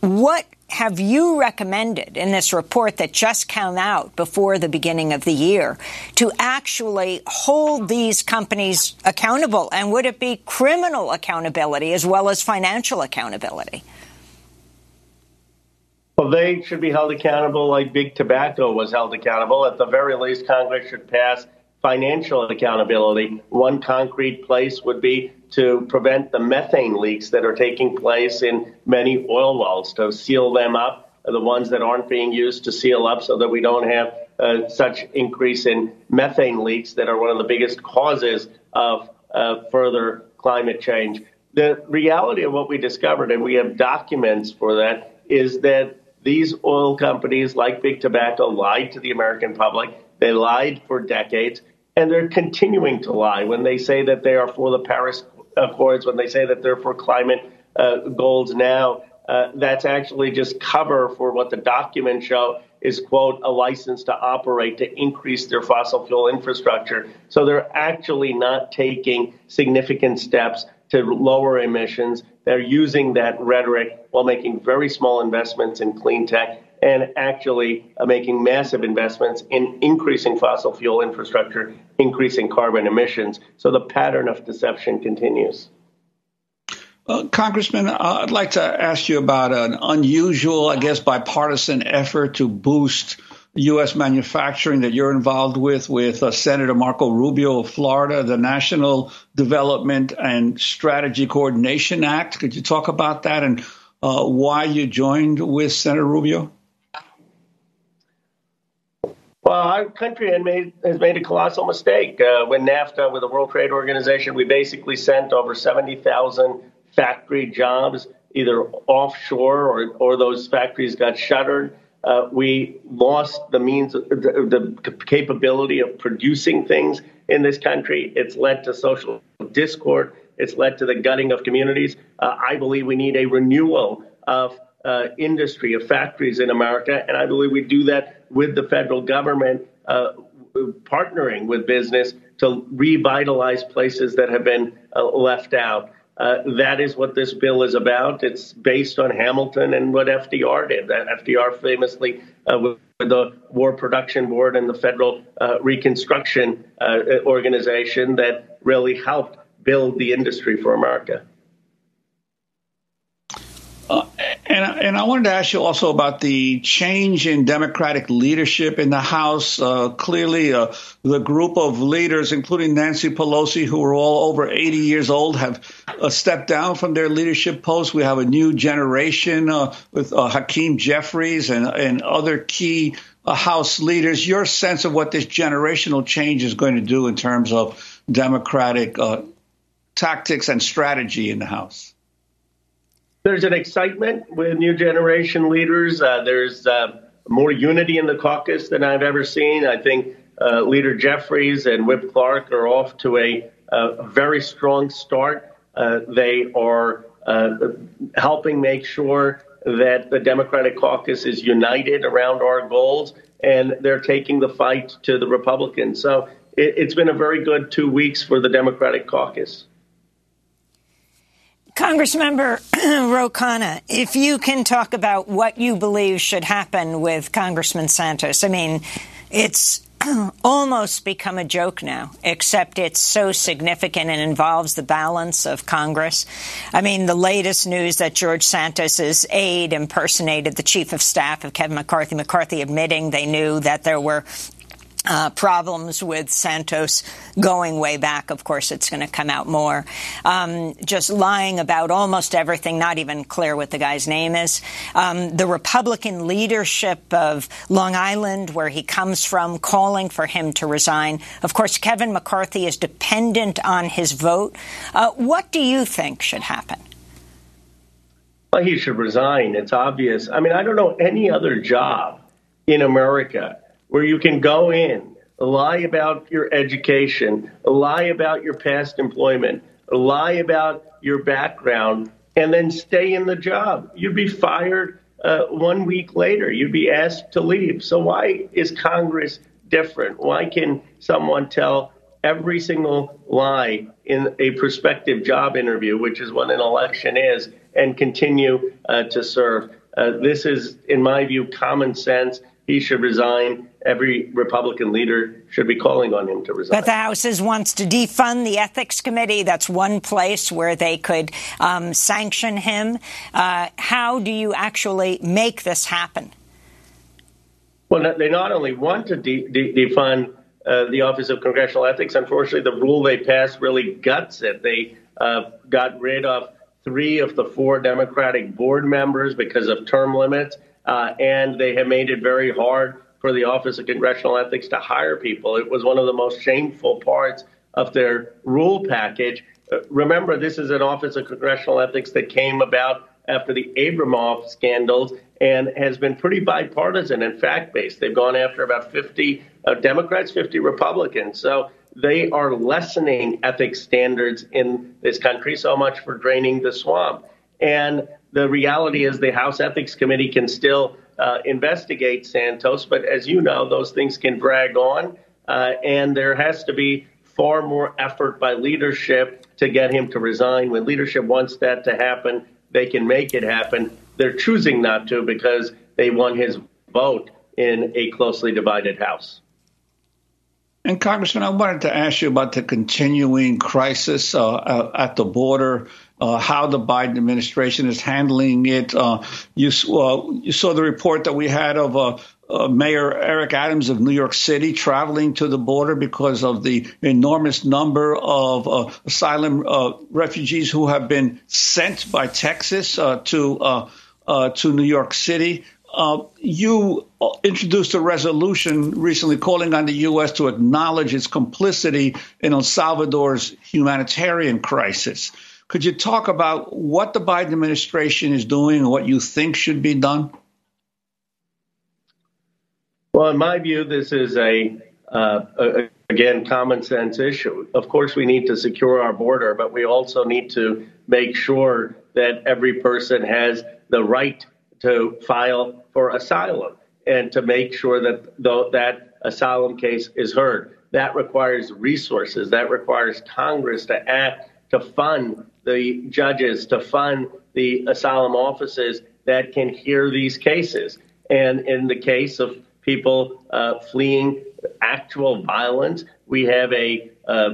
What 0.00 0.44
have 0.68 0.98
you 0.98 1.38
recommended 1.38 2.16
in 2.16 2.32
this 2.32 2.52
report 2.52 2.96
that 2.96 3.12
just 3.12 3.48
came 3.48 3.78
out 3.78 4.16
before 4.16 4.58
the 4.58 4.68
beginning 4.68 5.12
of 5.12 5.24
the 5.24 5.32
year 5.32 5.78
to 6.16 6.32
actually 6.38 7.22
hold 7.26 7.88
these 7.88 8.22
companies 8.22 8.96
accountable? 9.04 9.68
And 9.72 9.92
would 9.92 10.04
it 10.04 10.18
be 10.18 10.42
criminal 10.44 11.12
accountability 11.12 11.92
as 11.94 12.04
well 12.04 12.28
as 12.28 12.42
financial 12.42 13.02
accountability? 13.02 13.82
Well, 16.16 16.30
they 16.30 16.62
should 16.62 16.80
be 16.80 16.90
held 16.90 17.12
accountable 17.12 17.68
like 17.68 17.92
big 17.92 18.14
tobacco 18.14 18.70
was 18.72 18.92
held 18.92 19.12
accountable. 19.14 19.66
At 19.66 19.78
the 19.78 19.86
very 19.86 20.14
least, 20.14 20.46
Congress 20.46 20.88
should 20.88 21.08
pass 21.08 21.46
financial 21.82 22.46
accountability. 22.48 23.42
One 23.48 23.82
concrete 23.82 24.46
place 24.46 24.80
would 24.82 25.00
be 25.00 25.32
to 25.50 25.86
prevent 25.88 26.30
the 26.30 26.38
methane 26.38 26.94
leaks 26.94 27.30
that 27.30 27.44
are 27.44 27.54
taking 27.54 27.96
place 27.96 28.42
in 28.42 28.74
many 28.86 29.26
oil 29.28 29.58
wells, 29.58 29.92
to 29.94 30.12
seal 30.12 30.52
them 30.52 30.76
up, 30.76 31.12
the 31.24 31.40
ones 31.40 31.70
that 31.70 31.82
aren't 31.82 32.08
being 32.08 32.32
used 32.32 32.64
to 32.64 32.72
seal 32.72 33.06
up 33.06 33.22
so 33.22 33.38
that 33.38 33.48
we 33.48 33.60
don't 33.60 33.88
have 33.90 34.14
uh, 34.38 34.68
such 34.68 35.04
increase 35.14 35.66
in 35.66 35.92
methane 36.08 36.62
leaks 36.62 36.94
that 36.94 37.08
are 37.08 37.18
one 37.18 37.30
of 37.30 37.38
the 37.38 37.44
biggest 37.44 37.82
causes 37.82 38.48
of 38.72 39.10
uh, 39.34 39.62
further 39.70 40.26
climate 40.38 40.80
change. 40.80 41.22
The 41.54 41.84
reality 41.88 42.44
of 42.44 42.52
what 42.52 42.68
we 42.68 42.78
discovered, 42.78 43.30
and 43.30 43.42
we 43.42 43.54
have 43.54 43.76
documents 43.76 44.52
for 44.52 44.76
that, 44.76 45.20
is 45.28 45.60
that 45.60 46.00
these 46.24 46.54
oil 46.64 46.96
companies, 46.96 47.54
like 47.54 47.82
Big 47.82 48.00
Tobacco, 48.00 48.46
lied 48.48 48.92
to 48.92 49.00
the 49.00 49.10
American 49.10 49.54
public. 49.54 49.90
They 50.18 50.32
lied 50.32 50.82
for 50.88 51.00
decades, 51.00 51.60
and 51.96 52.10
they're 52.10 52.28
continuing 52.28 53.02
to 53.02 53.12
lie 53.12 53.44
when 53.44 53.62
they 53.62 53.78
say 53.78 54.04
that 54.06 54.22
they 54.22 54.34
are 54.34 54.48
for 54.48 54.70
the 54.70 54.80
Paris 54.80 55.24
Accords 55.56 56.04
when 56.06 56.16
they 56.16 56.26
say 56.26 56.46
that 56.46 56.62
they're 56.62 56.76
for 56.76 56.94
climate 56.94 57.40
uh, 57.76 57.98
goals 57.98 58.54
now. 58.54 59.04
Uh, 59.28 59.52
that's 59.54 59.84
actually 59.84 60.30
just 60.30 60.60
cover 60.60 61.14
for 61.16 61.32
what 61.32 61.50
the 61.50 61.56
documents 61.56 62.26
show 62.26 62.60
is, 62.80 63.00
quote, 63.00 63.40
a 63.42 63.50
license 63.50 64.04
to 64.04 64.12
operate 64.12 64.76
to 64.78 65.00
increase 65.00 65.46
their 65.46 65.62
fossil 65.62 66.06
fuel 66.06 66.28
infrastructure. 66.28 67.08
So 67.28 67.46
they're 67.46 67.74
actually 67.74 68.34
not 68.34 68.72
taking 68.72 69.34
significant 69.48 70.20
steps 70.20 70.66
to 70.90 71.02
lower 71.02 71.58
emissions. 71.58 72.22
They're 72.44 72.60
using 72.60 73.14
that 73.14 73.40
rhetoric 73.40 73.98
while 74.10 74.24
making 74.24 74.60
very 74.60 74.88
small 74.88 75.20
investments 75.20 75.80
in 75.80 75.98
clean 75.98 76.26
tech 76.26 76.60
and 76.82 77.08
actually 77.16 77.84
uh, 77.98 78.04
making 78.04 78.42
massive 78.42 78.84
investments 78.84 79.42
in 79.50 79.78
increasing 79.80 80.38
fossil 80.38 80.74
fuel 80.74 81.00
infrastructure, 81.00 81.74
increasing 81.98 82.48
carbon 82.50 82.86
emissions. 82.86 83.40
So 83.56 83.70
the 83.70 83.80
pattern 83.80 84.28
of 84.28 84.44
deception 84.44 85.00
continues. 85.00 85.68
Uh, 87.06 87.24
Congressman, 87.24 87.88
uh, 87.88 87.96
I'd 87.98 88.30
like 88.30 88.52
to 88.52 88.62
ask 88.62 89.08
you 89.08 89.18
about 89.18 89.52
an 89.52 89.78
unusual, 89.80 90.68
I 90.68 90.76
guess, 90.76 91.00
bipartisan 91.00 91.86
effort 91.86 92.36
to 92.36 92.48
boost 92.48 93.16
U.S. 93.56 93.94
manufacturing 93.94 94.80
that 94.80 94.92
you're 94.92 95.12
involved 95.12 95.56
with, 95.56 95.88
with 95.88 96.22
uh, 96.22 96.32
Senator 96.32 96.74
Marco 96.74 97.10
Rubio 97.10 97.60
of 97.60 97.70
Florida, 97.70 98.22
the 98.24 98.36
National 98.36 99.12
Development 99.36 100.12
and 100.12 100.60
Strategy 100.60 101.26
Coordination 101.26 102.02
Act. 102.02 102.40
Could 102.40 102.56
you 102.56 102.62
talk 102.62 102.88
about 102.88 103.22
that 103.24 103.44
and 103.44 103.64
uh, 104.02 104.24
why 104.24 104.64
you 104.64 104.86
joined 104.86 105.38
with 105.38 105.72
Senator 105.72 106.04
Rubio? 106.04 106.52
Well, 109.42 109.60
our 109.60 109.90
country 109.90 110.32
has 110.32 110.42
made, 110.42 110.72
has 110.84 110.98
made 110.98 111.16
a 111.16 111.22
colossal 111.22 111.66
mistake. 111.66 112.20
Uh, 112.20 112.46
when 112.46 112.66
NAFTA, 112.66 113.12
with 113.12 113.20
the 113.20 113.28
World 113.28 113.50
Trade 113.50 113.70
Organization, 113.70 114.34
we 114.34 114.44
basically 114.44 114.96
sent 114.96 115.32
over 115.32 115.54
70,000 115.54 116.72
factory 116.96 117.46
jobs 117.46 118.06
either 118.34 118.62
offshore 118.62 119.68
or, 119.68 119.88
or 119.98 120.16
those 120.16 120.48
factories 120.48 120.96
got 120.96 121.16
shuttered. 121.16 121.76
Uh, 122.04 122.28
we 122.30 122.80
lost 122.90 123.40
the 123.50 123.58
means, 123.58 123.92
the, 123.92 124.76
the 124.82 124.92
capability 125.06 125.80
of 125.80 125.98
producing 125.98 126.66
things 126.66 127.00
in 127.28 127.42
this 127.42 127.58
country. 127.58 128.12
It's 128.14 128.36
led 128.36 128.64
to 128.64 128.74
social 128.74 129.22
discord. 129.52 130.14
It's 130.36 130.54
led 130.54 130.78
to 130.78 130.86
the 130.86 130.96
gutting 130.96 131.32
of 131.32 131.44
communities. 131.44 131.96
Uh, 132.18 132.36
I 132.38 132.56
believe 132.56 132.86
we 132.86 132.96
need 132.96 133.16
a 133.16 133.26
renewal 133.26 134.04
of 134.26 134.58
uh, 134.84 135.06
industry, 135.18 135.72
of 135.74 135.86
factories 135.86 136.40
in 136.40 136.50
America, 136.50 137.04
and 137.08 137.16
I 137.16 137.26
believe 137.26 137.50
we 137.50 137.62
do 137.62 137.84
that 137.84 138.26
with 138.30 138.54
the 138.54 138.64
federal 138.64 139.00
government 139.00 139.62
uh, 139.86 140.12
partnering 140.54 141.46
with 141.46 141.66
business 141.66 142.14
to 142.38 142.66
revitalize 142.70 143.64
places 143.64 144.14
that 144.16 144.28
have 144.28 144.44
been 144.44 144.78
uh, 144.94 145.04
left 145.04 145.54
out. 145.54 145.90
Uh, 146.16 146.36
that 146.56 146.80
is 146.80 146.96
what 146.96 147.14
this 147.14 147.34
bill 147.34 147.62
is 147.62 147.74
about. 147.74 148.22
It's 148.22 148.52
based 148.52 148.98
on 148.98 149.10
Hamilton 149.10 149.74
and 149.74 149.92
what 149.92 150.06
FDR 150.06 150.68
did. 150.68 150.88
FDR 150.88 151.60
famously, 151.60 152.22
uh, 152.46 152.58
with 152.58 152.78
the 153.00 153.36
War 153.50 153.72
Production 153.72 154.28
Board 154.28 154.54
and 154.54 154.68
the 154.68 154.74
Federal 154.74 155.24
uh, 155.40 155.60
Reconstruction 155.60 156.64
uh, 156.80 156.98
Organization, 157.26 158.16
that 158.16 158.58
really 158.62 158.96
helped 159.02 159.38
build 159.64 159.98
the 159.98 160.12
industry 160.12 160.62
for 160.62 160.74
America. 160.74 161.24
Uh, 163.90 164.06
and, 164.46 164.80
and 164.80 164.98
I 164.98 165.04
wanted 165.04 165.24
to 165.24 165.32
ask 165.32 165.52
you 165.52 165.62
also 165.62 165.90
about 165.90 166.20
the 166.20 166.60
change 166.60 167.26
in 167.26 167.44
Democratic 167.44 168.10
leadership 168.10 168.78
in 168.78 168.90
the 168.90 169.00
House. 169.00 169.58
Uh, 169.58 169.90
clearly, 169.90 170.52
uh, 170.52 170.72
the 171.02 171.18
group 171.18 171.56
of 171.56 171.80
leaders, 171.80 172.32
including 172.32 172.74
Nancy 172.74 173.10
Pelosi, 173.10 173.64
who 173.64 173.82
are 173.82 173.94
all 173.94 174.30
over 174.30 174.50
80 174.50 174.76
years 174.76 175.08
old, 175.08 175.36
have 175.36 175.64
uh, 175.88 176.10
stepped 176.10 176.48
down 176.48 176.74
from 176.74 176.94
their 176.94 177.08
leadership 177.08 177.62
posts. 177.62 177.94
We 177.94 178.02
have 178.02 178.18
a 178.18 178.24
new 178.24 178.52
generation 178.52 179.48
uh, 179.48 179.74
with 179.92 180.12
uh, 180.12 180.28
Hakeem 180.28 180.78
Jeffries 180.78 181.50
and, 181.50 181.66
and 181.66 182.02
other 182.02 182.38
key 182.38 182.96
uh, 183.24 183.34
House 183.34 183.80
leaders. 183.80 184.26
Your 184.26 184.44
sense 184.44 184.84
of 184.84 184.92
what 184.92 185.10
this 185.10 185.26
generational 185.26 186.04
change 186.04 186.44
is 186.44 186.54
going 186.54 186.74
to 186.74 186.82
do 186.82 187.06
in 187.06 187.16
terms 187.16 187.52
of 187.52 188.02
Democratic 188.10 188.98
tactics 189.94 190.48
and 190.48 190.62
strategy 190.62 191.30
in 191.30 191.38
the 191.38 191.46
House? 191.46 191.93
There's 193.24 193.44
an 193.44 193.54
excitement 193.54 194.24
with 194.28 194.58
new 194.58 194.74
generation 194.74 195.48
leaders. 195.48 196.02
Uh, 196.02 196.22
there's 196.24 196.66
uh, 196.66 197.00
more 197.26 197.50
unity 197.50 197.96
in 197.96 198.04
the 198.04 198.16
caucus 198.16 198.68
than 198.68 198.84
I've 198.84 199.02
ever 199.02 199.24
seen. 199.24 199.66
I 199.66 199.78
think 199.78 200.14
uh, 200.42 200.60
Leader 200.60 200.94
Jeffries 200.94 201.64
and 201.64 201.86
Whip 201.86 202.12
Clark 202.12 202.52
are 202.52 202.68
off 202.68 202.98
to 202.98 203.16
a, 203.16 203.50
a 203.68 204.06
very 204.06 204.42
strong 204.42 204.90
start. 204.90 205.56
Uh, 205.74 206.00
they 206.06 206.52
are 206.54 207.06
uh, 207.26 207.56
helping 208.14 208.60
make 208.60 208.84
sure 208.84 209.42
that 209.64 210.10
the 210.10 210.20
Democratic 210.20 210.76
caucus 210.76 211.24
is 211.24 211.42
united 211.42 212.04
around 212.04 212.42
our 212.42 212.68
goals, 212.68 213.14
and 213.42 213.74
they're 213.80 214.00
taking 214.00 214.38
the 214.38 214.50
fight 214.50 214.98
to 215.04 215.18
the 215.18 215.26
Republicans. 215.26 215.98
So 215.98 216.28
it, 216.58 216.74
it's 216.76 216.94
been 216.94 217.08
a 217.08 217.14
very 217.14 217.42
good 217.42 217.72
two 217.72 217.90
weeks 217.90 218.22
for 218.22 218.38
the 218.38 218.50
Democratic 218.50 219.06
caucus. 219.06 219.64
Congressmember 221.74 222.60
Ro 223.12 223.28
Khanna, 223.28 223.80
if 223.88 224.14
you 224.14 224.38
can 224.38 224.62
talk 224.62 224.94
about 224.94 225.26
what 225.26 225.58
you 225.58 225.74
believe 225.74 226.20
should 226.20 226.44
happen 226.44 227.00
with 227.00 227.32
Congressman 227.32 227.88
Santos. 227.88 228.44
I 228.44 228.48
mean, 228.48 228.82
it's 229.28 229.84
almost 230.44 231.04
become 231.04 231.36
a 231.36 231.44
joke 231.44 231.82
now, 231.82 232.12
except 232.22 232.78
it's 232.78 233.00
so 233.00 233.32
significant 233.32 234.08
and 234.08 234.20
involves 234.20 234.76
the 234.76 234.84
balance 234.84 235.46
of 235.46 235.66
Congress. 235.66 236.26
I 236.72 236.80
mean, 236.80 237.06
the 237.06 237.16
latest 237.16 237.66
news 237.66 237.96
that 237.96 238.14
George 238.14 238.44
Santos's 238.44 239.26
aide 239.30 239.72
impersonated 239.72 240.54
the 240.54 240.62
chief 240.62 240.92
of 240.92 241.02
staff 241.02 241.42
of 241.42 241.52
Kevin 241.52 241.74
McCarthy, 241.74 242.14
McCarthy 242.14 242.62
admitting 242.62 243.10
they 243.10 243.26
knew 243.26 243.58
that 243.58 243.82
there 243.82 244.00
were 244.00 244.24
uh, 245.04 245.30
problems 245.30 246.02
with 246.02 246.30
Santos 246.30 247.02
going 247.38 247.78
way 247.78 247.96
back. 247.96 248.30
Of 248.30 248.44
course, 248.44 248.72
it's 248.72 248.90
going 248.90 249.00
to 249.00 249.06
come 249.06 249.30
out 249.30 249.46
more. 249.46 249.84
Um, 250.24 250.74
just 250.84 251.10
lying 251.10 251.58
about 251.60 251.90
almost 251.90 252.34
everything, 252.34 252.78
not 252.78 252.98
even 252.98 253.24
clear 253.24 253.54
what 253.54 253.70
the 253.70 253.78
guy's 253.78 254.08
name 254.08 254.34
is. 254.34 254.62
Um, 254.94 255.36
the 255.36 255.46
Republican 255.46 256.26
leadership 256.26 257.12
of 257.12 257.48
Long 257.68 257.94
Island, 257.94 258.50
where 258.50 258.68
he 258.68 258.82
comes 258.82 259.24
from, 259.24 259.58
calling 259.58 260.08
for 260.08 260.26
him 260.26 260.52
to 260.54 260.66
resign. 260.66 261.20
Of 261.42 261.54
course, 261.54 261.78
Kevin 261.78 262.12
McCarthy 262.12 262.66
is 262.66 262.76
dependent 262.76 263.64
on 263.64 263.86
his 263.86 264.12
vote. 264.12 264.56
Uh, 264.94 265.10
what 265.12 265.52
do 265.52 265.60
you 265.60 265.84
think 265.84 266.22
should 266.22 266.42
happen? 266.42 266.78
Well, 268.52 268.62
he 268.62 268.78
should 268.78 268.96
resign. 268.96 269.56
It's 269.56 269.72
obvious. 269.72 270.28
I 270.28 270.40
mean, 270.40 270.52
I 270.52 270.62
don't 270.62 270.76
know 270.76 270.94
any 270.94 271.30
other 271.30 271.60
job 271.60 272.20
in 272.66 272.82
America 272.82 273.58
where 273.88 274.04
you 274.04 274.18
can 274.18 274.40
go 274.40 274.72
in, 274.72 275.16
lie 275.38 275.78
about 275.78 276.30
your 276.30 276.52
education, 276.52 277.50
lie 277.64 278.04
about 278.04 278.42
your 278.42 278.54
past 278.54 278.98
employment, 278.98 279.62
lie 279.90 280.32
about 280.32 280.84
your 281.00 281.22
background, 281.22 282.10
and 282.36 282.52
then 282.52 282.70
stay 282.70 283.14
in 283.14 283.26
the 283.26 283.36
job. 283.36 283.90
You'd 283.94 284.16
be 284.16 284.28
fired 284.28 285.00
uh, 285.24 285.44
one 285.50 285.84
week 285.84 286.14
later. 286.14 286.50
You'd 286.50 286.72
be 286.72 286.90
asked 286.90 287.32
to 287.32 287.40
leave. 287.40 287.82
So 287.82 287.98
why 287.98 288.48
is 288.52 288.70
Congress 288.70 289.40
different? 289.68 290.18
Why 290.18 290.46
can 290.46 290.82
someone 290.98 291.48
tell 291.48 291.92
every 292.22 292.60
single 292.60 293.20
lie 293.26 293.86
in 294.04 294.34
a 294.38 294.52
prospective 294.52 295.24
job 295.24 295.56
interview, 295.56 295.98
which 295.98 296.20
is 296.20 296.32
what 296.32 296.50
an 296.50 296.60
election 296.60 297.16
is, 297.16 297.50
and 297.74 297.96
continue 297.96 298.72
uh, 298.88 299.04
to 299.04 299.22
serve? 299.22 299.70
Uh, 299.96 300.10
this 300.22 300.44
is, 300.44 300.76
in 300.88 301.02
my 301.02 301.24
view, 301.24 301.46
common 301.46 301.94
sense. 301.94 302.40
He 302.66 302.80
should 302.80 303.02
resign 303.02 303.68
every 303.84 304.30
Republican 304.32 304.90
leader 304.90 305.42
should 305.50 305.68
be 305.68 305.76
calling 305.76 306.14
on 306.14 306.28
him 306.28 306.44
to 306.46 306.54
resign. 306.54 306.78
But 306.78 306.86
the 306.86 306.92
House 306.92 307.26
is 307.26 307.42
wants 307.42 307.74
to 307.74 307.84
defund 307.84 308.44
the 308.44 308.58
ethics 308.58 309.02
committee. 309.02 309.42
That's 309.42 309.68
one 309.68 310.00
place 310.00 310.50
where 310.50 310.74
they 310.74 310.96
could 310.96 311.30
um, 311.60 311.92
sanction 311.92 312.56
him. 312.56 312.98
Uh, 313.34 313.68
how 313.76 314.18
do 314.18 314.30
you 314.30 314.54
actually 314.54 315.18
make 315.22 315.62
this 315.64 315.84
happen? 315.84 316.32
Well, 317.90 318.14
they 318.16 318.30
not 318.30 318.50
only 318.50 318.72
want 318.72 319.08
to 319.08 319.16
de- 319.16 319.46
de- 319.48 319.74
defund 319.74 320.34
uh, 320.64 320.86
the 320.86 321.02
Office 321.02 321.28
of 321.28 321.42
Congressional 321.42 321.84
Ethics. 321.84 322.14
Unfortunately, 322.14 322.62
the 322.62 322.80
rule 322.80 323.02
they 323.02 323.18
passed 323.18 323.60
really 323.60 323.94
guts 323.94 324.40
it. 324.40 324.62
They 324.62 324.96
uh, 325.20 325.50
got 325.68 326.00
rid 326.00 326.24
of 326.24 326.48
three 326.84 327.18
of 327.18 327.36
the 327.36 327.44
four 327.44 327.80
Democratic 327.80 328.56
board 328.56 328.84
members 328.86 329.34
because 329.34 329.68
of 329.68 329.86
term 329.86 330.14
limits, 330.14 330.56
uh, 330.86 331.14
and 331.18 331.58
they 331.58 331.74
have 331.74 331.86
made 331.86 332.10
it 332.10 332.22
very 332.22 332.52
hard 332.52 333.02
for 333.20 333.32
the 333.32 333.44
Office 333.44 333.78
of 333.78 333.86
Congressional 333.86 334.36
Ethics 334.36 334.68
to 334.68 334.76
hire 334.76 335.16
people. 335.16 335.56
It 335.56 335.70
was 335.70 335.84
one 335.84 335.98
of 335.98 336.06
the 336.06 336.12
most 336.12 336.42
shameful 336.42 337.00
parts 337.00 337.44
of 337.74 337.92
their 337.92 338.34
rule 338.44 338.84
package. 338.86 339.42
Uh, 339.72 339.78
remember, 339.88 340.36
this 340.36 340.58
is 340.58 340.70
an 340.70 340.82
Office 340.82 341.16
of 341.16 341.26
Congressional 341.26 341.80
Ethics 341.80 342.10
that 342.12 342.28
came 342.28 342.60
about 342.60 343.08
after 343.28 343.54
the 343.54 343.72
Abramoff 343.76 344.48
scandals 344.48 345.12
and 345.40 345.70
has 345.76 345.96
been 345.96 346.14
pretty 346.14 346.40
bipartisan 346.40 347.22
and 347.22 347.40
fact 347.40 347.72
based. 347.72 348.00
They've 348.00 348.14
gone 348.14 348.36
after 348.36 348.62
about 348.62 348.92
50 348.92 349.42
uh, 349.66 349.74
Democrats, 349.74 350.30
50 350.30 350.58
Republicans. 350.58 351.40
So 351.40 351.70
they 351.96 352.30
are 352.30 352.54
lessening 352.54 353.40
ethics 353.42 353.80
standards 353.80 354.44
in 354.52 354.94
this 355.00 355.18
country 355.18 355.56
so 355.56 355.76
much 355.76 356.00
for 356.00 356.18
draining 356.18 356.62
the 356.62 356.72
swamp. 356.72 357.24
And 357.60 358.08
the 358.34 358.48
reality 358.48 359.04
is 359.04 359.20
the 359.20 359.30
House 359.30 359.60
Ethics 359.60 359.94
Committee 359.94 360.28
can 360.28 360.48
still 360.48 360.96
uh, 361.18 361.38
investigate 361.44 362.26
Santos, 362.26 362.84
but 362.84 363.04
as 363.04 363.28
you 363.28 363.40
know, 363.40 363.68
those 363.68 363.92
things 363.92 364.18
can 364.18 364.40
drag 364.40 364.76
on, 364.76 365.16
uh, 365.46 365.72
and 365.84 366.16
there 366.16 366.34
has 366.34 366.64
to 366.64 366.72
be 366.72 367.06
far 367.22 367.62
more 367.62 367.94
effort 367.96 368.40
by 368.40 368.54
leadership 368.54 369.46
to 369.58 369.68
get 369.68 369.92
him 369.92 370.10
to 370.10 370.18
resign. 370.18 370.70
When 370.70 370.84
leadership 370.84 371.24
wants 371.24 371.58
that 371.58 371.84
to 371.84 371.94
happen, 371.94 372.44
they 372.72 372.86
can 372.86 373.06
make 373.06 373.34
it 373.34 373.44
happen. 373.44 373.96
They're 374.16 374.36
choosing 374.36 374.82
not 374.82 375.06
to 375.08 375.22
because 375.22 375.70
they 375.94 376.10
want 376.10 376.36
his 376.36 376.58
vote 376.92 377.30
in 377.56 377.92
a 377.94 378.10
closely 378.10 378.50
divided 378.50 378.98
House. 378.98 379.40
And 380.84 381.00
Congressman, 381.00 381.44
I 381.44 381.48
wanted 381.50 381.82
to 381.82 381.96
ask 381.96 382.20
you 382.20 382.28
about 382.28 382.52
the 382.52 382.62
continuing 382.62 383.58
crisis 383.58 384.34
uh, 384.34 384.90
at 384.94 385.16
the 385.16 385.24
border, 385.24 385.86
uh, 386.20 386.38
how 386.38 386.68
the 386.68 386.78
Biden 386.78 387.16
administration 387.16 387.88
is 387.88 388.00
handling 388.00 388.66
it. 388.66 388.94
Uh, 388.94 389.22
you, 389.54 389.68
uh, 389.68 390.30
you, 390.42 390.52
saw 390.52 390.72
the 390.72 390.82
report 390.82 391.24
that 391.24 391.34
we 391.34 391.48
had 391.48 391.76
of 391.76 391.96
uh, 392.48 392.68
Mayor 392.68 393.12
Eric 393.12 393.52
Adams 393.52 393.88
of 393.88 394.00
New 394.00 394.12
York 394.12 394.34
City 394.34 394.72
traveling 394.74 395.34
to 395.34 395.48
the 395.48 395.58
border 395.58 395.96
because 395.96 396.44
of 396.44 396.62
the 396.62 396.86
enormous 397.02 397.64
number 397.64 398.16
of 398.16 399.00
asylum 399.04 399.64
refugees 400.10 400.70
who 400.70 400.86
have 400.86 401.08
been 401.08 401.40
sent 401.46 402.10
by 402.12 402.26
Texas 402.26 402.94
to 402.94 403.88
to 404.26 404.72
New 404.72 404.82
York 404.82 405.14
City. 405.14 405.64
Uh, 405.94 406.24
you 406.38 407.06
introduced 407.44 407.94
a 407.94 408.00
resolution 408.00 408.90
recently 409.00 409.36
calling 409.36 409.74
on 409.74 409.86
the 409.86 409.92
U.S. 410.08 410.32
to 410.32 410.48
acknowledge 410.48 411.14
its 411.14 411.28
complicity 411.28 412.16
in 412.40 412.52
El 412.52 412.62
Salvador's 412.62 413.54
humanitarian 413.62 414.60
crisis. 414.60 415.30
Could 415.68 415.84
you 415.84 415.92
talk 415.92 416.28
about 416.28 416.76
what 416.76 417.14
the 417.14 417.20
Biden 417.20 417.52
administration 417.52 418.32
is 418.32 418.44
doing 418.44 418.80
and 418.80 418.90
what 418.90 419.06
you 419.06 419.18
think 419.20 419.56
should 419.56 419.82
be 419.82 419.94
done? 419.94 420.30
Well, 423.12 423.28
in 423.30 423.38
my 423.38 423.58
view, 423.58 423.84
this 423.84 424.12
is 424.12 424.36
a, 424.36 424.76
uh, 425.08 425.40
a, 425.58 425.88
again 426.10 426.44
common 426.44 426.82
sense 426.82 427.18
issue. 427.18 427.66
Of 427.74 427.88
course, 427.88 428.14
we 428.14 428.26
need 428.26 428.46
to 428.46 428.56
secure 428.56 429.00
our 429.00 429.12
border, 429.12 429.54
but 429.54 429.72
we 429.72 429.86
also 429.86 430.24
need 430.24 430.50
to 430.50 430.86
make 431.06 431.36
sure 431.36 431.96
that 432.14 432.42
every 432.46 432.74
person 432.80 433.22
has 433.22 433.64
the 433.88 434.02
right 434.02 434.44
to 434.80 435.18
file 435.26 435.84
for 435.92 436.10
asylum 436.10 436.76
and 437.06 437.32
to 437.32 437.42
make 437.42 437.72
sure 437.74 438.00
that 438.02 438.36
the, 438.42 438.70
that 438.72 439.14
asylum 439.22 439.76
case 439.76 440.10
is 440.16 440.34
heard. 440.34 440.78
That 440.90 441.14
requires 441.14 441.72
resources. 441.72 442.50
That 442.50 442.70
requires 442.70 443.22
Congress 443.22 443.86
to 443.86 444.08
act 444.08 444.50
to 444.70 444.80
fund 444.80 445.46
the 445.64 446.02
judges, 446.08 446.66
to 446.66 446.80
fund 446.80 447.28
the 447.54 447.84
asylum 447.88 448.34
offices 448.34 449.02
that 449.24 449.52
can 449.52 449.68
hear 449.68 450.10
these 450.10 450.36
cases. 450.38 450.98
And 451.30 451.60
in 451.60 451.86
the 451.86 451.96
case 451.96 452.40
of 452.40 452.56
people 452.82 453.42
uh, 453.50 453.78
fleeing 453.78 454.44
actual 454.82 455.42
violence, 455.42 456.04
we 456.26 456.44
have 456.44 456.72
a 456.72 457.10
uh, 457.26 457.50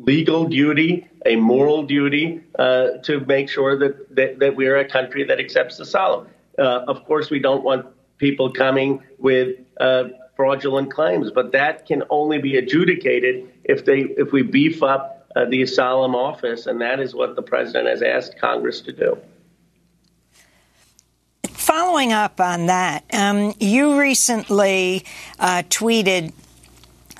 legal 0.00 0.46
duty, 0.46 1.08
a 1.26 1.36
moral 1.36 1.82
duty 1.82 2.40
uh, 2.58 2.98
to 3.02 3.20
make 3.20 3.48
sure 3.48 3.78
that, 3.78 4.14
that, 4.16 4.38
that 4.38 4.56
we 4.56 4.66
are 4.66 4.76
a 4.76 4.88
country 4.88 5.24
that 5.24 5.38
accepts 5.38 5.78
asylum. 5.78 6.28
Uh, 6.58 6.84
of 6.88 7.04
course, 7.04 7.30
we 7.30 7.38
don't 7.38 7.64
want 7.64 7.86
people 8.18 8.50
coming 8.50 9.02
with 9.18 9.56
uh, 9.80 10.04
fraudulent 10.36 10.92
claims, 10.92 11.30
but 11.30 11.52
that 11.52 11.86
can 11.86 12.02
only 12.10 12.38
be 12.38 12.56
adjudicated 12.56 13.48
if 13.64 13.84
they 13.84 14.00
if 14.16 14.32
we 14.32 14.42
beef 14.42 14.82
up 14.82 15.21
uh, 15.34 15.44
the 15.46 15.62
asylum 15.62 16.14
office, 16.14 16.66
and 16.66 16.80
that 16.80 17.00
is 17.00 17.14
what 17.14 17.36
the 17.36 17.42
president 17.42 17.88
has 17.88 18.02
asked 18.02 18.38
Congress 18.38 18.80
to 18.82 18.92
do. 18.92 19.18
Following 21.48 22.12
up 22.12 22.40
on 22.40 22.66
that, 22.66 23.04
um, 23.12 23.54
you 23.60 23.98
recently 23.98 25.04
uh, 25.38 25.62
tweeted 25.70 26.32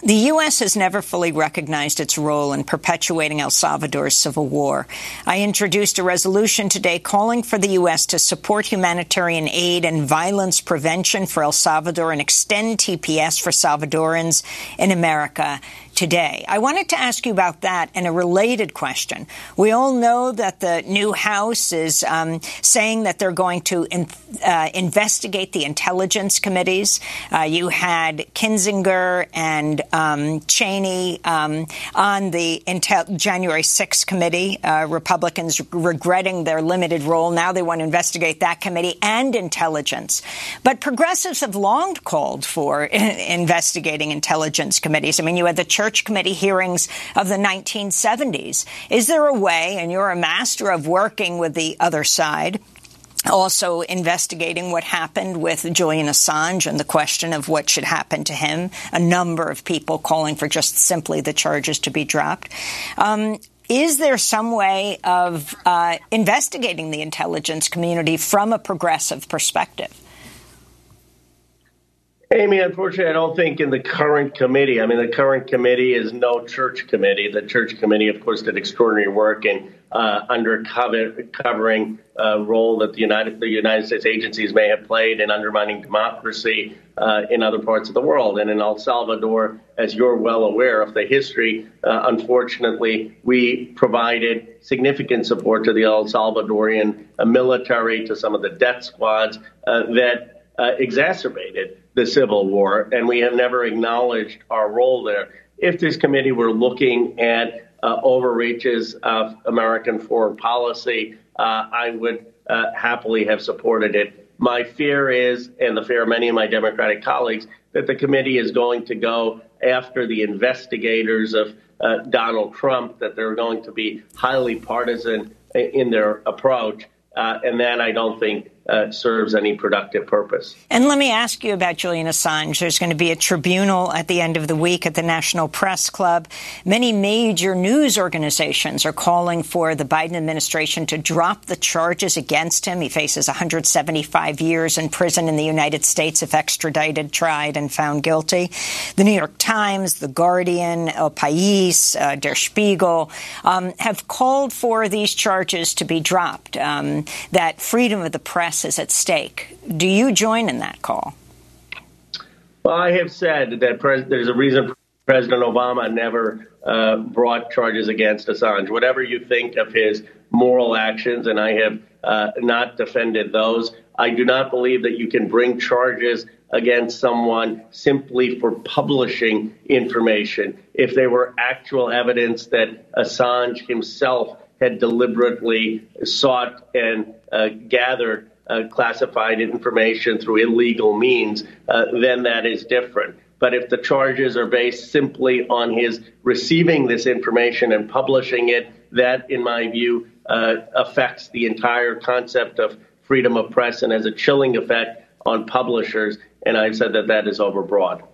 the 0.04 0.14
U.S. 0.14 0.58
has 0.58 0.74
never 0.74 1.00
fully 1.00 1.30
recognized 1.30 2.00
its 2.00 2.18
role 2.18 2.52
in 2.52 2.64
perpetuating 2.64 3.40
El 3.40 3.50
Salvador's 3.50 4.16
civil 4.16 4.48
war. 4.48 4.88
I 5.26 5.42
introduced 5.42 5.96
a 6.00 6.02
resolution 6.02 6.68
today 6.68 6.98
calling 6.98 7.44
for 7.44 7.56
the 7.56 7.68
U.S. 7.68 8.06
to 8.06 8.18
support 8.18 8.66
humanitarian 8.66 9.48
aid 9.48 9.84
and 9.84 10.02
violence 10.02 10.60
prevention 10.60 11.26
for 11.26 11.44
El 11.44 11.52
Salvador 11.52 12.10
and 12.10 12.20
extend 12.20 12.78
TPS 12.78 13.40
for 13.40 13.50
Salvadorans 13.50 14.42
in 14.76 14.90
America 14.90 15.60
today. 15.94 16.44
I 16.48 16.58
wanted 16.58 16.88
to 16.90 17.00
ask 17.00 17.26
you 17.26 17.32
about 17.32 17.62
that 17.62 17.90
and 17.94 18.06
a 18.06 18.12
related 18.12 18.74
question. 18.74 19.26
We 19.56 19.70
all 19.70 19.94
know 19.94 20.32
that 20.32 20.60
the 20.60 20.82
new 20.86 21.12
House 21.12 21.72
is 21.72 22.04
um, 22.04 22.40
saying 22.62 23.04
that 23.04 23.18
they're 23.18 23.32
going 23.32 23.62
to 23.62 23.84
in, 23.90 24.08
uh, 24.44 24.70
investigate 24.74 25.52
the 25.52 25.64
intelligence 25.64 26.38
committees. 26.38 27.00
Uh, 27.30 27.42
you 27.42 27.68
had 27.68 28.18
Kinzinger 28.34 29.26
and 29.34 29.82
um, 29.92 30.40
Cheney 30.40 31.20
um, 31.24 31.66
on 31.94 32.30
the 32.30 32.62
Intel- 32.66 33.16
January 33.16 33.62
6th 33.62 34.06
committee, 34.06 34.62
uh, 34.62 34.86
Republicans 34.86 35.60
regretting 35.72 36.44
their 36.44 36.62
limited 36.62 37.02
role. 37.02 37.30
Now 37.30 37.52
they 37.52 37.62
want 37.62 37.80
to 37.80 37.84
investigate 37.84 38.40
that 38.40 38.60
committee 38.60 38.98
and 39.02 39.34
intelligence. 39.34 40.22
But 40.62 40.80
progressives 40.80 41.40
have 41.40 41.54
long 41.54 41.94
called 41.94 42.44
for 42.44 42.84
investigating 42.84 44.10
intelligence 44.10 44.80
committees. 44.80 45.20
I 45.20 45.22
mean, 45.22 45.36
you 45.36 45.46
had 45.46 45.56
the 45.56 45.64
Church 45.82 46.04
Committee 46.04 46.32
hearings 46.32 46.86
of 47.16 47.26
the 47.26 47.34
1970s. 47.34 48.64
Is 48.88 49.08
there 49.08 49.26
a 49.26 49.34
way, 49.34 49.78
and 49.80 49.90
you're 49.90 50.12
a 50.12 50.16
master 50.16 50.70
of 50.70 50.86
working 50.86 51.38
with 51.38 51.54
the 51.54 51.76
other 51.80 52.04
side, 52.04 52.60
also 53.28 53.80
investigating 53.80 54.70
what 54.70 54.84
happened 54.84 55.42
with 55.42 55.66
Julian 55.72 56.06
Assange 56.06 56.68
and 56.68 56.78
the 56.78 56.84
question 56.84 57.32
of 57.32 57.48
what 57.48 57.68
should 57.68 57.82
happen 57.82 58.22
to 58.22 58.32
him. 58.32 58.70
A 58.92 59.00
number 59.00 59.42
of 59.42 59.64
people 59.64 59.98
calling 59.98 60.36
for 60.36 60.46
just 60.46 60.76
simply 60.76 61.20
the 61.20 61.32
charges 61.32 61.80
to 61.80 61.90
be 61.90 62.04
dropped. 62.04 62.52
Um, 62.96 63.40
is 63.68 63.98
there 63.98 64.18
some 64.18 64.52
way 64.52 64.98
of 65.02 65.52
uh, 65.66 65.98
investigating 66.12 66.92
the 66.92 67.02
intelligence 67.02 67.68
community 67.68 68.16
from 68.18 68.52
a 68.52 68.58
progressive 68.60 69.28
perspective? 69.28 70.01
Amy, 72.34 72.60
unfortunately, 72.60 73.10
I 73.10 73.12
don't 73.12 73.36
think 73.36 73.60
in 73.60 73.68
the 73.68 73.80
current 73.80 74.34
committee. 74.34 74.80
I 74.80 74.86
mean, 74.86 74.96
the 74.96 75.12
current 75.12 75.48
committee 75.48 75.92
is 75.92 76.14
no 76.14 76.46
church 76.46 76.86
committee. 76.88 77.30
The 77.30 77.42
church 77.42 77.78
committee, 77.78 78.08
of 78.08 78.24
course, 78.24 78.40
did 78.40 78.56
extraordinary 78.56 79.12
work 79.12 79.44
in 79.44 79.74
uh, 79.90 80.26
covering 81.32 81.98
uh, 82.18 82.40
role 82.40 82.78
that 82.78 82.94
the 82.94 83.00
United 83.00 83.38
the 83.38 83.48
United 83.48 83.86
States 83.86 84.06
agencies 84.06 84.54
may 84.54 84.68
have 84.68 84.86
played 84.86 85.20
in 85.20 85.30
undermining 85.30 85.82
democracy 85.82 86.78
uh, 86.96 87.22
in 87.30 87.42
other 87.42 87.58
parts 87.58 87.88
of 87.88 87.94
the 87.94 88.00
world. 88.00 88.38
And 88.38 88.50
in 88.50 88.62
El 88.62 88.78
Salvador, 88.78 89.60
as 89.76 89.94
you're 89.94 90.16
well 90.16 90.44
aware 90.44 90.80
of 90.80 90.94
the 90.94 91.04
history, 91.04 91.68
uh, 91.84 92.04
unfortunately, 92.06 93.18
we 93.24 93.66
provided 93.76 94.56
significant 94.62 95.26
support 95.26 95.64
to 95.64 95.74
the 95.74 95.82
El 95.82 96.06
Salvadorian 96.06 97.08
uh, 97.18 97.26
military, 97.26 98.06
to 98.06 98.16
some 98.16 98.34
of 98.34 98.40
the 98.40 98.50
death 98.50 98.84
squads 98.84 99.38
uh, 99.66 99.82
that 99.92 100.38
exacerbated 100.78 101.81
the 101.94 102.06
Civil 102.06 102.46
War, 102.46 102.88
and 102.92 103.06
we 103.06 103.20
have 103.20 103.34
never 103.34 103.64
acknowledged 103.64 104.38
our 104.50 104.70
role 104.70 105.02
there. 105.02 105.28
If 105.58 105.78
this 105.78 105.96
committee 105.96 106.32
were 106.32 106.52
looking 106.52 107.20
at 107.20 107.70
uh, 107.82 108.00
overreaches 108.02 108.94
of 109.02 109.36
American 109.44 109.98
foreign 109.98 110.36
policy, 110.36 111.16
uh, 111.38 111.68
I 111.72 111.90
would 111.90 112.26
uh, 112.48 112.72
happily 112.76 113.24
have 113.26 113.42
supported 113.42 113.94
it. 113.94 114.30
My 114.38 114.64
fear 114.64 115.10
is, 115.10 115.50
and 115.60 115.76
the 115.76 115.84
fear 115.84 116.02
of 116.02 116.08
many 116.08 116.28
of 116.28 116.34
my 116.34 116.46
Democratic 116.46 117.02
colleagues, 117.02 117.46
that 117.72 117.86
the 117.86 117.94
committee 117.94 118.38
is 118.38 118.50
going 118.50 118.84
to 118.86 118.94
go 118.94 119.40
after 119.62 120.06
the 120.06 120.22
investigators 120.22 121.34
of 121.34 121.54
uh, 121.80 121.98
Donald 122.10 122.54
Trump, 122.54 122.98
that 122.98 123.16
they're 123.16 123.34
going 123.34 123.62
to 123.64 123.72
be 123.72 124.02
highly 124.14 124.56
partisan 124.56 125.34
in 125.54 125.90
their 125.90 126.22
approach. 126.26 126.86
Uh, 127.14 127.38
and 127.44 127.60
that 127.60 127.80
I 127.80 127.92
don't 127.92 128.18
think 128.18 128.50
uh, 128.68 128.90
serves 128.92 129.34
any 129.34 129.56
productive 129.56 130.06
purpose. 130.06 130.54
And 130.70 130.86
let 130.86 130.96
me 130.96 131.10
ask 131.10 131.42
you 131.42 131.52
about 131.52 131.76
Julian 131.76 132.06
Assange. 132.06 132.60
There's 132.60 132.78
going 132.78 132.90
to 132.90 132.96
be 132.96 133.10
a 133.10 133.16
tribunal 133.16 133.92
at 133.92 134.06
the 134.06 134.20
end 134.20 134.36
of 134.36 134.46
the 134.46 134.54
week 134.54 134.86
at 134.86 134.94
the 134.94 135.02
National 135.02 135.48
Press 135.48 135.90
Club. 135.90 136.28
Many 136.64 136.92
major 136.92 137.54
news 137.54 137.98
organizations 137.98 138.86
are 138.86 138.92
calling 138.92 139.42
for 139.42 139.74
the 139.74 139.84
Biden 139.84 140.14
administration 140.14 140.86
to 140.86 140.98
drop 140.98 141.46
the 141.46 141.56
charges 141.56 142.16
against 142.16 142.64
him. 142.64 142.80
He 142.80 142.88
faces 142.88 143.26
175 143.26 144.40
years 144.40 144.78
in 144.78 144.88
prison 144.88 145.28
in 145.28 145.36
the 145.36 145.44
United 145.44 145.84
States 145.84 146.22
if 146.22 146.32
extradited, 146.32 147.12
tried, 147.12 147.56
and 147.56 147.72
found 147.72 148.04
guilty. 148.04 148.50
The 148.94 149.04
New 149.04 149.12
York 149.12 149.34
Times, 149.38 149.94
The 149.98 150.08
Guardian, 150.08 150.88
El 150.88 151.10
País, 151.10 152.00
uh, 152.00 152.14
Der 152.14 152.36
Spiegel 152.36 153.10
um, 153.44 153.72
have 153.80 154.06
called 154.06 154.52
for 154.52 154.88
these 154.88 155.14
charges 155.14 155.74
to 155.74 155.84
be 155.84 155.98
dropped, 155.98 156.56
um, 156.56 157.04
that 157.32 157.60
freedom 157.60 158.00
of 158.02 158.12
the 158.12 158.18
press 158.18 158.51
is 158.64 158.78
at 158.78 158.90
stake. 158.90 159.56
Do 159.76 159.86
you 159.86 160.12
join 160.12 160.48
in 160.48 160.58
that 160.58 160.82
call? 160.82 161.14
Well, 162.64 162.76
I 162.76 162.92
have 162.92 163.10
said 163.10 163.60
that 163.60 163.80
pres- 163.80 164.08
there's 164.08 164.28
a 164.28 164.34
reason 164.34 164.74
President 165.06 165.42
Obama 165.42 165.92
never 165.92 166.48
uh, 166.64 166.96
brought 166.98 167.50
charges 167.50 167.88
against 167.88 168.28
Assange. 168.28 168.70
Whatever 168.70 169.02
you 169.02 169.24
think 169.24 169.56
of 169.56 169.72
his 169.72 170.02
moral 170.30 170.76
actions, 170.76 171.26
and 171.26 171.40
I 171.40 171.52
have 171.54 171.80
uh, 172.04 172.28
not 172.38 172.76
defended 172.76 173.32
those, 173.32 173.72
I 173.98 174.10
do 174.10 174.24
not 174.24 174.50
believe 174.50 174.82
that 174.84 174.96
you 174.98 175.08
can 175.08 175.28
bring 175.28 175.58
charges 175.58 176.26
against 176.50 177.00
someone 177.00 177.64
simply 177.70 178.38
for 178.38 178.52
publishing 178.52 179.54
information. 179.66 180.58
If 180.74 180.94
there 180.94 181.10
were 181.10 181.34
actual 181.38 181.90
evidence 181.90 182.46
that 182.46 182.92
Assange 182.92 183.66
himself 183.66 184.38
had 184.60 184.78
deliberately 184.78 185.88
sought 186.04 186.68
and 186.74 187.14
uh, 187.32 187.48
gathered 187.68 188.30
uh, 188.48 188.62
classified 188.70 189.40
information 189.40 190.18
through 190.18 190.36
illegal 190.36 190.96
means, 190.96 191.44
uh, 191.68 191.86
then 192.00 192.22
that 192.24 192.46
is 192.46 192.64
different. 192.64 193.16
But 193.38 193.54
if 193.54 193.68
the 193.68 193.78
charges 193.78 194.36
are 194.36 194.46
based 194.46 194.92
simply 194.92 195.46
on 195.48 195.72
his 195.72 196.00
receiving 196.22 196.86
this 196.86 197.06
information 197.06 197.72
and 197.72 197.90
publishing 197.90 198.50
it, 198.50 198.72
that, 198.92 199.30
in 199.30 199.42
my 199.42 199.68
view, 199.68 200.08
uh, 200.26 200.56
affects 200.76 201.28
the 201.28 201.46
entire 201.46 201.96
concept 201.96 202.60
of 202.60 202.78
freedom 203.02 203.36
of 203.36 203.50
press 203.50 203.82
and 203.82 203.92
has 203.92 204.06
a 204.06 204.12
chilling 204.12 204.56
effect 204.56 205.02
on 205.26 205.46
publishers. 205.46 206.18
And 206.46 206.56
I've 206.56 206.76
said 206.76 206.92
that 206.92 207.08
that 207.08 207.26
is 207.26 207.40
overbroad. 207.40 208.06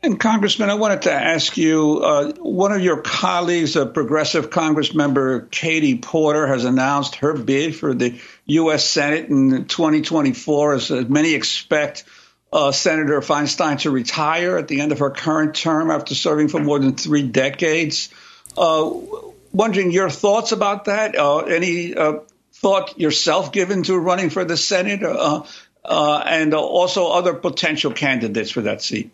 And 0.00 0.18
Congressman, 0.20 0.70
I 0.70 0.74
wanted 0.74 1.02
to 1.02 1.12
ask 1.12 1.56
you, 1.56 2.00
uh, 2.04 2.32
one 2.34 2.70
of 2.70 2.80
your 2.80 3.02
colleagues, 3.02 3.74
a 3.74 3.84
progressive 3.84 4.48
Congress 4.48 4.94
member, 4.94 5.40
Katie 5.40 5.98
Porter, 5.98 6.46
has 6.46 6.64
announced 6.64 7.16
her 7.16 7.34
bid 7.34 7.74
for 7.74 7.92
the 7.94 8.20
U.S. 8.46 8.88
Senate 8.88 9.28
in 9.28 9.64
2024, 9.64 10.74
as 10.74 10.90
many 10.90 11.34
expect 11.34 12.04
uh, 12.52 12.70
Senator 12.70 13.20
Feinstein 13.20 13.80
to 13.80 13.90
retire 13.90 14.56
at 14.56 14.68
the 14.68 14.82
end 14.82 14.92
of 14.92 15.00
her 15.00 15.10
current 15.10 15.56
term 15.56 15.90
after 15.90 16.14
serving 16.14 16.46
for 16.46 16.60
more 16.60 16.78
than 16.78 16.94
three 16.94 17.24
decades. 17.24 18.08
Uh, 18.56 18.88
wondering 19.52 19.90
your 19.90 20.10
thoughts 20.10 20.52
about 20.52 20.84
that. 20.84 21.16
Uh, 21.16 21.38
any 21.38 21.96
uh, 21.96 22.20
thought 22.52 23.00
yourself 23.00 23.50
given 23.50 23.82
to 23.82 23.98
running 23.98 24.30
for 24.30 24.44
the 24.44 24.56
Senate, 24.56 25.02
uh, 25.02 25.42
and 26.24 26.54
also 26.54 27.08
other 27.08 27.34
potential 27.34 27.92
candidates 27.92 28.52
for 28.52 28.62
that 28.62 28.80
seat? 28.80 29.10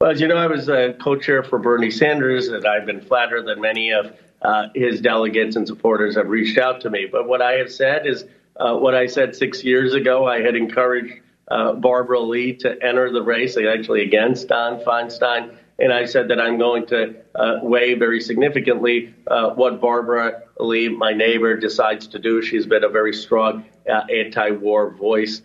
Well, 0.00 0.12
as 0.12 0.20
you 0.20 0.28
know, 0.28 0.36
I 0.36 0.46
was 0.46 0.68
a 0.68 0.94
co-chair 1.02 1.42
for 1.42 1.58
Bernie 1.58 1.90
Sanders, 1.90 2.46
and 2.46 2.64
I've 2.64 2.86
been 2.86 3.00
flattered 3.00 3.46
that 3.46 3.58
many 3.58 3.90
of 3.90 4.16
uh, 4.40 4.68
his 4.72 5.00
delegates 5.00 5.56
and 5.56 5.66
supporters 5.66 6.14
have 6.14 6.28
reached 6.28 6.56
out 6.56 6.82
to 6.82 6.90
me. 6.90 7.08
But 7.10 7.26
what 7.26 7.42
I 7.42 7.54
have 7.54 7.72
said 7.72 8.06
is 8.06 8.24
uh, 8.54 8.76
what 8.76 8.94
I 8.94 9.06
said 9.06 9.34
six 9.34 9.64
years 9.64 9.94
ago. 9.94 10.24
I 10.24 10.40
had 10.40 10.54
encouraged 10.54 11.14
uh, 11.48 11.72
Barbara 11.72 12.20
Lee 12.20 12.54
to 12.58 12.80
enter 12.80 13.10
the 13.10 13.22
race, 13.22 13.56
actually 13.56 14.02
against 14.02 14.46
Don 14.46 14.78
Feinstein. 14.84 15.56
And 15.80 15.92
I 15.92 16.04
said 16.04 16.28
that 16.28 16.40
I'm 16.40 16.58
going 16.58 16.86
to 16.86 17.16
uh, 17.34 17.58
weigh 17.62 17.94
very 17.94 18.20
significantly 18.20 19.12
uh, 19.26 19.50
what 19.50 19.80
Barbara 19.80 20.44
Lee, 20.60 20.88
my 20.88 21.12
neighbor, 21.12 21.56
decides 21.56 22.06
to 22.08 22.20
do. 22.20 22.40
She's 22.40 22.66
been 22.66 22.84
a 22.84 22.88
very 22.88 23.12
strong 23.12 23.64
uh, 23.90 24.02
anti-war 24.08 24.90
voice 24.90 25.42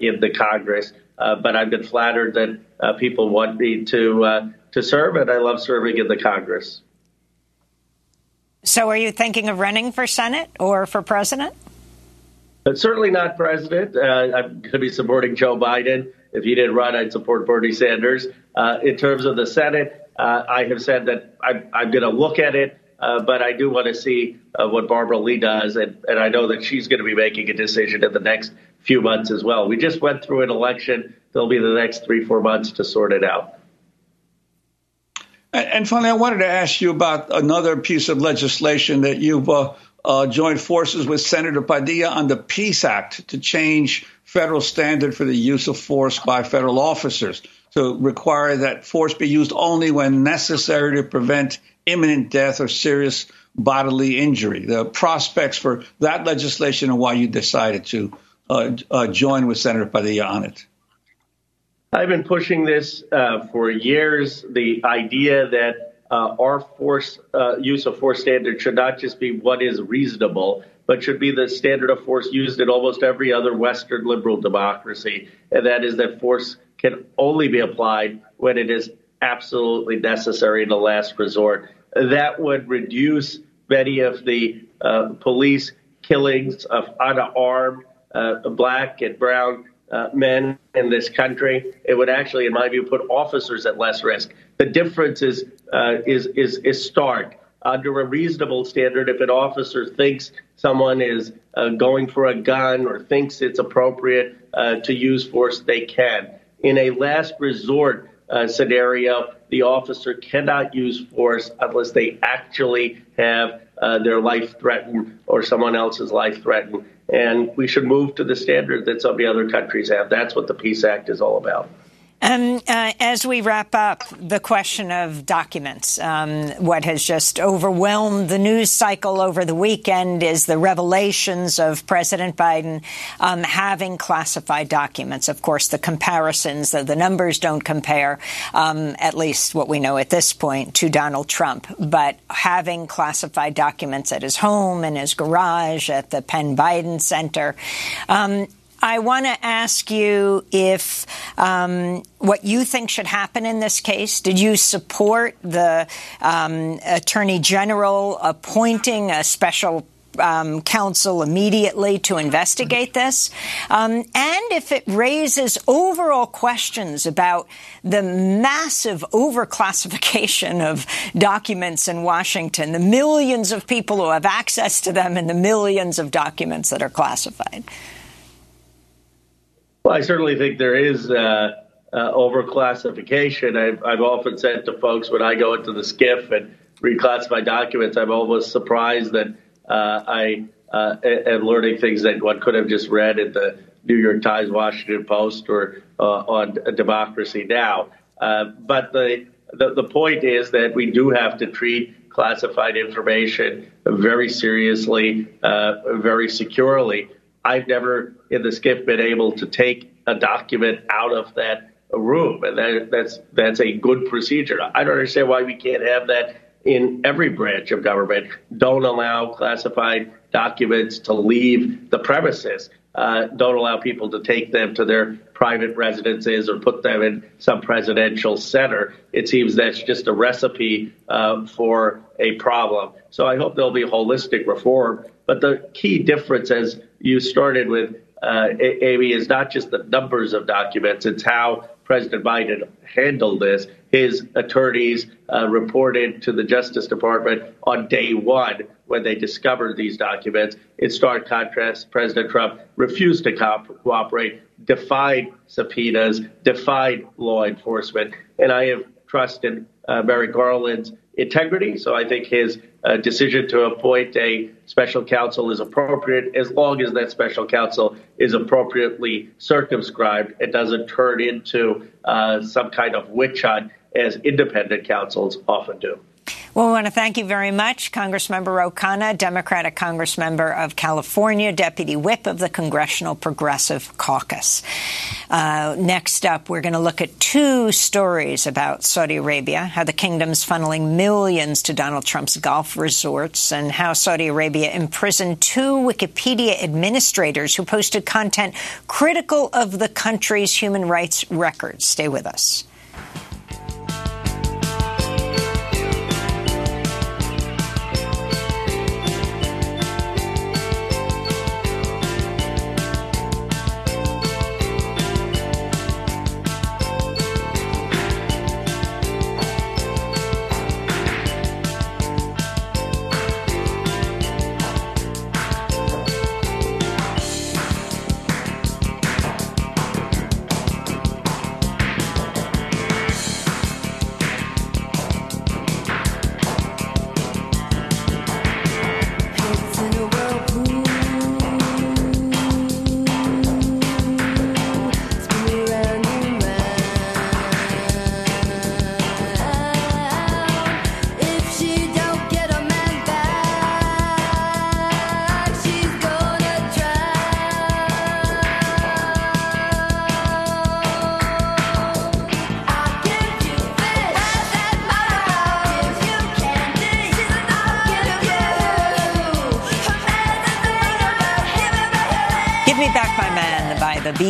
in 0.00 0.18
the 0.18 0.30
Congress. 0.30 0.92
Uh, 1.18 1.36
but 1.36 1.56
I've 1.56 1.70
been 1.70 1.84
flattered 1.84 2.34
that 2.34 2.60
uh, 2.80 2.92
people 2.94 3.28
want 3.28 3.58
me 3.58 3.84
to 3.86 4.24
uh, 4.24 4.48
to 4.72 4.82
serve, 4.82 5.16
and 5.16 5.30
I 5.30 5.38
love 5.38 5.60
serving 5.60 5.98
in 5.98 6.08
the 6.08 6.16
Congress. 6.16 6.80
So, 8.64 8.88
are 8.88 8.96
you 8.96 9.12
thinking 9.12 9.48
of 9.48 9.58
running 9.58 9.92
for 9.92 10.06
Senate 10.06 10.50
or 10.58 10.86
for 10.86 11.02
president? 11.02 11.54
But 12.64 12.78
certainly 12.78 13.10
not 13.10 13.36
president. 13.36 13.94
Uh, 13.94 14.00
I'm 14.00 14.60
going 14.60 14.72
to 14.72 14.78
be 14.78 14.88
supporting 14.88 15.36
Joe 15.36 15.56
Biden. 15.56 16.12
If 16.32 16.44
he 16.44 16.54
didn't 16.54 16.74
run, 16.74 16.96
I'd 16.96 17.12
support 17.12 17.46
Bernie 17.46 17.72
Sanders. 17.72 18.26
Uh, 18.56 18.78
in 18.82 18.96
terms 18.96 19.26
of 19.26 19.36
the 19.36 19.46
Senate, 19.46 20.10
uh, 20.18 20.44
I 20.48 20.64
have 20.64 20.82
said 20.82 21.06
that 21.06 21.36
I'm, 21.42 21.68
I'm 21.72 21.90
going 21.90 22.02
to 22.02 22.08
look 22.08 22.38
at 22.38 22.54
it. 22.54 22.80
Uh, 22.98 23.22
but 23.22 23.42
I 23.42 23.52
do 23.52 23.68
want 23.68 23.86
to 23.86 23.94
see 23.94 24.38
uh, 24.54 24.66
what 24.66 24.88
Barbara 24.88 25.18
Lee 25.18 25.38
does, 25.38 25.76
and, 25.76 26.02
and 26.08 26.18
I 26.18 26.28
know 26.28 26.48
that 26.48 26.64
she's 26.64 26.88
going 26.88 27.00
to 27.00 27.04
be 27.04 27.14
making 27.14 27.50
a 27.50 27.52
decision 27.52 28.02
in 28.02 28.12
the 28.12 28.20
next 28.20 28.52
few 28.84 29.00
months 29.00 29.30
as 29.30 29.42
well. 29.42 29.66
We 29.66 29.76
just 29.76 30.00
went 30.00 30.24
through 30.24 30.42
an 30.42 30.50
election. 30.50 31.14
There'll 31.32 31.48
be 31.48 31.58
the 31.58 31.74
next 31.74 32.04
three, 32.04 32.24
four 32.24 32.40
months 32.40 32.72
to 32.72 32.84
sort 32.84 33.12
it 33.12 33.24
out. 33.24 33.58
And 35.52 35.88
finally, 35.88 36.10
I 36.10 36.14
wanted 36.14 36.38
to 36.38 36.48
ask 36.48 36.80
you 36.80 36.90
about 36.90 37.34
another 37.34 37.76
piece 37.76 38.08
of 38.08 38.18
legislation 38.18 39.02
that 39.02 39.18
you've 39.18 39.48
uh, 39.48 39.74
uh, 40.04 40.26
joined 40.26 40.60
forces 40.60 41.06
with 41.06 41.20
Senator 41.20 41.62
Padilla 41.62 42.08
on 42.08 42.26
the 42.26 42.36
Peace 42.36 42.84
Act 42.84 43.28
to 43.28 43.38
change 43.38 44.04
federal 44.24 44.60
standard 44.60 45.14
for 45.14 45.24
the 45.24 45.36
use 45.36 45.68
of 45.68 45.78
force 45.78 46.18
by 46.18 46.42
federal 46.42 46.80
officers 46.80 47.40
to 47.72 47.96
require 47.98 48.56
that 48.58 48.84
force 48.84 49.14
be 49.14 49.28
used 49.28 49.52
only 49.54 49.90
when 49.90 50.24
necessary 50.24 50.96
to 50.96 51.04
prevent 51.04 51.60
imminent 51.86 52.30
death 52.30 52.60
or 52.60 52.68
serious 52.68 53.26
bodily 53.54 54.18
injury. 54.18 54.66
The 54.66 54.84
prospects 54.84 55.58
for 55.58 55.84
that 56.00 56.24
legislation 56.24 56.90
and 56.90 56.98
why 56.98 57.12
you 57.12 57.28
decided 57.28 57.86
to 57.86 58.16
uh, 58.50 58.72
uh, 58.90 59.06
join 59.08 59.46
with 59.46 59.58
Senator 59.58 59.86
Padilla 59.86 60.24
on 60.26 60.44
it. 60.44 60.66
I've 61.92 62.08
been 62.08 62.24
pushing 62.24 62.64
this 62.64 63.04
uh, 63.12 63.46
for 63.52 63.70
years. 63.70 64.44
The 64.50 64.82
idea 64.84 65.48
that 65.48 65.94
uh, 66.10 66.36
our 66.40 66.60
force 66.60 67.18
uh, 67.32 67.56
use 67.58 67.86
of 67.86 67.98
force 67.98 68.20
standard 68.20 68.60
should 68.60 68.74
not 68.74 68.98
just 68.98 69.20
be 69.20 69.38
what 69.38 69.62
is 69.62 69.80
reasonable, 69.80 70.64
but 70.86 71.02
should 71.02 71.20
be 71.20 71.30
the 71.30 71.48
standard 71.48 71.90
of 71.90 72.04
force 72.04 72.28
used 72.32 72.60
in 72.60 72.68
almost 72.68 73.02
every 73.02 73.32
other 73.32 73.56
Western 73.56 74.04
liberal 74.06 74.40
democracy, 74.40 75.28
and 75.50 75.66
that 75.66 75.84
is 75.84 75.96
that 75.96 76.20
force 76.20 76.56
can 76.78 77.04
only 77.16 77.48
be 77.48 77.60
applied 77.60 78.20
when 78.36 78.58
it 78.58 78.70
is 78.70 78.90
absolutely 79.22 79.96
necessary 79.96 80.62
in 80.62 80.68
the 80.68 80.76
last 80.76 81.18
resort. 81.18 81.70
That 81.94 82.40
would 82.40 82.68
reduce 82.68 83.38
many 83.70 84.00
of 84.00 84.24
the 84.24 84.62
uh, 84.80 85.10
police 85.20 85.72
killings 86.02 86.64
of 86.66 86.84
unarmed 87.00 87.84
black 88.50 89.02
and 89.02 89.18
brown 89.18 89.64
uh, 89.90 90.08
men 90.12 90.58
in 90.74 90.90
this 90.90 91.08
country. 91.08 91.74
It 91.84 91.94
would 91.94 92.08
actually, 92.08 92.46
in 92.46 92.52
my 92.52 92.68
view, 92.68 92.84
put 92.84 93.02
officers 93.10 93.66
at 93.66 93.78
less 93.78 94.02
risk. 94.02 94.34
The 94.58 94.66
difference 94.66 95.22
is 95.22 95.44
uh, 95.72 95.96
is 96.06 96.26
is 96.26 96.58
is 96.58 96.84
stark. 96.84 97.38
Under 97.62 98.00
a 98.00 98.04
reasonable 98.04 98.64
standard, 98.66 99.08
if 99.08 99.20
an 99.22 99.30
officer 99.30 99.86
thinks 99.86 100.32
someone 100.56 101.00
is 101.00 101.32
uh, 101.54 101.70
going 101.70 102.08
for 102.08 102.26
a 102.26 102.34
gun 102.34 102.86
or 102.86 103.00
thinks 103.00 103.40
it's 103.40 103.58
appropriate 103.58 104.36
uh, 104.52 104.76
to 104.80 104.92
use 104.92 105.26
force, 105.26 105.60
they 105.60 105.82
can. 105.86 106.30
In 106.62 106.76
a 106.76 106.90
last 106.90 107.34
resort 107.38 108.10
uh, 108.28 108.48
scenario, 108.48 109.34
the 109.48 109.62
officer 109.62 110.12
cannot 110.12 110.74
use 110.74 111.06
force 111.14 111.50
unless 111.60 111.92
they 111.92 112.18
actually 112.22 113.02
have 113.16 113.62
uh, 113.84 113.98
their 113.98 114.18
life 114.18 114.58
threatened 114.58 115.18
or 115.26 115.42
someone 115.42 115.76
else's 115.76 116.10
life 116.10 116.42
threatened. 116.42 116.86
And 117.12 117.54
we 117.54 117.68
should 117.68 117.84
move 117.84 118.14
to 118.14 118.24
the 118.24 118.34
standard 118.34 118.86
that 118.86 119.02
some 119.02 119.10
of 119.10 119.18
the 119.18 119.26
other 119.26 119.50
countries 119.50 119.90
have. 119.90 120.08
That's 120.08 120.34
what 120.34 120.46
the 120.46 120.54
Peace 120.54 120.84
Act 120.84 121.10
is 121.10 121.20
all 121.20 121.36
about. 121.36 121.68
Um, 122.24 122.62
uh, 122.66 122.92
as 123.00 123.26
we 123.26 123.42
wrap 123.42 123.74
up, 123.74 124.02
the 124.18 124.40
question 124.40 124.90
of 124.90 125.26
documents. 125.26 125.98
Um, 125.98 126.48
what 126.52 126.86
has 126.86 127.04
just 127.04 127.38
overwhelmed 127.38 128.30
the 128.30 128.38
news 128.38 128.70
cycle 128.70 129.20
over 129.20 129.44
the 129.44 129.54
weekend 129.54 130.22
is 130.22 130.46
the 130.46 130.56
revelations 130.56 131.58
of 131.58 131.86
President 131.86 132.34
Biden 132.34 132.82
um, 133.20 133.42
having 133.42 133.98
classified 133.98 134.70
documents. 134.70 135.28
Of 135.28 135.42
course, 135.42 135.68
the 135.68 135.78
comparisons, 135.78 136.70
the, 136.70 136.82
the 136.82 136.96
numbers 136.96 137.38
don't 137.38 137.62
compare, 137.62 138.18
um, 138.54 138.96
at 138.98 139.12
least 139.12 139.54
what 139.54 139.68
we 139.68 139.78
know 139.78 139.98
at 139.98 140.08
this 140.08 140.32
point, 140.32 140.76
to 140.76 140.88
Donald 140.88 141.28
Trump. 141.28 141.66
But 141.78 142.18
having 142.30 142.86
classified 142.86 143.52
documents 143.52 144.12
at 144.12 144.22
his 144.22 144.38
home, 144.38 144.82
in 144.82 144.96
his 144.96 145.12
garage, 145.12 145.90
at 145.90 146.08
the 146.08 146.22
Penn 146.22 146.56
Biden 146.56 147.02
Center. 147.02 147.54
I 148.84 148.98
want 148.98 149.24
to 149.24 149.34
ask 149.42 149.90
you 149.90 150.44
if 150.52 151.06
um, 151.38 152.02
what 152.18 152.44
you 152.44 152.66
think 152.66 152.90
should 152.90 153.06
happen 153.06 153.46
in 153.46 153.58
this 153.58 153.80
case. 153.80 154.20
Did 154.20 154.38
you 154.38 154.56
support 154.56 155.38
the 155.40 155.86
um, 156.20 156.78
Attorney 156.84 157.38
General 157.38 158.18
appointing 158.18 159.10
a 159.10 159.24
special 159.24 159.86
um, 160.18 160.60
counsel 160.60 161.22
immediately 161.22 161.98
to 161.98 162.18
investigate 162.18 162.94
this. 162.94 163.30
Um, 163.68 163.90
and 164.14 164.44
if 164.52 164.70
it 164.70 164.84
raises 164.86 165.58
overall 165.66 166.26
questions 166.26 167.04
about 167.04 167.48
the 167.82 168.00
massive 168.00 169.04
overclassification 169.12 170.60
of 170.60 170.86
documents 171.18 171.88
in 171.88 172.04
Washington, 172.04 172.70
the 172.70 172.78
millions 172.78 173.50
of 173.50 173.66
people 173.66 173.96
who 173.96 174.10
have 174.10 174.24
access 174.24 174.80
to 174.82 174.92
them, 174.92 175.16
and 175.16 175.28
the 175.28 175.34
millions 175.34 175.98
of 175.98 176.12
documents 176.12 176.70
that 176.70 176.80
are 176.80 176.90
classified. 176.90 177.64
Well, 179.84 179.94
I 179.94 180.00
certainly 180.00 180.36
think 180.36 180.58
there 180.58 180.74
is. 180.74 181.10
Uh 181.10 181.60
uh, 181.94 182.12
overclassification. 182.12 183.56
I've, 183.56 183.82
I've 183.84 184.00
often 184.00 184.36
said 184.36 184.64
to 184.64 184.76
folks 184.78 185.10
when 185.10 185.22
I 185.22 185.36
go 185.36 185.54
into 185.54 185.72
the 185.72 185.82
SCIF 185.82 186.32
and 186.32 186.56
reclassify 186.80 187.44
documents, 187.44 187.96
I'm 187.96 188.10
almost 188.10 188.50
surprised 188.50 189.12
that 189.12 189.28
uh, 189.68 190.02
I 190.06 190.46
uh, 190.72 190.96
am 191.04 191.42
learning 191.42 191.78
things 191.78 192.02
that 192.02 192.20
one 192.20 192.40
could 192.40 192.54
have 192.54 192.66
just 192.66 192.88
read 192.88 193.20
in 193.20 193.32
the 193.32 193.60
New 193.84 193.94
York 193.94 194.22
Times, 194.22 194.50
Washington 194.50 195.04
Post, 195.04 195.48
or 195.48 195.82
uh, 196.00 196.02
on 196.02 196.58
Democracy 196.74 197.44
Now. 197.44 197.90
Uh, 198.20 198.46
but 198.46 198.92
the, 198.92 199.26
the 199.52 199.74
the 199.74 199.84
point 199.84 200.24
is 200.24 200.50
that 200.50 200.74
we 200.74 200.90
do 200.90 201.10
have 201.10 201.38
to 201.38 201.46
treat 201.46 202.10
classified 202.10 202.76
information 202.76 203.70
very 203.86 204.28
seriously, 204.28 205.28
uh, 205.42 205.96
very 205.98 206.28
securely. 206.28 207.08
I've 207.44 207.68
never 207.68 208.14
in 208.30 208.42
the 208.42 208.48
SCIF 208.48 208.86
been 208.86 209.00
able 209.00 209.32
to 209.32 209.46
take 209.46 209.92
a 210.06 210.14
document 210.14 210.80
out 210.90 211.12
of 211.12 211.34
that 211.34 211.70
room, 211.92 212.42
and 212.44 212.58
that, 212.58 212.88
that's 212.90 213.18
that's 213.32 213.60
a 213.60 213.72
good 213.72 214.06
procedure. 214.06 214.58
I 214.74 214.84
don't 214.84 214.92
understand 214.92 215.28
why 215.28 215.42
we 215.42 215.54
can't 215.54 215.86
have 215.86 216.06
that 216.08 216.36
in 216.64 217.02
every 217.04 217.28
branch 217.28 217.70
of 217.70 217.82
government. 217.82 218.28
Don't 218.56 218.84
allow 218.84 219.32
classified 219.32 220.12
documents 220.32 220.98
to 221.00 221.12
leave 221.12 221.90
the 221.90 221.98
premises. 221.98 222.70
Uh, 222.94 223.26
don't 223.26 223.56
allow 223.56 223.78
people 223.78 224.10
to 224.10 224.22
take 224.22 224.52
them 224.52 224.74
to 224.74 224.84
their 224.84 225.18
private 225.34 225.76
residences 225.76 226.48
or 226.48 226.58
put 226.58 226.82
them 226.82 227.02
in 227.02 227.24
some 227.38 227.60
presidential 227.60 228.36
center. 228.36 228.94
It 229.12 229.28
seems 229.28 229.56
that's 229.56 229.82
just 229.82 230.06
a 230.06 230.12
recipe 230.12 230.94
uh, 231.08 231.46
for 231.46 232.00
a 232.18 232.36
problem. 232.36 232.92
So 233.10 233.26
I 233.26 233.36
hope 233.36 233.56
there'll 233.56 233.72
be 233.72 233.84
holistic 233.84 234.46
reform. 234.46 235.04
But 235.26 235.40
the 235.40 235.68
key 235.74 235.98
difference, 235.98 236.50
as 236.50 236.80
you 237.00 237.20
started 237.20 237.68
with, 237.68 237.96
uh, 238.22 238.48
Amy, 238.60 239.12
is 239.12 239.28
not 239.28 239.50
just 239.50 239.70
the 239.70 239.84
numbers 239.84 240.32
of 240.32 240.46
documents, 240.46 241.04
it's 241.04 241.22
how 241.22 241.68
President 241.84 242.24
Biden 242.24 242.68
handled 242.84 243.40
this. 243.40 243.66
His 243.92 244.26
attorneys 244.34 245.06
uh, 245.32 245.46
reported 245.48 246.22
to 246.22 246.32
the 246.32 246.42
Justice 246.42 246.86
Department 246.86 247.54
on 247.64 247.88
day 247.88 248.14
one 248.14 248.62
when 248.86 249.02
they 249.02 249.14
discovered 249.14 249.76
these 249.76 249.96
documents. 249.96 250.56
In 250.78 250.90
stark 250.90 251.28
contrast, 251.28 251.90
President 251.90 252.30
Trump 252.30 252.60
refused 252.76 253.24
to 253.24 253.32
co- 253.32 253.64
cooperate, 253.82 254.42
defied 254.62 255.32
subpoenas, 255.46 256.20
defied 256.42 257.06
law 257.16 257.44
enforcement. 257.44 258.14
And 258.38 258.52
I 258.52 258.66
have 258.66 258.84
trust 259.06 259.44
in 259.44 259.66
uh, 259.88 260.02
Merrick 260.02 260.32
Garland's 260.32 260.92
integrity. 261.16 261.76
So 261.76 261.94
I 261.94 262.06
think 262.06 262.26
his 262.26 262.58
uh, 262.84 262.96
decision 262.96 263.48
to 263.48 263.62
appoint 263.62 264.16
a 264.16 264.50
special 264.66 265.04
counsel 265.04 265.50
is 265.50 265.60
appropriate 265.60 266.34
as 266.34 266.50
long 266.50 266.80
as 266.82 266.92
that 266.92 267.10
special 267.10 267.46
counsel 267.46 267.96
is 268.18 268.34
appropriately 268.34 269.30
circumscribed 269.38 270.34
and 270.40 270.52
doesn't 270.52 270.88
turn 270.88 271.20
into 271.20 271.88
uh, 272.04 272.42
some 272.42 272.70
kind 272.70 272.94
of 272.94 273.08
witch 273.10 273.42
hunt 273.42 273.70
as 273.94 274.16
independent 274.16 274.86
counsels 274.86 275.38
often 275.46 275.78
do. 275.78 275.98
Well, 276.54 276.66
we 276.66 276.72
want 276.74 276.86
to 276.86 276.92
thank 276.92 277.18
you 277.18 277.24
very 277.24 277.50
much, 277.50 277.90
Congressmember 277.90 278.72
Khanna, 278.72 279.18
Democratic 279.18 279.74
Congressmember 279.74 280.56
of 280.56 280.76
California, 280.76 281.50
Deputy 281.50 281.96
Whip 281.96 282.28
of 282.28 282.38
the 282.38 282.48
Congressional 282.48 283.16
Progressive 283.16 283.98
Caucus. 283.98 284.62
Uh, 285.28 285.74
next 285.76 286.24
up, 286.24 286.48
we're 286.48 286.60
going 286.60 286.74
to 286.74 286.78
look 286.78 287.00
at 287.00 287.18
two 287.18 287.72
stories 287.72 288.46
about 288.46 288.84
Saudi 288.84 289.16
Arabia, 289.16 289.64
how 289.64 289.82
the 289.82 289.92
kingdom's 289.92 290.46
funneling 290.46 290.94
millions 290.94 291.60
to 291.62 291.72
Donald 291.72 292.04
Trump's 292.04 292.36
golf 292.36 292.76
resorts, 292.76 293.50
and 293.50 293.72
how 293.72 293.92
Saudi 293.92 294.28
Arabia 294.28 294.70
imprisoned 294.70 295.40
two 295.40 295.74
Wikipedia 295.74 296.62
administrators 296.62 297.56
who 297.56 297.64
posted 297.64 298.06
content 298.06 298.54
critical 298.86 299.50
of 299.52 299.80
the 299.80 299.88
country's 299.88 300.56
human 300.56 300.86
rights 300.86 301.28
records. 301.32 301.84
Stay 301.84 302.06
with 302.06 302.26
us. 302.26 302.62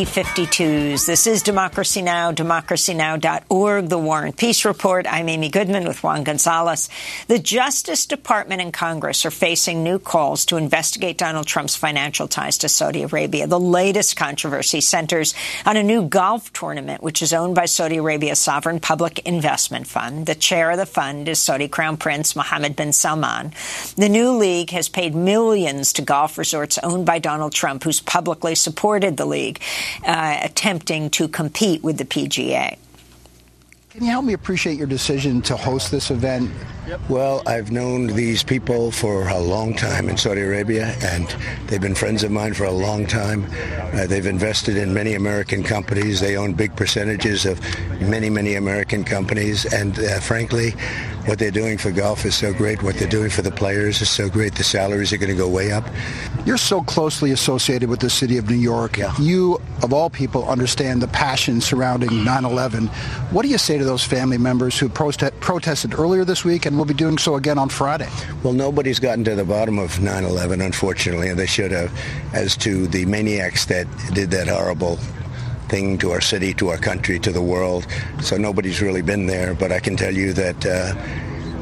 B-52s. 0.05 1.07
This 1.07 1.25
is 1.25 1.41
Democracy 1.41 2.03
Now!, 2.03 2.31
democracynow.org, 2.31 3.89
The 3.89 3.97
War 3.97 4.23
and 4.23 4.37
Peace 4.37 4.63
Report. 4.63 5.07
I'm 5.09 5.27
Amy 5.27 5.49
Goodman 5.49 5.87
with 5.87 6.03
Juan 6.03 6.23
Gonzalez. 6.23 6.89
The 7.27 7.39
Justice 7.39 8.05
Department 8.05 8.61
and 8.61 8.71
Congress 8.71 9.25
are 9.25 9.31
facing 9.31 9.83
new 9.83 9.97
calls 9.97 10.45
to 10.45 10.57
investigate 10.57 11.17
Donald 11.17 11.47
Trump's 11.47 11.75
financial 11.75 12.27
ties 12.27 12.59
to 12.59 12.69
Saudi 12.69 13.01
Arabia. 13.01 13.47
The 13.47 13.59
latest 13.59 14.15
controversy 14.15 14.79
centers 14.79 15.33
on 15.65 15.75
a 15.75 15.81
new 15.81 16.03
golf 16.03 16.53
tournament, 16.53 17.01
which 17.01 17.23
is 17.23 17.33
owned 17.33 17.55
by 17.55 17.65
Saudi 17.65 17.97
Arabia's 17.97 18.39
sovereign 18.39 18.79
public 18.79 19.19
investment 19.19 19.87
fund. 19.87 20.27
The 20.27 20.35
chair 20.35 20.69
of 20.69 20.77
the 20.77 20.85
fund 20.85 21.27
is 21.27 21.39
Saudi 21.39 21.67
Crown 21.67 21.97
Prince 21.97 22.35
Mohammed 22.35 22.75
bin 22.75 22.93
Salman. 22.93 23.53
The 23.95 24.09
new 24.09 24.31
league 24.31 24.69
has 24.69 24.87
paid 24.87 25.15
millions 25.15 25.93
to 25.93 26.03
golf 26.03 26.37
resorts 26.37 26.77
owned 26.83 27.07
by 27.07 27.17
Donald 27.17 27.53
Trump, 27.53 27.83
who's 27.83 28.01
publicly 28.01 28.53
supported 28.53 29.17
the 29.17 29.25
league 29.25 29.59
uh, 30.05 30.39
attempting 30.41 31.09
to 31.11 31.27
compete 31.27 31.83
with 31.83 31.97
the 31.97 32.05
PGA. 32.05 32.77
Can 33.95 34.03
you 34.03 34.11
help 34.11 34.25
me 34.25 34.33
appreciate 34.33 34.77
your 34.77 34.87
decision 34.87 35.41
to 35.43 35.55
host 35.55 35.89
this 35.89 36.11
event? 36.11 36.51
Well, 37.07 37.41
I've 37.47 37.71
known 37.71 38.07
these 38.07 38.43
people 38.43 38.91
for 38.91 39.29
a 39.29 39.39
long 39.39 39.73
time 39.73 40.09
in 40.09 40.17
Saudi 40.17 40.41
Arabia, 40.41 40.87
and 41.01 41.25
they've 41.67 41.79
been 41.79 41.95
friends 41.95 42.21
of 42.21 42.29
mine 42.29 42.53
for 42.53 42.65
a 42.65 42.71
long 42.71 43.07
time. 43.07 43.45
Uh, 43.93 44.05
they've 44.05 44.25
invested 44.25 44.75
in 44.75 44.93
many 44.93 45.13
American 45.13 45.63
companies. 45.63 46.19
They 46.19 46.35
own 46.35 46.55
big 46.55 46.75
percentages 46.75 47.45
of 47.45 47.61
many, 48.01 48.29
many 48.29 48.55
American 48.55 49.05
companies. 49.05 49.63
And 49.63 49.97
uh, 49.97 50.19
frankly, 50.19 50.73
what 51.25 51.39
they're 51.39 51.51
doing 51.51 51.77
for 51.77 51.91
golf 51.91 52.25
is 52.25 52.35
so 52.35 52.53
great. 52.53 52.83
What 52.83 52.95
they're 52.95 53.07
doing 53.07 53.29
for 53.29 53.41
the 53.41 53.51
players 53.51 54.01
is 54.01 54.09
so 54.09 54.29
great. 54.29 54.55
The 54.55 54.63
salaries 54.63 55.11
are 55.11 55.17
going 55.17 55.31
to 55.31 55.35
go 55.35 55.47
way 55.47 55.71
up. 55.71 55.83
You're 56.45 56.57
so 56.57 56.81
closely 56.81 57.31
associated 57.31 57.89
with 57.89 57.99
the 57.99 58.09
city 58.09 58.37
of 58.37 58.49
New 58.49 58.55
York. 58.55 58.97
Yeah. 58.97 59.13
You, 59.19 59.59
of 59.81 59.91
all 59.91 60.09
people, 60.09 60.47
understand 60.47 61.01
the 61.01 61.07
passion 61.07 61.61
surrounding 61.61 62.09
mm. 62.09 62.25
9/11. 62.25 62.89
What 63.31 63.41
do 63.41 63.49
you 63.49 63.57
say 63.57 63.77
to 63.77 63.83
those 63.83 64.03
family 64.03 64.37
members 64.37 64.77
who 64.77 64.87
prote- 64.87 65.39
protested 65.39 65.97
earlier 65.97 66.25
this 66.25 66.45
week 66.45 66.65
and 66.65 66.77
will 66.77 66.85
be 66.85 66.93
doing 66.93 67.17
so 67.17 67.35
again 67.35 67.57
on 67.57 67.69
Friday? 67.69 68.09
Well, 68.43 68.53
nobody's 68.53 68.99
gotten 68.99 69.23
to 69.23 69.35
the 69.35 69.45
bottom 69.45 69.79
of 69.79 69.99
9/11, 69.99 70.63
unfortunately, 70.63 71.29
and 71.29 71.39
they 71.39 71.47
should 71.47 71.71
have, 71.71 71.91
as 72.33 72.55
to 72.57 72.87
the 72.87 73.05
maniacs 73.05 73.65
that 73.65 73.87
did 74.13 74.31
that 74.31 74.47
horrible 74.47 74.99
thing 75.69 75.97
to 75.99 76.11
our 76.11 76.21
city, 76.21 76.53
to 76.55 76.69
our 76.69 76.77
country, 76.77 77.19
to 77.19 77.31
the 77.31 77.41
world. 77.41 77.87
So 78.21 78.37
nobody's 78.37 78.81
really 78.81 79.01
been 79.01 79.25
there, 79.25 79.53
but 79.53 79.71
I 79.71 79.79
can 79.79 79.95
tell 79.95 80.13
you 80.13 80.33
that. 80.33 80.65
Uh, 80.65 80.93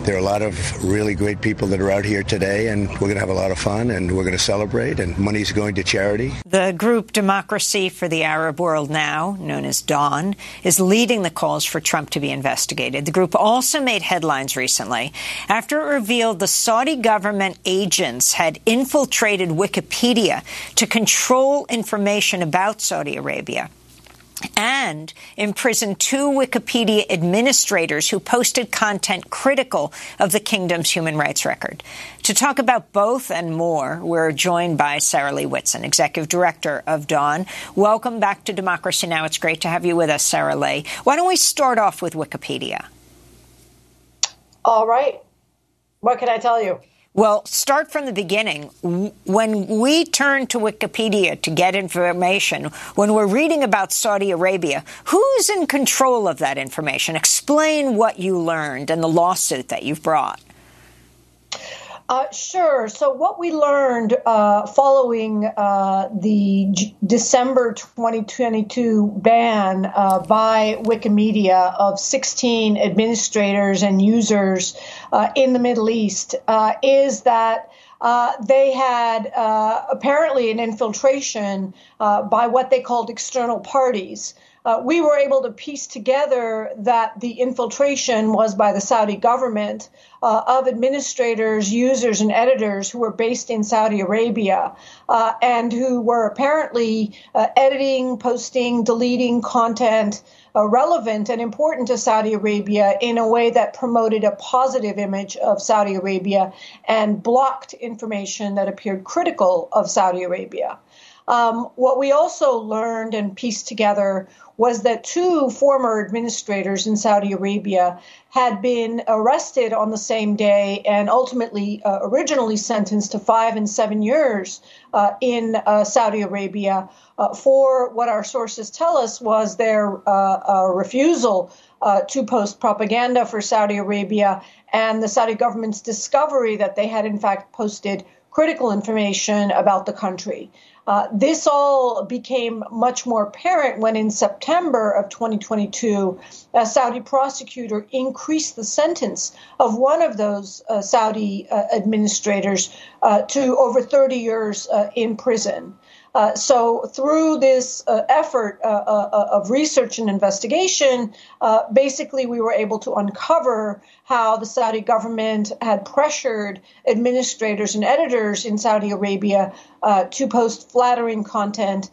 there 0.04 0.16
are 0.16 0.20
a 0.20 0.22
lot 0.22 0.42
of 0.42 0.84
really 0.84 1.16
great 1.16 1.40
people 1.40 1.66
that 1.70 1.80
are 1.80 1.90
out 1.90 2.04
here 2.04 2.24
today, 2.24 2.68
and 2.68 2.90
we're 2.90 3.08
going 3.08 3.14
to 3.14 3.22
have 3.22 3.30
a 3.30 3.34
lot 3.34 3.52
of 3.52 3.58
fun, 3.58 3.90
and 3.90 4.14
we're 4.14 4.26
going 4.26 4.36
to 4.36 4.44
celebrate, 4.44 5.00
and 5.00 5.18
money's 5.18 5.54
going 5.54 5.76
to 5.76 5.84
charity. 5.84 6.34
The 6.46 6.74
group 6.74 7.14
Democracy 7.14 7.88
for 7.88 8.10
the 8.10 8.24
Arab 8.24 8.60
World 8.60 8.90
Now, 8.90 9.38
known 9.40 9.64
as 9.64 9.82
DAWN, 9.82 10.36
is 10.64 10.82
leading 10.82 11.22
the 11.22 11.30
calls 11.30 11.64
for 11.64 11.80
Trump 11.80 12.10
to 12.12 12.20
be 12.20 12.32
investigated. 12.32 13.06
The 13.06 13.12
group 13.12 13.34
also 13.34 13.82
made 13.82 14.02
headlines 14.02 14.58
recently 14.58 15.14
after 15.48 15.80
it 15.80 15.94
revealed 15.94 16.40
the 16.40 16.48
Saudi 16.48 16.98
government 16.98 17.58
agents 17.64 18.34
had 18.34 18.60
infiltrated 18.66 19.50
Wikipedia 19.50 20.44
to 20.76 20.86
control 20.86 21.66
information 21.70 22.42
about 22.42 22.82
Saudi 22.82 23.16
Arabia 23.16 23.70
and 24.56 25.14
imprisoned 25.38 26.00
two 26.00 26.30
Wikipedia 26.30 27.06
administrators 27.10 28.10
who 28.10 28.20
posted 28.20 28.72
content 28.72 29.30
critical 29.30 29.94
of 30.20 30.32
the 30.32 30.40
kingdom's 30.40 30.90
human 30.90 31.18
rights 31.18 31.46
record. 31.46 31.84
To 32.24 32.34
talk 32.34 32.60
about 32.60 32.92
both 32.92 33.32
and 33.32 33.56
more, 33.56 34.00
we're 34.02 34.32
joined 34.32 34.78
by 34.78 35.00
Sarah 35.00 35.34
Leah 35.34 35.50
Whitson, 35.50 35.84
Executive 35.84 36.30
Director 36.30 36.84
of 36.88 37.08
Dawn. 37.08 37.46
Welcome 37.76 38.20
back 38.20 38.46
to 38.46 38.54
Democracy 38.54 39.08
Now! 39.08 39.26
It's 39.26 39.38
great 39.38 39.62
to 39.62 39.68
have 39.68 39.86
you 39.86 39.96
with 39.96 40.10
us, 40.10 40.24
Sarah 40.24 40.56
Leah. 40.56 40.84
Why 41.04 41.16
don't 41.16 41.28
we 41.28 41.36
start 41.36 41.78
off 41.78 42.02
with 42.02 42.14
Wikipedia? 42.14 42.86
All 44.66 44.88
right. 44.88 45.20
What 46.00 46.20
can 46.20 46.30
I 46.30 46.38
tell 46.38 46.62
you? 46.62 46.80
Well, 47.16 47.46
start 47.46 47.92
from 47.92 48.08
the 48.08 48.12
beginning. 48.12 48.72
When 48.82 49.68
we 49.68 50.04
turn 50.04 50.48
to 50.48 50.58
Wikipedia 50.58 51.40
to 51.44 51.52
get 51.52 51.76
information, 51.76 52.72
when 52.96 53.14
we're 53.14 53.28
reading 53.28 53.64
about 53.64 53.94
Saudi 53.94 54.32
Arabia, 54.32 54.84
who's 55.06 55.48
in 55.48 55.68
control 55.68 56.28
of 56.28 56.40
that 56.40 56.58
information? 56.58 57.16
Explain 57.16 57.98
what 57.98 58.18
you 58.18 58.40
learned 58.40 58.90
and 58.90 59.04
the 59.04 59.08
lawsuit 59.08 59.68
that 59.68 59.84
you've 59.84 60.02
brought. 60.02 60.42
Uh, 62.10 62.30
sure. 62.32 62.90
So, 62.90 63.14
what 63.14 63.40
we 63.40 63.54
learned 63.54 64.18
uh, 64.26 64.68
following 64.68 65.46
uh, 65.46 66.10
the 66.14 66.68
December 67.06 67.74
2022 67.74 69.14
ban 69.16 69.86
uh, 69.86 70.20
by 70.20 70.80
Wikimedia 70.82 71.74
of 71.80 71.98
16 71.98 72.78
administrators 72.78 73.84
and 73.84 74.02
users 74.02 74.78
uh, 75.14 75.30
in 75.36 75.54
the 75.54 75.60
Middle 75.60 75.90
East 75.90 76.36
uh, 76.48 76.74
is 76.84 77.22
that. 77.22 77.70
they 78.48 78.74
had 78.74 79.32
apparently 79.90 80.52
an 80.52 80.60
infiltration 80.60 81.74
by 82.00 82.48
what 82.48 82.70
they 82.70 82.82
called 82.82 83.10
external 83.10 83.62
parties 83.62 84.34
uh, 84.66 84.82
we 84.84 85.02
were 85.02 85.18
able 85.18 85.42
to 85.42 85.52
piece 85.52 85.88
together 85.88 86.72
that 86.78 87.20
the 87.20 87.32
infiltration 87.34 88.32
was 88.32 88.56
by 88.56 88.72
the 88.72 88.80
Saudi 88.80 89.18
government 89.18 89.90
uh, 90.22 90.42
of 90.48 90.68
administrators, 90.70 91.72
users, 91.72 92.22
and 92.22 92.32
editors 92.32 92.90
who 92.90 93.00
were 93.00 93.12
based 93.12 93.50
in 93.50 93.64
Saudi 93.64 94.00
Arabia 94.00 94.74
uh, 95.10 95.34
and 95.42 95.74
who 95.74 96.00
were 96.00 96.26
apparently 96.26 97.14
uh, 97.36 97.48
editing, 97.58 98.18
posting, 98.18 98.84
deleting 98.84 99.42
content. 99.42 100.24
Uh, 100.56 100.68
relevant 100.68 101.30
and 101.30 101.42
important 101.42 101.88
to 101.88 101.98
Saudi 101.98 102.36
Arabia 102.36 102.94
in 103.02 103.18
a 103.18 103.28
way 103.28 103.50
that 103.50 103.74
promoted 103.74 104.24
a 104.24 104.34
positive 104.34 105.00
image 105.00 105.36
of 105.38 105.60
Saudi 105.60 105.96
Arabia 105.96 106.54
and 106.88 107.24
blocked 107.24 107.74
information 107.74 108.54
that 108.54 108.68
appeared 108.68 109.04
critical 109.04 109.68
of 109.72 109.90
Saudi 109.90 110.22
Arabia. 110.22 110.78
Um, 111.28 111.70
what 111.76 111.98
we 111.98 112.12
also 112.12 112.58
learned 112.58 113.14
and 113.14 113.36
pieced 113.36 113.68
together 113.68 114.28
was 114.58 114.84
that 114.84 115.04
two 115.04 115.50
former 115.50 116.04
administrators 116.06 116.86
in 116.86 116.96
Saudi 116.96 117.32
Arabia 117.32 118.00
had 118.30 118.62
been 118.62 119.02
arrested 119.08 119.74
on 119.74 119.90
the 119.90 119.98
same 119.98 120.36
day 120.36 120.82
and 120.86 121.10
ultimately 121.10 121.82
uh, 121.84 122.00
originally 122.04 122.58
sentenced 122.58 123.14
to 123.14 123.20
five 123.20 123.56
and 123.56 123.70
seven 123.70 124.02
years 124.02 124.62
uh, 124.94 125.12
in 125.22 125.56
uh, 125.56 125.84
Saudi 125.84 126.22
Arabia 126.22 126.88
uh, 127.18 127.34
for 127.34 127.90
what 127.94 128.10
our 128.10 128.24
sources 128.24 128.70
tell 128.70 128.98
us 128.98 129.20
was 129.20 129.58
their 129.58 129.98
uh, 130.08 130.40
uh, 130.48 130.68
refusal 130.74 131.52
to 132.08 132.24
post 132.24 132.62
propaganda 132.62 133.26
for 133.26 133.42
Saudi 133.42 133.76
Arabia 133.76 134.42
and 134.72 135.04
the 135.04 135.08
Saudi 135.10 135.34
government's 135.34 135.82
discovery 135.82 136.56
that 136.56 136.78
they 136.78 136.88
had 136.88 137.06
in 137.06 137.20
fact 137.20 137.52
posted 137.52 138.06
critical 138.32 138.72
information 138.72 139.52
about 139.52 139.86
the 139.86 139.92
country. 139.92 140.50
Uh, 140.86 141.08
this 141.14 141.48
all 141.48 142.04
became 142.04 142.64
much 142.70 143.06
more 143.06 143.24
apparent 143.24 143.80
when, 143.80 143.96
in 143.96 144.12
September 144.12 144.92
of 144.92 145.08
2022, 145.10 146.20
a 146.54 146.66
Saudi 146.66 147.00
prosecutor 147.00 147.86
increased 147.92 148.56
the 148.58 148.66
sentence 148.66 149.34
of 149.60 149.78
one 149.78 150.02
of 150.02 150.18
those 150.18 150.62
uh, 150.70 150.82
Saudi 150.82 151.48
uh, 151.50 151.64
administrators 151.74 152.76
uh, 153.02 153.22
to 153.22 153.58
over 153.58 153.82
30 153.82 154.18
years 154.18 154.68
uh, 154.68 154.90
in 154.96 155.16
prison. 155.16 155.78
Uh, 156.16 156.36
so, 156.36 156.82
through 156.94 157.40
this 157.40 157.84
uh, 157.88 158.02
effort 158.08 158.60
uh, 158.64 158.68
uh 158.68 159.28
of 159.32 159.50
research 159.50 159.98
and 159.98 160.10
investigation, 160.10 161.12
uh, 161.42 161.62
basically 161.74 162.28
we 162.28 162.40
were 162.40 162.52
able 162.52 162.78
to 162.78 162.94
uncover 162.94 163.82
how 164.04 164.38
the 164.38 164.46
Saudi 164.46 164.82
government 164.82 165.52
had 165.60 165.86
pressured 165.86 166.62
administrators 166.88 167.74
and 167.74 167.84
editors 167.84 168.46
in 168.46 168.60
Saudi 168.60 168.92
Arabia 168.92 169.52
uh, 169.82 170.04
to 170.06 170.28
post 170.28 170.70
flattering 170.72 171.24
content 171.24 171.90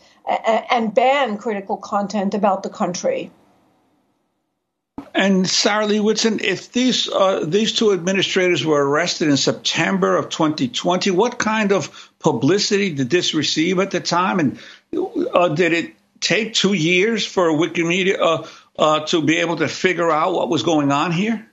and 0.71 0.95
ban 0.95 1.39
critical 1.39 1.79
content 1.79 2.35
about 2.35 2.63
the 2.63 2.69
country. 2.69 3.31
And 5.15 5.49
Sarah 5.49 5.87
Leah 5.87 6.03
Whitson, 6.03 6.41
if 6.41 6.73
these 6.73 7.09
uh, 7.09 7.45
these 7.45 7.73
two 7.73 7.93
administrators 7.93 8.65
were 8.65 8.89
arrested 8.89 9.29
in 9.29 9.37
September 9.37 10.17
of 10.17 10.29
2020, 10.29 11.11
what 11.11 11.39
kind 11.39 11.73
of 11.73 12.11
publicity 12.21 12.95
did 12.95 13.11
this 13.11 13.35
receive 13.35 13.81
at 13.81 13.91
the 13.91 14.01
time, 14.01 14.39
and 14.39 14.59
uh, 15.35 15.49
did 15.49 15.73
it 15.73 15.95
take 16.21 16.55
two 16.55 16.75
years 16.75 17.27
for 17.27 17.51
Wikimedia 17.51 18.19
uh, 18.21 18.47
uh 18.79 19.01
to 19.07 19.23
be 19.23 19.39
able 19.39 19.57
to 19.57 19.69
figure 19.69 20.11
out 20.11 20.33
what 20.33 20.49
was 20.49 20.63
going 20.63 20.93
on 20.93 21.11
here? 21.11 21.47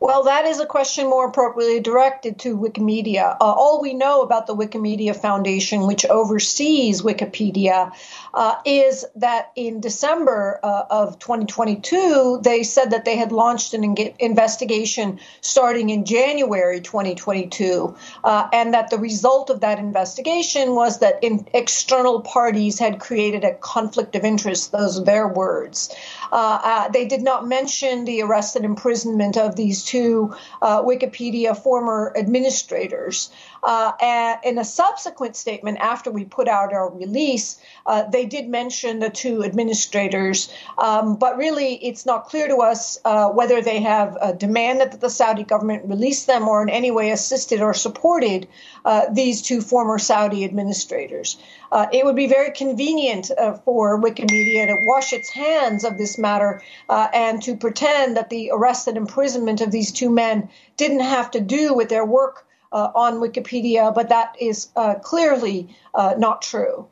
Well, 0.00 0.24
that 0.24 0.44
is 0.44 0.60
a 0.60 0.66
question 0.66 1.08
more 1.08 1.28
appropriately 1.28 1.80
directed 1.80 2.40
to 2.40 2.58
Wikimedia. 2.58 3.36
Uh, 3.40 3.44
all 3.44 3.80
we 3.80 3.94
know 3.94 4.20
about 4.22 4.46
the 4.46 4.54
Wikimedia 4.54 5.16
Foundation, 5.16 5.86
which 5.86 6.04
oversees 6.04 7.00
Wikipedia, 7.00 7.92
uh, 8.34 8.56
is 8.64 9.04
that 9.16 9.52
in 9.54 9.80
December 9.80 10.58
uh, 10.62 10.82
of 10.90 11.18
2022, 11.20 12.40
they 12.42 12.64
said 12.64 12.90
that 12.90 13.04
they 13.04 13.16
had 13.16 13.30
launched 13.30 13.74
an 13.74 13.84
in- 13.84 14.14
investigation 14.18 15.20
starting 15.40 15.90
in 15.90 16.04
January 16.04 16.80
2022, 16.80 17.94
uh, 18.24 18.48
and 18.52 18.74
that 18.74 18.90
the 18.90 18.98
result 18.98 19.50
of 19.50 19.60
that 19.60 19.78
investigation 19.78 20.74
was 20.74 20.98
that 20.98 21.22
in- 21.22 21.46
external 21.54 22.20
parties 22.22 22.78
had 22.78 22.98
created 22.98 23.44
a 23.44 23.54
conflict 23.54 24.16
of 24.16 24.24
interest. 24.24 24.72
Those 24.72 24.98
are 24.98 25.04
their 25.04 25.28
words. 25.28 25.94
Uh, 26.32 26.60
uh, 26.62 26.88
they 26.88 27.06
did 27.06 27.22
not 27.22 27.46
mention 27.46 28.04
the 28.04 28.22
arrest 28.22 28.56
and 28.56 28.64
imprisonment 28.64 29.36
of 29.36 29.54
these 29.54 29.84
two 29.84 30.34
uh, 30.60 30.82
Wikipedia 30.82 31.56
former 31.56 32.12
administrators. 32.16 33.30
Uh, 33.62 34.36
in 34.44 34.58
a 34.58 34.64
subsequent 34.64 35.36
statement 35.36 35.78
after 35.78 36.10
we 36.10 36.24
put 36.24 36.48
out 36.48 36.72
our 36.72 36.90
release, 36.90 37.58
uh, 37.86 38.02
they 38.24 38.40
did 38.40 38.48
mention 38.48 39.00
the 39.00 39.10
two 39.10 39.44
administrators, 39.44 40.50
um, 40.78 41.16
but 41.16 41.36
really 41.36 41.74
it's 41.74 42.06
not 42.06 42.24
clear 42.24 42.48
to 42.48 42.56
us 42.56 42.98
uh, 43.04 43.28
whether 43.28 43.60
they 43.60 43.80
have 43.80 44.38
demanded 44.38 44.92
that 44.92 45.00
the 45.02 45.10
Saudi 45.10 45.42
government 45.42 45.84
release 45.84 46.24
them 46.24 46.48
or 46.48 46.62
in 46.62 46.70
any 46.70 46.90
way 46.90 47.10
assisted 47.10 47.60
or 47.60 47.74
supported 47.74 48.48
uh, 48.86 49.02
these 49.12 49.42
two 49.42 49.60
former 49.60 49.98
Saudi 49.98 50.42
administrators. 50.42 51.36
Uh, 51.70 51.86
it 51.92 52.06
would 52.06 52.16
be 52.16 52.26
very 52.26 52.50
convenient 52.50 53.30
uh, 53.30 53.58
for 53.64 54.00
Wikimedia 54.00 54.68
to 54.68 54.76
wash 54.86 55.12
its 55.12 55.28
hands 55.28 55.84
of 55.84 55.98
this 55.98 56.16
matter 56.16 56.62
and 56.88 57.42
to 57.42 57.56
pretend 57.56 58.16
that 58.16 58.30
the 58.30 58.50
arrest 58.54 58.88
and 58.88 58.96
imprisonment 58.96 59.60
of 59.60 59.70
these 59.70 59.92
two 59.92 60.08
men 60.08 60.48
didn't 60.78 61.00
have 61.00 61.30
to 61.30 61.40
do 61.40 61.74
with 61.74 61.90
their 61.90 62.06
work 62.06 62.46
uh, 62.72 62.90
on 62.94 63.20
Wikipedia, 63.20 63.94
but 63.94 64.08
that 64.08 64.34
is 64.40 64.68
uh, 64.76 64.94
clearly 64.94 65.76
uh, 65.94 66.14
not 66.16 66.40
true. 66.40 66.88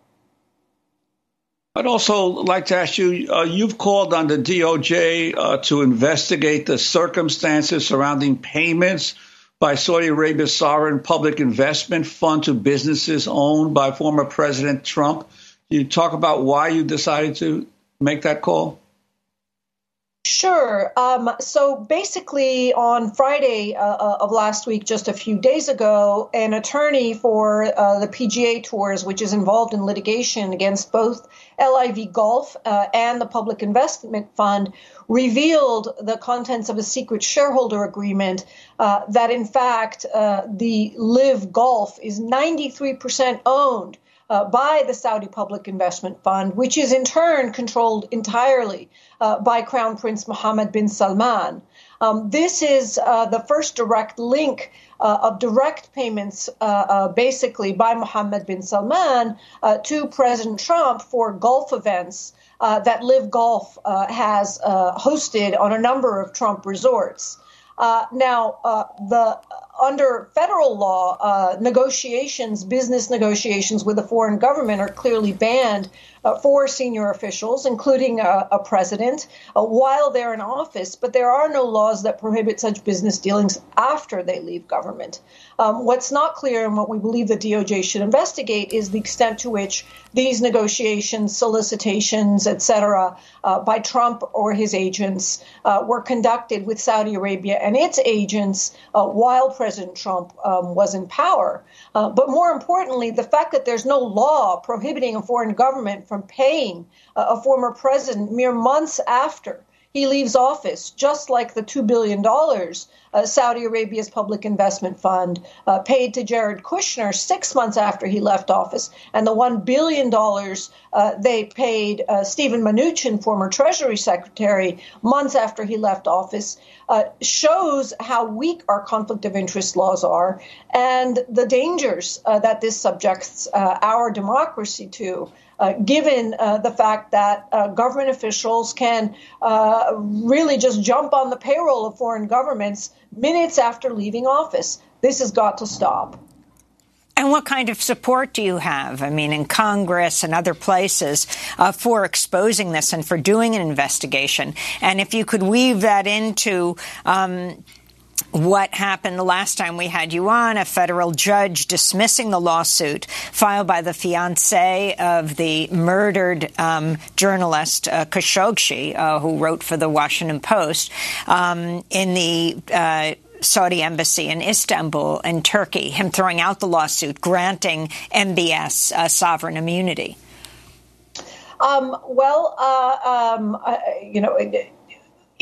I'd 1.74 1.86
also 1.86 2.26
like 2.26 2.66
to 2.66 2.76
ask 2.76 2.98
you 2.98 3.32
uh, 3.32 3.44
you've 3.44 3.78
called 3.78 4.12
on 4.12 4.26
the 4.26 4.36
DOJ 4.36 5.34
uh, 5.34 5.56
to 5.58 5.80
investigate 5.80 6.66
the 6.66 6.76
circumstances 6.76 7.86
surrounding 7.86 8.36
payments 8.36 9.14
by 9.58 9.76
Saudi 9.76 10.08
Arabia's 10.08 10.54
sovereign 10.54 11.00
public 11.00 11.40
investment 11.40 12.06
fund 12.06 12.44
to 12.44 12.52
businesses 12.52 13.26
owned 13.26 13.72
by 13.72 13.90
former 13.90 14.26
President 14.26 14.84
Trump. 14.84 15.26
Can 15.70 15.80
you 15.80 15.84
talk 15.86 16.12
about 16.12 16.42
why 16.42 16.68
you 16.68 16.84
decided 16.84 17.36
to 17.36 17.66
make 17.98 18.22
that 18.22 18.42
call? 18.42 18.81
Sure. 20.32 20.94
Um, 20.96 21.30
so 21.40 21.76
basically, 21.76 22.72
on 22.72 23.12
Friday 23.12 23.76
uh, 23.76 23.84
uh, 23.84 24.16
of 24.18 24.32
last 24.32 24.66
week, 24.66 24.84
just 24.84 25.06
a 25.06 25.12
few 25.12 25.38
days 25.38 25.68
ago, 25.68 26.30
an 26.32 26.54
attorney 26.54 27.12
for 27.12 27.64
uh, 27.78 28.00
the 28.00 28.08
PGA 28.08 28.64
Tours, 28.64 29.04
which 29.04 29.20
is 29.20 29.34
involved 29.34 29.74
in 29.74 29.84
litigation 29.84 30.54
against 30.54 30.90
both 30.90 31.28
LIV 31.58 32.14
Golf 32.14 32.56
uh, 32.64 32.86
and 32.94 33.20
the 33.20 33.26
Public 33.26 33.62
Investment 33.62 34.34
Fund, 34.34 34.72
revealed 35.06 35.88
the 36.00 36.16
contents 36.16 36.70
of 36.70 36.78
a 36.78 36.82
secret 36.82 37.22
shareholder 37.22 37.84
agreement 37.84 38.46
uh, 38.78 39.02
that, 39.10 39.30
in 39.30 39.44
fact, 39.44 40.06
uh, 40.14 40.44
the 40.48 40.94
LIV 40.96 41.52
Golf 41.52 41.98
is 42.02 42.18
93% 42.18 43.42
owned 43.44 43.98
uh, 44.32 44.46
by 44.46 44.82
the 44.86 44.94
Saudi 44.94 45.28
Public 45.28 45.68
Investment 45.68 46.22
Fund, 46.22 46.56
which 46.56 46.78
is 46.78 46.90
in 46.90 47.04
turn 47.04 47.52
controlled 47.52 48.08
entirely 48.10 48.88
uh, 49.20 49.38
by 49.40 49.60
Crown 49.60 49.98
Prince 49.98 50.26
Mohammed 50.26 50.72
bin 50.72 50.88
Salman. 50.88 51.60
Um, 52.00 52.30
this 52.30 52.62
is 52.62 52.98
uh, 52.98 53.26
the 53.26 53.40
first 53.40 53.76
direct 53.76 54.18
link 54.18 54.72
uh, 55.00 55.18
of 55.20 55.38
direct 55.38 55.92
payments, 55.92 56.48
uh, 56.62 56.64
uh, 56.64 57.08
basically 57.08 57.74
by 57.74 57.92
Mohammed 57.92 58.46
bin 58.46 58.62
Salman 58.62 59.36
to 59.84 60.06
President 60.06 60.58
Trump 60.58 61.02
for 61.02 61.32
golf 61.32 61.74
events 61.74 62.32
that 62.58 63.04
LIV 63.04 63.30
Golf 63.30 63.76
has 63.84 64.58
hosted 64.64 65.60
on 65.60 65.74
a 65.74 65.78
number 65.78 66.22
of 66.22 66.32
Trump 66.32 66.64
resorts. 66.64 67.38
Uh, 67.78 68.06
now, 68.12 68.58
uh, 68.64 68.84
the 69.08 69.38
under 69.82 70.30
federal 70.34 70.76
law, 70.76 71.16
uh, 71.20 71.56
negotiations, 71.60 72.64
business 72.64 73.10
negotiations 73.10 73.84
with 73.84 73.98
a 73.98 74.02
foreign 74.02 74.38
government 74.38 74.80
are 74.80 74.88
clearly 74.88 75.32
banned 75.32 75.88
uh, 76.24 76.38
for 76.38 76.68
senior 76.68 77.10
officials, 77.10 77.66
including 77.66 78.20
a, 78.20 78.48
a 78.52 78.58
president, 78.58 79.26
uh, 79.56 79.62
while 79.62 80.10
they're 80.10 80.34
in 80.34 80.40
office. 80.40 80.94
But 80.94 81.12
there 81.12 81.30
are 81.30 81.48
no 81.48 81.64
laws 81.64 82.02
that 82.02 82.20
prohibit 82.20 82.60
such 82.60 82.84
business 82.84 83.18
dealings 83.18 83.60
after 83.76 84.22
they 84.22 84.40
leave 84.40 84.68
government. 84.68 85.20
Um, 85.58 85.84
what's 85.84 86.12
not 86.12 86.34
clear 86.34 86.64
and 86.64 86.76
what 86.76 86.88
we 86.88 86.98
believe 86.98 87.28
the 87.28 87.36
DOJ 87.36 87.82
should 87.84 88.02
investigate 88.02 88.72
is 88.72 88.90
the 88.90 88.98
extent 88.98 89.40
to 89.40 89.50
which 89.50 89.84
these 90.14 90.40
negotiations, 90.40 91.36
solicitations, 91.36 92.46
etc., 92.46 93.16
uh, 93.44 93.60
by 93.60 93.78
Trump 93.78 94.22
or 94.32 94.52
his 94.52 94.74
agents 94.74 95.42
uh, 95.64 95.84
were 95.86 96.00
conducted 96.00 96.66
with 96.66 96.80
Saudi 96.80 97.14
Arabia 97.14 97.54
and 97.54 97.76
its 97.76 97.98
agents 98.04 98.76
uh, 98.94 99.04
while 99.04 99.50
President 99.50 99.96
Trump 99.96 100.32
um, 100.44 100.74
was 100.74 100.94
in 100.94 101.06
power. 101.06 101.64
Uh, 101.94 102.10
but 102.10 102.28
more 102.28 102.50
importantly, 102.50 103.10
the 103.10 103.22
fact 103.22 103.52
that 103.52 103.64
there's 103.64 103.86
no 103.86 103.98
law 103.98 104.60
prohibiting 104.60 105.16
a 105.16 105.22
foreign 105.22 105.54
government 105.54 106.06
from 106.08 106.22
paying 106.22 106.86
a 107.16 107.40
former 107.42 107.72
president 107.72 108.32
mere 108.32 108.52
months 108.52 109.00
after 109.06 109.64
he 109.92 110.06
leaves 110.06 110.34
office, 110.34 110.90
just 110.90 111.28
like 111.28 111.52
the 111.52 111.62
$2 111.62 111.86
billion 111.86 112.24
uh, 113.12 113.26
Saudi 113.26 113.64
Arabia's 113.64 114.08
public 114.08 114.46
investment 114.46 114.98
fund 114.98 115.44
uh, 115.66 115.80
paid 115.80 116.14
to 116.14 116.24
Jared 116.24 116.62
Kushner 116.62 117.14
six 117.14 117.54
months 117.54 117.76
after 117.76 118.06
he 118.06 118.20
left 118.20 118.50
office, 118.50 118.90
and 119.12 119.26
the 119.26 119.34
$1 119.34 119.66
billion 119.66 120.10
uh, 120.94 121.12
they 121.18 121.44
paid 121.44 122.04
uh, 122.08 122.24
Steven 122.24 122.62
Mnuchin, 122.62 123.22
former 123.22 123.50
Treasury 123.50 123.98
Secretary, 123.98 124.82
months 125.02 125.34
after 125.34 125.64
he 125.64 125.76
left 125.76 126.08
office, 126.08 126.56
uh, 126.88 127.04
shows 127.20 127.92
how 128.00 128.24
weak 128.24 128.62
our 128.68 128.80
conflict 128.82 129.26
of 129.26 129.36
interest 129.36 129.76
laws 129.76 130.04
are 130.04 130.40
and 130.72 131.18
the 131.28 131.46
dangers 131.46 132.20
uh, 132.24 132.38
that 132.38 132.62
this 132.62 132.80
subjects 132.80 133.46
our 133.54 134.10
democracy 134.10 134.86
to 134.86 135.30
uh, 135.58 135.72
given 135.74 136.34
uh, 136.38 136.58
the 136.58 136.70
fact 136.70 137.12
that 137.12 137.48
uh, 137.52 137.68
government 137.68 138.10
officials 138.10 138.72
can 138.72 139.14
uh, 139.40 139.92
really 139.96 140.58
just 140.58 140.82
jump 140.82 141.12
on 141.12 141.30
the 141.30 141.36
payroll 141.36 141.86
of 141.86 141.96
foreign 141.96 142.26
governments 142.26 142.90
minutes 143.14 143.58
after 143.58 143.92
leaving 143.92 144.26
office. 144.26 144.78
This 145.00 145.20
has 145.20 145.30
got 145.30 145.58
to 145.58 145.66
stop. 145.66 146.18
And 147.16 147.30
what 147.30 147.44
kind 147.44 147.68
of 147.68 147.80
support 147.80 148.32
do 148.32 148.42
you 148.42 148.56
have? 148.56 149.02
I 149.02 149.10
mean, 149.10 149.32
in 149.32 149.44
Congress 149.44 150.24
and 150.24 150.34
other 150.34 150.54
places 150.54 151.26
uh, 151.58 151.70
for 151.70 152.04
exposing 152.04 152.72
this 152.72 152.92
and 152.92 153.06
for 153.06 153.18
doing 153.18 153.54
an 153.54 153.60
investigation. 153.60 154.54
And 154.80 155.00
if 155.00 155.12
you 155.14 155.24
could 155.24 155.42
weave 155.42 155.82
that 155.82 156.06
into 156.06 156.76
um, 157.04 157.62
what 158.32 158.74
happened 158.74 159.18
the 159.18 159.24
last 159.24 159.58
time 159.58 159.76
we 159.76 159.88
had 159.88 160.12
you 160.12 160.28
on, 160.28 160.56
a 160.56 160.64
federal 160.64 161.12
judge 161.12 161.66
dismissing 161.66 162.30
the 162.30 162.40
lawsuit 162.40 163.06
filed 163.30 163.66
by 163.66 163.82
the 163.82 163.94
fiance 163.94 164.94
of 164.98 165.36
the 165.36 165.68
murdered 165.68 166.50
um, 166.58 166.98
journalist 167.16 167.88
uh, 167.88 168.06
Khashoggi, 168.06 168.96
uh, 168.96 169.20
who 169.20 169.38
wrote 169.38 169.62
for 169.62 169.76
the 169.76 169.88
Washington 169.88 170.40
Post, 170.40 170.90
um, 171.26 171.84
in 171.90 172.14
the 172.14 172.56
uh, 172.72 173.14
Saudi 173.42 173.82
embassy 173.82 174.28
in 174.28 174.40
Istanbul 174.40 175.20
and 175.24 175.44
Turkey, 175.44 175.90
him 175.90 176.10
throwing 176.10 176.40
out 176.40 176.60
the 176.60 176.66
lawsuit, 176.66 177.20
granting 177.20 177.88
MBS 178.14 178.92
uh, 178.92 179.08
sovereign 179.08 179.56
immunity. 179.56 180.16
Um, 181.60 181.96
well, 182.08 182.56
uh, 182.58 183.36
um, 183.38 183.56
uh, 183.64 183.76
you 184.02 184.20
know. 184.20 184.36
It, 184.36 184.72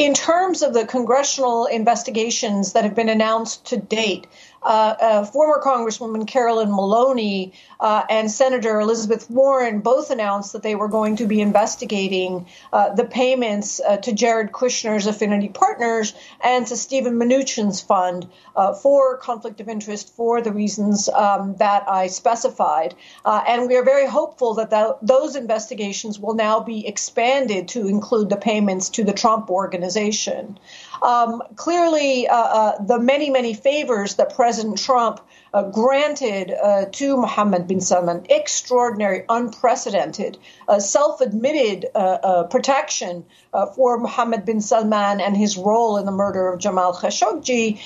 in 0.01 0.15
terms 0.15 0.63
of 0.63 0.73
the 0.73 0.87
congressional 0.87 1.67
investigations 1.67 2.73
that 2.73 2.85
have 2.85 2.95
been 2.95 3.11
announced 3.11 3.67
to 3.67 3.77
date, 3.77 4.27
uh, 4.63 4.95
uh, 5.01 5.25
former 5.25 5.63
Congresswoman 5.63 6.27
Carolyn 6.27 6.71
Maloney 6.71 7.53
uh, 7.79 8.05
and 8.11 8.31
Senator 8.31 8.81
Elizabeth 8.81 9.31
Warren 9.31 9.81
both 9.81 10.11
announced 10.11 10.53
that 10.53 10.63
they 10.63 10.75
were 10.75 10.89
going 10.89 11.17
to 11.17 11.27
be 11.27 11.41
investigating 11.41 12.47
uh, 12.73 12.95
the 12.95 13.05
payments 13.05 13.81
uh, 13.81 13.97
to 13.99 14.13
Jared 14.13 14.53
Kushner's 14.53 15.07
affinity 15.07 15.49
partners 15.49 16.13
and 16.43 16.67
to 16.67 16.77
Steven 16.77 17.15
Mnuchin's 17.19 17.81
fund 17.81 18.29
uh, 18.55 18.75
for 18.75 19.17
conflict 19.17 19.61
of 19.61 19.69
interest 19.69 20.15
for 20.15 20.43
the 20.43 20.53
reasons 20.53 21.09
um, 21.09 21.57
that 21.57 21.89
I 21.89 22.09
specified. 22.09 22.95
and 23.25 23.69
we 23.69 23.77
are 23.77 23.85
very 23.85 24.07
hopeful 24.07 24.55
that 24.55 24.71
th- 24.71 24.97
those 25.03 25.37
investigations 25.37 26.19
will 26.19 26.35
now 26.35 26.61
be 26.61 26.87
expanded 26.87 27.69
to 27.69 27.89
include 27.89 28.29
the 28.29 28.37
payments 28.37 28.91
to 28.91 29.05
the 29.05 29.13
Trump 29.13 29.51
organization. 29.51 30.59
Um, 31.03 31.43
clearly, 31.57 32.27
the 32.27 32.99
many, 33.01 33.31
many 33.31 33.55
favors 33.55 34.15
that 34.17 34.35
President 34.35 34.79
Trump 34.79 35.21
uh, 35.53 35.63
granted 35.65 36.53
uh, 36.53 36.87
to 36.93 37.17
Mohammed 37.17 37.67
bin 37.67 37.81
Salman 37.81 38.27
extraordinary, 38.29 39.25
unprecedented, 39.29 40.39
uh, 40.69 40.79
self 40.79 41.21
admitted 41.21 41.87
uh, 41.95 41.99
uh, 41.99 42.43
protection 42.45 43.25
uh, 43.53 43.67
for 43.67 43.99
Mohammed 43.99 44.45
bin 44.45 44.61
Salman 44.61 45.21
and 45.21 45.37
his 45.37 45.57
role 45.57 45.97
in 45.97 46.07
the 46.07 46.13
murder 46.13 46.49
of 46.53 46.61
Jamal 46.61 46.95
Khashoggi 46.95 47.81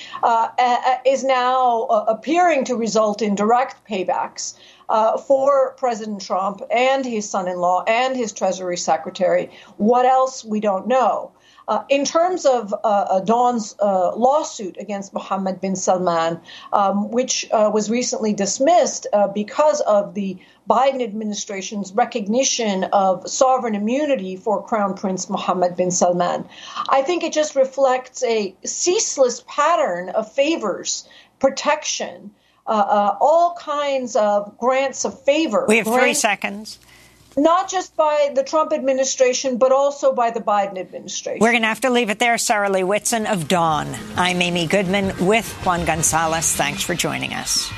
is 1.07 1.25
now 1.25 1.83
appearing 1.85 2.65
to 2.67 2.77
result 2.77 3.23
in 3.23 3.35
direct 3.35 3.87
paybacks. 3.89 4.55
for 5.27 5.75
President 5.79 6.21
Trump 6.21 6.61
and 6.71 7.05
his 7.05 7.29
son 7.29 7.49
in 7.49 7.57
law 7.57 7.83
and 7.87 8.17
his 8.17 8.33
Treasury 8.33 8.77
Secretary. 8.77 9.51
What 9.79 10.05
else? 10.05 10.45
We 10.45 10.61
don't 10.61 10.87
know. 10.87 11.33
Uh, 11.67 11.83
in 11.89 12.05
terms 12.05 12.45
of 12.45 12.73
uh, 12.73 12.77
uh, 12.87 13.21
Dawn's 13.21 13.75
uh, 13.81 14.15
lawsuit 14.15 14.77
against 14.79 15.15
Mohammed 15.15 15.61
bin 15.61 15.77
Salman, 15.77 16.41
um, 16.73 17.11
which 17.11 17.51
uh, 17.51 17.71
was 17.73 17.91
recently 17.91 18.33
dismissed 18.35 19.07
uh, 19.13 19.29
because 19.29 19.81
of 19.83 20.15
the 20.15 20.39
Biden 20.69 21.03
administration's 21.03 21.93
recognition 21.93 22.85
of 22.85 23.29
sovereign 23.29 23.75
immunity 23.75 24.37
for 24.37 24.63
Crown 24.63 24.95
Prince 24.95 25.31
Mohammed 25.31 25.77
bin 25.77 25.91
Salman, 25.91 26.47
I 26.89 27.03
think 27.03 27.23
it 27.25 27.33
just 27.33 27.57
reflects 27.57 28.23
a 28.25 28.55
ceaseless 28.65 29.43
pattern 29.47 30.11
of 30.11 30.31
favors, 30.31 31.09
protection, 31.39 32.31
all 32.67 33.55
kinds 33.59 34.17
of 34.17 34.57
grants 34.59 35.05
of 35.05 35.23
favor. 35.23 35.67
We 35.69 35.79
have 35.79 35.87
three 35.87 36.15
seconds 36.15 36.79
not 37.37 37.71
just 37.71 37.97
by 37.97 38.33
the 38.35 38.43
Trump 38.43 38.73
administration, 38.73 39.59
but 39.59 39.73
also 39.73 40.13
by 40.13 40.31
the 40.31 40.41
Biden 40.41 40.79
administration. 40.79 41.41
We're 41.41 41.53
going 41.53 41.63
to 41.63 41.69
have 41.69 41.81
to 41.83 41.91
leave 41.91 42.11
it 42.11 42.19
there. 42.19 42.39
Sarah 42.39 42.71
Leah 42.71 42.87
Whitson 42.87 43.27
of 43.27 43.49
Dawn. 43.49 43.95
I'm 44.17 44.41
Amy 44.41 44.67
Goodman 44.67 45.27
with 45.27 45.49
Juan 45.65 45.85
Gonzalez. 45.85 46.55
Thanks 46.55 46.83
for 46.83 46.95
joining 46.95 47.33
us. 47.35 47.71